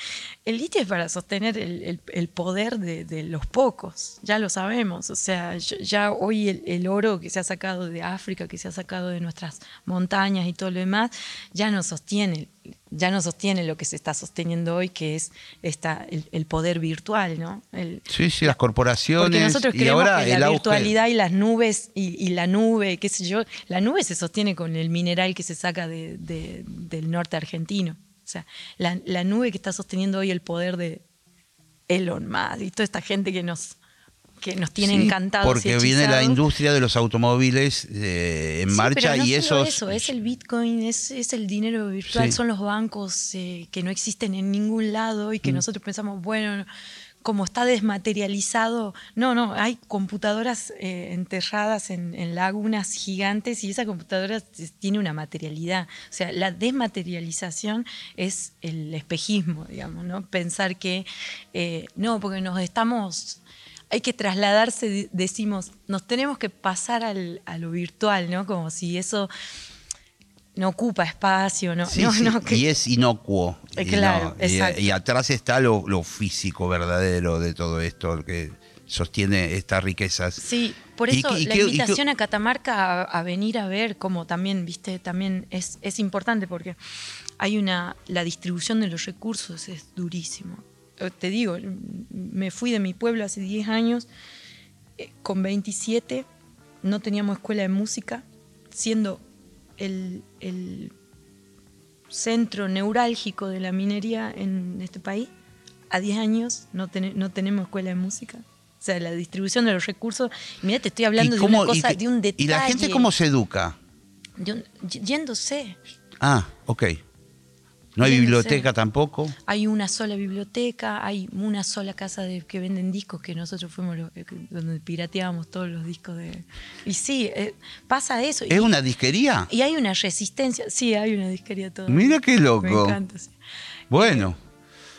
el 0.45 0.59
litio 0.59 0.80
es 0.80 0.89
para 0.89 1.09
sostener 1.09 1.57
el, 1.59 1.82
el- 1.82 2.01
el 2.12 2.28
poder 2.28 2.78
de, 2.78 3.05
de 3.05 3.22
los 3.22 3.47
pocos, 3.47 4.18
ya 4.22 4.39
lo 4.39 4.49
sabemos. 4.49 5.11
O 5.11 5.16
sea, 5.16 5.57
ya- 5.59 6.11
hoy 6.12 6.49
el, 6.49 6.62
el 6.66 6.89
oro 6.89 7.20
que 7.20 7.30
se 7.30 7.39
ha 7.41 7.45
sacado 7.45 7.89
de 7.89 8.03
África, 8.03 8.49
que 8.49 8.59
se 8.59 8.68
ha 8.68 8.72
sacado 8.72 9.09
de 9.09 9.20
nuestras 9.20 9.61
montañas 9.84 10.47
y 10.47 10.53
todo 10.53 10.70
lo 10.70 10.80
demás, 10.80 11.11
ya 11.53 11.70
no 11.70 11.82
sostiene, 11.82 12.49
ya 12.91 13.11
no 13.11 13.20
sostiene 13.20 13.64
lo 13.64 13.76
que 13.76 13.84
se 13.84 13.97
está 13.97 14.14
sosteniendo 14.14 14.76
hoy, 14.76 14.89
que 14.89 15.16
es 15.16 15.32
esta, 15.62 16.07
el, 16.09 16.24
el 16.30 16.47
poder 16.47 16.78
virtual, 16.78 17.39
¿no? 17.39 17.62
El- 17.72 18.01
Sí, 18.09 18.30
sí, 18.30 18.45
las 18.45 18.57
corporaciones. 18.57 19.24
porque 19.26 19.41
nosotros 19.41 19.74
y 19.74 19.78
creemos 19.78 20.03
ahora 20.03 20.24
que 20.24 20.39
la 20.39 20.47
auge- 20.49 20.53
virtualidad 20.53 21.07
y 21.09 21.14
las 21.14 21.32
nubes 21.32 21.91
y, 21.95 22.14
y 22.24 22.28
la 22.28 22.47
nube, 22.47 22.97
qué 22.99 23.09
sé 23.09 23.26
yo, 23.26 23.43
la 23.68 23.80
nube 23.80 24.05
se 24.05 24.14
sostiene 24.14 24.55
con 24.55 24.76
el 24.76 24.89
mineral 24.89 25.34
que 25.34 25.43
se 25.43 25.55
saca 25.57 25.89
de- 25.89 26.16
de- 26.18 26.62
del 26.66 27.11
norte 27.11 27.37
argentino. 27.37 27.97
O 28.24 28.28
sea, 28.28 28.47
la, 28.78 28.99
la 29.05 29.24
nube 29.24 29.51
que 29.51 29.59
está 29.59 29.72
sosteniendo 29.72 30.18
hoy 30.18 30.30
el 30.30 30.41
poder 30.41 30.76
de 30.76 31.03
Elon 31.89 32.28
Musk 32.28 32.61
y 32.62 32.70
toda 32.70 32.84
esta 32.84 33.01
gente 33.01 33.32
que 33.32 33.43
nos, 33.43 33.76
que 34.41 34.55
nos 34.57 34.70
tiene 34.72 34.95
Sí, 34.97 35.03
encantados. 35.03 35.47
Porque 35.47 35.78
viene 35.78 36.07
la 36.09 36.22
industria 36.22 36.72
de 36.72 36.80
los 36.80 36.97
automóviles 36.97 37.87
eh, 37.91 38.61
en 38.62 38.70
Sí, 38.70 38.76
marcha 38.76 39.11
pero 39.12 39.16
no 39.22 39.24
y 39.24 39.34
eso, 39.34 39.64
es 39.91 40.09
el 40.09 40.20
Bitcoin, 40.22 40.82
es, 40.82 41.11
es 41.11 41.32
el 41.32 41.47
dinero 41.47 41.89
virtual, 41.89 42.26
Sí. 42.26 42.32
son 42.32 42.49
los 42.49 42.61
bancos 42.61 43.34
eh, 43.34 43.66
que 43.70 43.82
no 43.82 43.91
existen 43.91 44.34
en 44.34 44.51
ningún 44.51 44.93
lado 44.93 45.32
y 45.32 45.41
que 45.41 45.53
Mm. 45.53 45.57
nosotros 45.57 45.82
pensamos, 45.84 46.22
bueno, 46.22 46.64
como 47.22 47.45
está 47.45 47.64
desmaterializado, 47.64 48.95
no, 49.16 49.34
no, 49.34 49.53
hay 49.55 49.78
computadoras 49.89 50.72
eh, 50.78 51.09
enterradas 51.12 51.91
en, 51.91 52.14
en 52.14 52.37
lagunas 52.37 52.93
gigantes 52.93 53.64
y 53.64 53.70
esa 53.70 53.84
computadora 53.84 54.41
tiene 54.78 55.01
una 55.01 55.12
materialidad. 55.12 55.89
O 56.09 56.12
sea, 56.12 56.30
la 56.30 56.53
desmaterialización 56.53 57.84
es 58.16 58.53
el 58.62 58.95
espejismo, 58.95 59.64
digamos, 59.64 60.05
¿no? 60.05 60.24
Pensar 60.26 60.76
que, 60.78 61.05
eh, 61.53 61.87
no, 61.97 62.20
porque 62.20 62.41
nos 62.41 62.61
estamos 62.61 63.41
hay 63.91 64.01
que 64.01 64.12
trasladarse, 64.12 64.89
de- 64.89 65.09
decimos, 65.12 65.72
nos 65.87 66.07
tenemos 66.07 66.39
que 66.39 66.51
pasar 66.51 67.05
al- 67.05 67.41
a 67.47 67.59
lo 67.59 67.70
virtual, 67.70 68.30
¿no? 68.30 68.47
Como 68.47 68.70
si 68.70 68.99
eso 68.99 69.28
no 70.57 70.68
ocupa 70.70 71.05
espacio, 71.05 71.76
¿no? 71.76 71.87
Sí, 71.87 72.03
no, 72.03 72.12
sí, 72.12 72.22
no, 72.22 72.41
que- 72.41 72.57
Y 72.57 72.66
es 72.66 72.87
inocuo. 72.87 73.59
Eh, 73.76 73.82
Y 73.82 73.87
claro, 73.87 74.34
no, 74.39 74.45
y- 74.45 74.55
exacto. 74.55 74.80
y, 74.80 74.91
atrás 74.91 75.30
está 75.30 75.61
lo, 75.61 75.84
lo 75.87 76.03
físico 76.03 76.66
verdadero 76.68 77.39
de 77.39 77.53
todo 77.55 77.80
esto, 77.80 78.24
que 78.24 78.53
sostiene 78.87 79.55
estas 79.55 79.84
riquezas. 79.84 80.34
Sí, 80.34 80.74
por 80.97 81.12
¿Y 81.12 81.18
eso 81.18 81.37
y 81.37 81.45
la 81.47 81.57
invitación 81.57 82.09
a 82.09 82.14
Catamarca 82.14 83.03
a, 83.03 83.03
a 83.03 83.22
venir 83.22 83.59
a 83.59 83.66
ver, 83.68 83.99
como 83.99 84.26
también, 84.26 84.64
viste, 84.64 84.99
también 84.99 85.47
es, 85.51 85.78
es 85.82 85.99
importante 85.99 86.47
porque 86.47 86.76
hay 87.39 87.59
una, 87.59 87.95
la 88.07 88.24
distribución 88.24 88.80
de 88.80 88.87
los 88.87 89.05
recursos 89.05 89.68
es 89.68 89.95
durísimo. 89.95 90.57
Eh, 90.99 91.11
Te 91.18 91.30
digo, 91.30 91.57
me 92.11 92.51
fui 92.51 92.70
de 92.72 92.78
mi 92.80 92.94
pueblo 92.94 93.24
hace 93.24 93.40
10 93.40 93.68
años, 93.68 94.09
eh, 94.99 95.11
con 95.22 95.42
27 95.42 96.24
no 96.82 97.01
teníamos 97.01 97.36
escuela 97.38 97.62
de 97.62 97.68
música, 97.68 98.22
siendo 98.70 99.20
el, 99.76 100.22
el 100.40 100.92
centro 102.09 102.68
neurálgico 102.68 103.49
de 103.49 103.61
la 103.61 103.72
minería 103.72 104.32
en 104.34 104.80
este 104.80 105.01
país, 105.01 105.28
a 105.90 106.01
10 106.01 106.18
años 106.18 106.68
no, 106.72 106.88
tene- 106.88 107.12
no 107.14 107.30
tenemos 107.30 107.64
escuela 107.64 107.90
de 107.90 107.97
música. 107.97 108.38
O 108.38 108.82
sea, 108.86 109.01
la 109.01 109.11
distribución 109.12 109.64
de 109.64 109.72
los 109.72 109.86
recursos. 109.86 110.30
Mira, 110.62 110.78
te 110.78 110.88
estoy 110.88 111.07
hablando 111.07 111.34
¿Y 111.34 111.38
de 111.40 111.44
una 111.44 111.59
cosa, 111.64 111.92
y 111.92 111.97
de 111.97 112.09
un 112.09 112.20
detalle. 112.20 112.44
¿Y 112.44 112.47
la 112.47 112.61
gente 112.61 112.90
cómo 112.90 113.11
se 113.11 113.26
educa? 113.26 113.76
un- 114.38 114.64
yéndose. 114.88 115.76
Ah, 116.20 116.47
ok. 116.66 116.84
No 117.97 118.05
hay 118.05 118.20
biblioteca 118.20 118.74
tampoco. 118.74 119.26
Hay 119.47 119.66
una 119.66 119.88
sola 119.88 120.16
biblioteca, 120.16 121.05
hay 121.05 121.28
una 121.32 121.64
sola 121.64 121.94
casa 121.94 122.22
de, 122.22 122.42
que 122.42 122.61
venden 122.61 122.92
discos, 122.92 123.22
que 123.22 123.34
nosotros 123.34 123.72
fuimos 123.72 123.97
los, 123.97 124.11
eh, 124.14 124.24
donde 124.51 124.78
pirateábamos 124.80 125.51
todos 125.51 125.68
los 125.68 125.84
discos 125.84 126.18
de... 126.18 126.44
Y 126.84 126.92
sí, 126.92 127.30
eh, 127.34 127.55
pasa 127.88 128.22
eso. 128.22 128.44
¿Es 128.44 128.55
y, 128.55 128.59
una 128.59 128.82
disquería? 128.82 129.49
y 129.51 129.62
hay 129.62 129.76
una 129.76 129.94
resistencia. 129.94 130.66
Sí, 130.68 130.94
hay 130.94 131.14
una 131.14 131.28
disquería 131.30 131.72
toda. 131.72 131.88
Mira 131.88 132.20
qué 132.20 132.38
loco. 132.38 132.62
Me 132.62 132.70
encanta, 132.70 133.18
sí. 133.18 133.30
Bueno, 133.88 134.36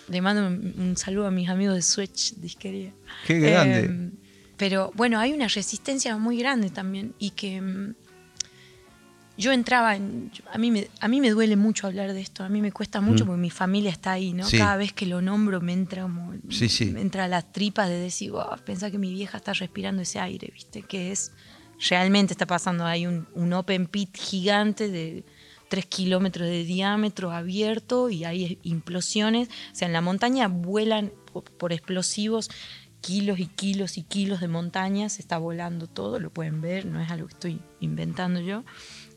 Le 0.09 0.21
mando 0.21 0.47
un, 0.47 0.73
un 0.77 0.97
saludo 0.97 1.27
a 1.27 1.31
mis 1.31 1.49
amigos 1.49 1.75
de 1.75 1.83
Switch 1.83 2.33
Disquería. 2.35 2.93
Qué 3.27 3.39
grande. 3.39 3.79
Eh, 3.85 4.09
pero 4.57 4.91
bueno, 4.95 5.19
hay 5.19 5.33
una 5.33 5.47
resistencia 5.47 6.17
muy 6.17 6.37
grande 6.39 6.71
también 6.71 7.13
y 7.19 7.29
que 7.31 7.61
mm, 7.61 7.93
yo 9.37 9.51
entraba 9.51 9.95
en... 9.95 10.31
A 10.51 10.57
mí, 10.57 10.71
me, 10.71 10.87
a 10.99 11.07
mí 11.07 11.21
me 11.21 11.29
duele 11.29 11.55
mucho 11.55 11.87
hablar 11.87 12.13
de 12.13 12.21
esto, 12.21 12.43
a 12.43 12.49
mí 12.49 12.61
me 12.61 12.71
cuesta 12.71 13.01
mucho 13.01 13.25
porque 13.25 13.39
mi 13.39 13.49
familia 13.49 13.91
está 13.91 14.11
ahí, 14.11 14.33
¿no? 14.33 14.45
Mm. 14.45 14.47
Sí. 14.47 14.57
Cada 14.57 14.77
vez 14.77 14.93
que 14.93 15.05
lo 15.05 15.21
nombro 15.21 15.61
me 15.61 15.73
entra 15.73 16.03
como... 16.03 16.33
Sí, 16.49 16.69
sí. 16.69 16.85
Me 16.85 17.01
entra 17.01 17.27
las 17.27 17.51
tripas 17.51 17.89
de 17.89 17.99
decir, 17.99 18.31
wow, 18.31 18.57
pensar 18.65 18.91
que 18.91 18.97
mi 18.97 19.13
vieja 19.13 19.37
está 19.37 19.53
respirando 19.53 20.01
ese 20.01 20.19
aire, 20.19 20.49
¿viste? 20.53 20.81
Que 20.81 21.11
es... 21.11 21.31
Realmente 21.89 22.33
está 22.33 22.47
pasando, 22.47 22.85
hay 22.85 23.05
un, 23.05 23.27
un 23.35 23.53
open 23.53 23.85
pit 23.85 24.17
gigante 24.17 24.89
de 24.89 25.23
tres 25.69 25.85
kilómetros 25.85 26.47
de 26.47 26.63
diámetro 26.63 27.29
abierto 27.31 28.09
y 28.09 28.23
hay 28.23 28.57
implosiones. 28.63 29.49
O 29.71 29.75
sea, 29.75 29.87
en 29.87 29.93
la 29.93 30.01
montaña 30.01 30.47
vuelan 30.47 31.11
por, 31.31 31.43
por 31.43 31.73
explosivos 31.73 32.49
kilos 33.01 33.39
y 33.39 33.47
kilos 33.47 33.97
y 33.97 34.03
kilos 34.03 34.41
de 34.41 34.47
montaña, 34.47 35.09
se 35.09 35.21
está 35.21 35.37
volando 35.37 35.87
todo, 35.87 36.19
lo 36.19 36.29
pueden 36.29 36.61
ver, 36.61 36.85
no 36.85 36.99
es 36.99 37.09
algo 37.09 37.27
que 37.27 37.33
estoy 37.33 37.61
inventando 37.79 38.39
yo. 38.39 38.63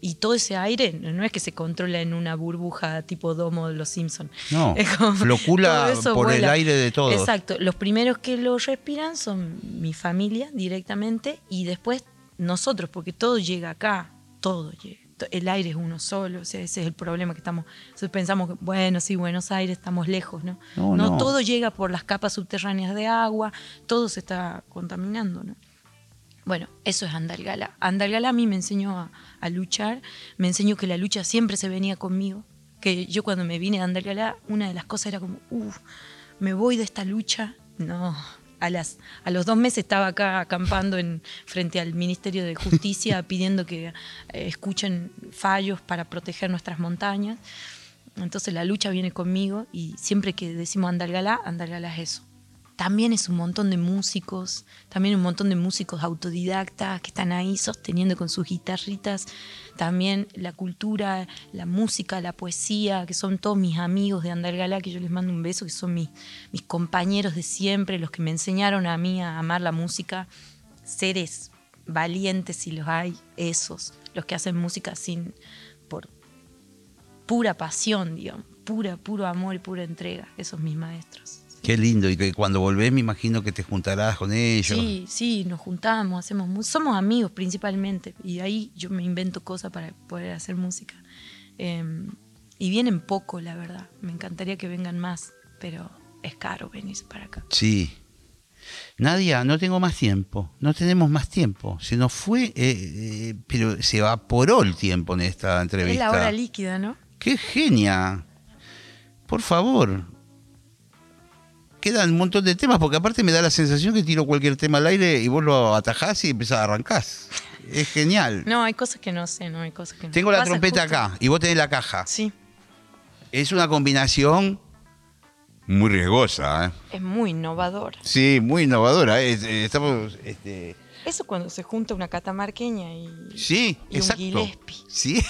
Y 0.00 0.14
todo 0.14 0.34
ese 0.34 0.56
aire 0.56 0.92
no 0.92 1.24
es 1.24 1.32
que 1.32 1.40
se 1.40 1.52
controla 1.52 2.00
en 2.00 2.14
una 2.14 2.34
burbuja 2.34 3.02
tipo 3.02 3.34
domo 3.34 3.68
de 3.68 3.74
los 3.74 3.88
Simpsons. 3.88 4.30
No, 4.50 4.74
flocula 5.16 5.92
por 6.14 6.32
el 6.32 6.44
aire 6.44 6.74
de 6.74 6.90
todos. 6.90 7.14
Exacto, 7.14 7.56
los 7.58 7.74
primeros 7.74 8.18
que 8.18 8.36
lo 8.36 8.56
respiran 8.58 9.16
son 9.16 9.60
mi 9.62 9.92
familia 9.92 10.48
directamente 10.52 11.40
y 11.48 11.64
después 11.64 12.04
nosotros, 12.38 12.88
porque 12.88 13.12
todo 13.12 13.38
llega 13.38 13.70
acá, 13.70 14.12
todo 14.40 14.72
llega. 14.72 15.00
El 15.30 15.48
aire 15.48 15.68
es 15.68 15.76
uno 15.76 15.98
solo, 15.98 16.40
o 16.40 16.44
sea, 16.46 16.62
ese 16.62 16.80
es 16.80 16.86
el 16.86 16.94
problema 16.94 17.34
que 17.34 17.40
estamos. 17.40 17.66
Pensamos 18.10 18.48
que, 18.48 18.56
bueno, 18.58 19.00
sí, 19.00 19.16
Buenos 19.16 19.52
Aires 19.52 19.76
estamos 19.76 20.08
lejos, 20.08 20.42
¿no? 20.44 20.58
No, 20.76 20.96
no. 20.96 21.18
todo 21.18 21.42
llega 21.42 21.70
por 21.70 21.90
las 21.90 22.04
capas 22.04 22.32
subterráneas 22.32 22.94
de 22.94 23.06
agua, 23.06 23.52
todo 23.86 24.08
se 24.08 24.20
está 24.20 24.64
contaminando, 24.70 25.44
¿no? 25.44 25.56
Bueno, 26.44 26.68
eso 26.84 27.06
es 27.06 27.14
Andalgala. 27.14 27.76
Andalgala 27.80 28.30
a 28.30 28.32
mí 28.32 28.46
me 28.46 28.56
enseñó 28.56 28.98
a, 28.98 29.10
a 29.40 29.48
luchar, 29.50 30.00
me 30.36 30.48
enseñó 30.48 30.76
que 30.76 30.86
la 30.86 30.96
lucha 30.96 31.22
siempre 31.24 31.56
se 31.56 31.68
venía 31.68 31.96
conmigo, 31.96 32.44
que 32.80 33.06
yo 33.06 33.22
cuando 33.22 33.44
me 33.44 33.58
vine 33.58 33.80
a 33.80 33.84
Andalgalá, 33.84 34.36
una 34.48 34.68
de 34.68 34.74
las 34.74 34.84
cosas 34.84 35.06
era 35.06 35.20
como, 35.20 35.38
uff, 35.50 35.78
me 36.38 36.54
voy 36.54 36.76
de 36.76 36.82
esta 36.82 37.04
lucha. 37.04 37.54
No, 37.78 38.16
a, 38.58 38.70
las, 38.70 38.98
a 39.24 39.30
los 39.30 39.46
dos 39.46 39.56
meses 39.56 39.78
estaba 39.78 40.08
acá 40.08 40.40
acampando 40.40 40.98
en, 40.98 41.22
frente 41.46 41.80
al 41.80 41.94
Ministerio 41.94 42.44
de 42.44 42.54
Justicia 42.54 43.22
pidiendo 43.28 43.66
que 43.66 43.88
eh, 43.88 43.92
escuchen 44.32 45.12
fallos 45.30 45.80
para 45.80 46.08
proteger 46.08 46.50
nuestras 46.50 46.78
montañas. 46.78 47.38
Entonces 48.16 48.52
la 48.52 48.64
lucha 48.64 48.90
viene 48.90 49.12
conmigo 49.12 49.66
y 49.72 49.94
siempre 49.96 50.32
que 50.32 50.52
decimos 50.52 50.88
Andalgalá, 50.88 51.40
Andalgalá 51.44 51.94
es 51.94 52.00
eso 52.00 52.29
también 52.80 53.12
es 53.12 53.28
un 53.28 53.36
montón 53.36 53.68
de 53.68 53.76
músicos, 53.76 54.64
también 54.88 55.14
un 55.14 55.20
montón 55.20 55.50
de 55.50 55.54
músicos 55.54 56.02
autodidactas 56.02 57.02
que 57.02 57.08
están 57.08 57.30
ahí 57.30 57.58
sosteniendo 57.58 58.16
con 58.16 58.30
sus 58.30 58.46
guitarritas 58.46 59.26
también 59.76 60.28
la 60.32 60.54
cultura, 60.54 61.28
la 61.52 61.66
música, 61.66 62.22
la 62.22 62.32
poesía, 62.32 63.04
que 63.04 63.12
son 63.12 63.36
todos 63.36 63.58
mis 63.58 63.76
amigos 63.76 64.22
de 64.22 64.30
Andalgalá, 64.30 64.80
que 64.80 64.92
yo 64.92 64.98
les 64.98 65.10
mando 65.10 65.30
un 65.30 65.42
beso, 65.42 65.66
que 65.66 65.70
son 65.70 65.92
mis, 65.92 66.08
mis 66.52 66.62
compañeros 66.62 67.34
de 67.34 67.42
siempre, 67.42 67.98
los 67.98 68.10
que 68.10 68.22
me 68.22 68.30
enseñaron 68.30 68.86
a 68.86 68.96
mí 68.96 69.20
a 69.20 69.38
amar 69.38 69.60
la 69.60 69.72
música, 69.72 70.26
seres 70.82 71.50
valientes 71.86 72.56
si 72.56 72.70
los 72.70 72.88
hay, 72.88 73.14
esos, 73.36 73.92
los 74.14 74.24
que 74.24 74.34
hacen 74.34 74.56
música 74.56 74.94
sin 74.94 75.34
por 75.86 76.08
pura 77.26 77.58
pasión, 77.58 78.16
digamos, 78.16 78.46
pura, 78.64 78.96
puro 78.96 79.26
amor 79.26 79.54
y 79.54 79.58
pura 79.58 79.84
entrega, 79.84 80.28
esos 80.38 80.60
mis 80.60 80.76
maestros. 80.76 81.39
Qué 81.62 81.76
lindo, 81.76 82.08
y 82.08 82.16
que 82.16 82.32
cuando 82.32 82.60
volvés 82.60 82.90
me 82.90 83.00
imagino 83.00 83.42
que 83.42 83.52
te 83.52 83.62
juntarás 83.62 84.16
con 84.16 84.32
ellos. 84.32 84.78
Sí, 84.78 85.04
sí, 85.08 85.44
nos 85.44 85.60
juntamos, 85.60 86.18
hacemos 86.18 86.66
somos 86.66 86.96
amigos 86.96 87.30
principalmente, 87.32 88.14
y 88.24 88.40
ahí 88.40 88.72
yo 88.74 88.90
me 88.90 89.02
invento 89.02 89.42
cosas 89.42 89.70
para 89.70 89.92
poder 90.08 90.32
hacer 90.32 90.56
música. 90.56 90.94
Em, 91.58 92.08
y 92.58 92.70
vienen 92.70 93.00
poco, 93.00 93.40
la 93.40 93.54
verdad. 93.54 93.88
Me 94.00 94.12
encantaría 94.12 94.56
que 94.56 94.68
vengan 94.68 94.98
más, 94.98 95.32
pero 95.60 95.90
es 96.22 96.34
caro 96.36 96.70
venir 96.70 96.96
para 97.08 97.24
acá. 97.24 97.44
Sí. 97.50 97.92
Nadia, 98.98 99.44
no 99.44 99.58
tengo 99.58 99.80
más 99.80 99.96
tiempo, 99.96 100.50
no 100.60 100.74
tenemos 100.74 101.10
más 101.10 101.28
tiempo. 101.28 101.78
Se 101.80 101.96
nos 101.96 102.12
fue, 102.12 102.44
eh, 102.44 102.52
eh, 102.56 103.34
pero 103.46 103.82
se 103.82 103.98
evaporó 103.98 104.62
el 104.62 104.76
tiempo 104.76 105.14
en 105.14 105.22
esta 105.22 105.60
entrevista. 105.62 105.92
Es 105.92 105.98
la 105.98 106.10
hora 106.10 106.32
líquida, 106.32 106.78
¿no? 106.78 106.96
¡Qué 107.18 107.36
genia! 107.36 108.26
Por 109.26 109.42
favor, 109.42 110.04
quedan 111.80 112.10
un 112.12 112.18
montón 112.18 112.44
de 112.44 112.54
temas, 112.54 112.78
porque 112.78 112.96
aparte 112.96 113.22
me 113.22 113.32
da 113.32 113.42
la 113.42 113.50
sensación 113.50 113.94
que 113.94 114.02
tiro 114.02 114.24
cualquier 114.24 114.56
tema 114.56 114.78
al 114.78 114.86
aire 114.86 115.20
y 115.20 115.28
vos 115.28 115.42
lo 115.42 115.74
atajás 115.74 116.24
y 116.24 116.30
empezás 116.30 116.58
a 116.58 116.64
arrancar. 116.64 117.04
Es 117.72 117.88
genial. 117.88 118.44
No, 118.46 118.62
hay 118.62 118.74
cosas 118.74 119.00
que 119.00 119.12
no 119.12 119.26
sé, 119.26 119.50
no 119.50 119.60
hay 119.60 119.70
cosas 119.70 119.98
que 119.98 120.08
no 120.08 120.12
Tengo 120.12 120.32
la 120.32 120.44
trompeta 120.44 120.82
acá 120.82 121.16
y 121.20 121.28
vos 121.28 121.40
tenés 121.40 121.56
la 121.56 121.68
caja. 121.68 122.06
Sí. 122.06 122.32
Es 123.32 123.52
una 123.52 123.68
combinación 123.68 124.60
muy 125.66 125.90
riesgosa. 125.90 126.66
¿eh? 126.66 126.96
Es 126.96 127.00
muy 127.00 127.30
innovadora. 127.30 127.98
Sí, 128.02 128.40
muy 128.42 128.64
innovadora. 128.64 129.22
Eh, 129.22 129.64
estamos, 129.64 130.18
este... 130.24 130.76
Eso 131.04 131.24
cuando 131.24 131.48
se 131.48 131.62
junta 131.62 131.94
una 131.94 132.08
catamarqueña 132.08 132.92
y, 132.92 133.08
sí, 133.36 133.78
y 133.88 134.00
un 134.00 134.08
Gillespie. 134.10 134.76
Sí. 134.88 135.24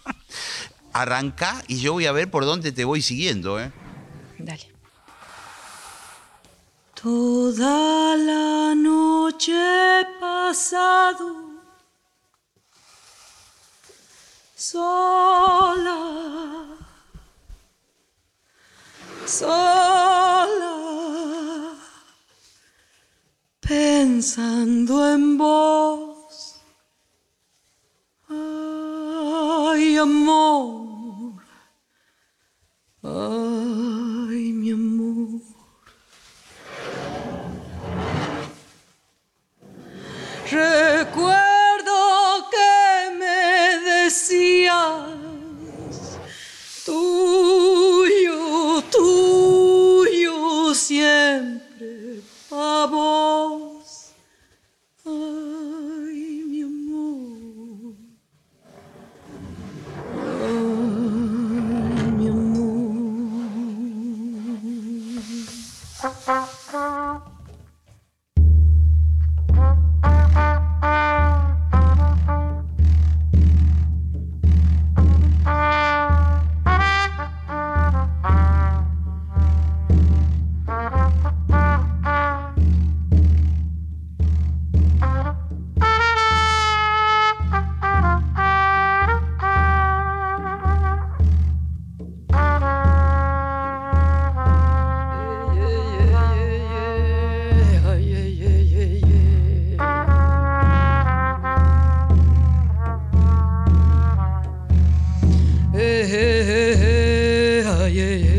Arranca 0.92 1.62
y 1.68 1.80
yo 1.80 1.92
voy 1.92 2.06
a 2.06 2.12
ver 2.12 2.30
por 2.30 2.44
dónde 2.44 2.72
te 2.72 2.84
voy 2.84 3.02
siguiendo. 3.02 3.60
¿eh? 3.60 3.70
Dale. 4.38 4.77
Toda 7.00 8.16
la 8.16 8.74
noche 8.74 9.52
he 9.52 10.04
pasado 10.18 11.26
sola, 14.56 16.00
sola, 19.24 20.74
pensando 23.60 25.08
en 25.14 25.38
vos. 25.38 26.60
Ay, 28.28 29.98
amor, 29.98 31.34
decías, 44.68 46.18
tuyo, 46.84 48.38
tuyo 48.90 50.74
siempre, 50.74 52.22
a 52.50 52.86
Hey, 105.88 106.04
hey, 106.06 106.76
hey, 106.76 107.62
ah, 107.64 107.86
yeah. 107.86 108.37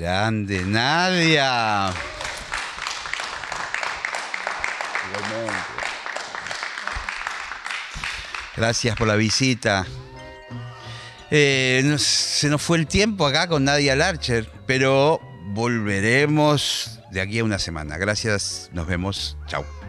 Grande, 0.00 0.62
Nadia. 0.64 1.92
Gracias 8.56 8.96
por 8.96 9.06
la 9.06 9.16
visita. 9.16 9.86
Eh, 11.30 11.96
se 11.98 12.48
nos 12.48 12.62
fue 12.62 12.78
el 12.78 12.86
tiempo 12.86 13.26
acá 13.26 13.46
con 13.46 13.64
Nadia 13.64 13.94
Larcher, 13.94 14.50
pero 14.66 15.20
volveremos 15.52 16.98
de 17.10 17.20
aquí 17.20 17.38
a 17.38 17.44
una 17.44 17.58
semana. 17.58 17.98
Gracias, 17.98 18.70
nos 18.72 18.86
vemos. 18.86 19.36
Chao. 19.46 19.79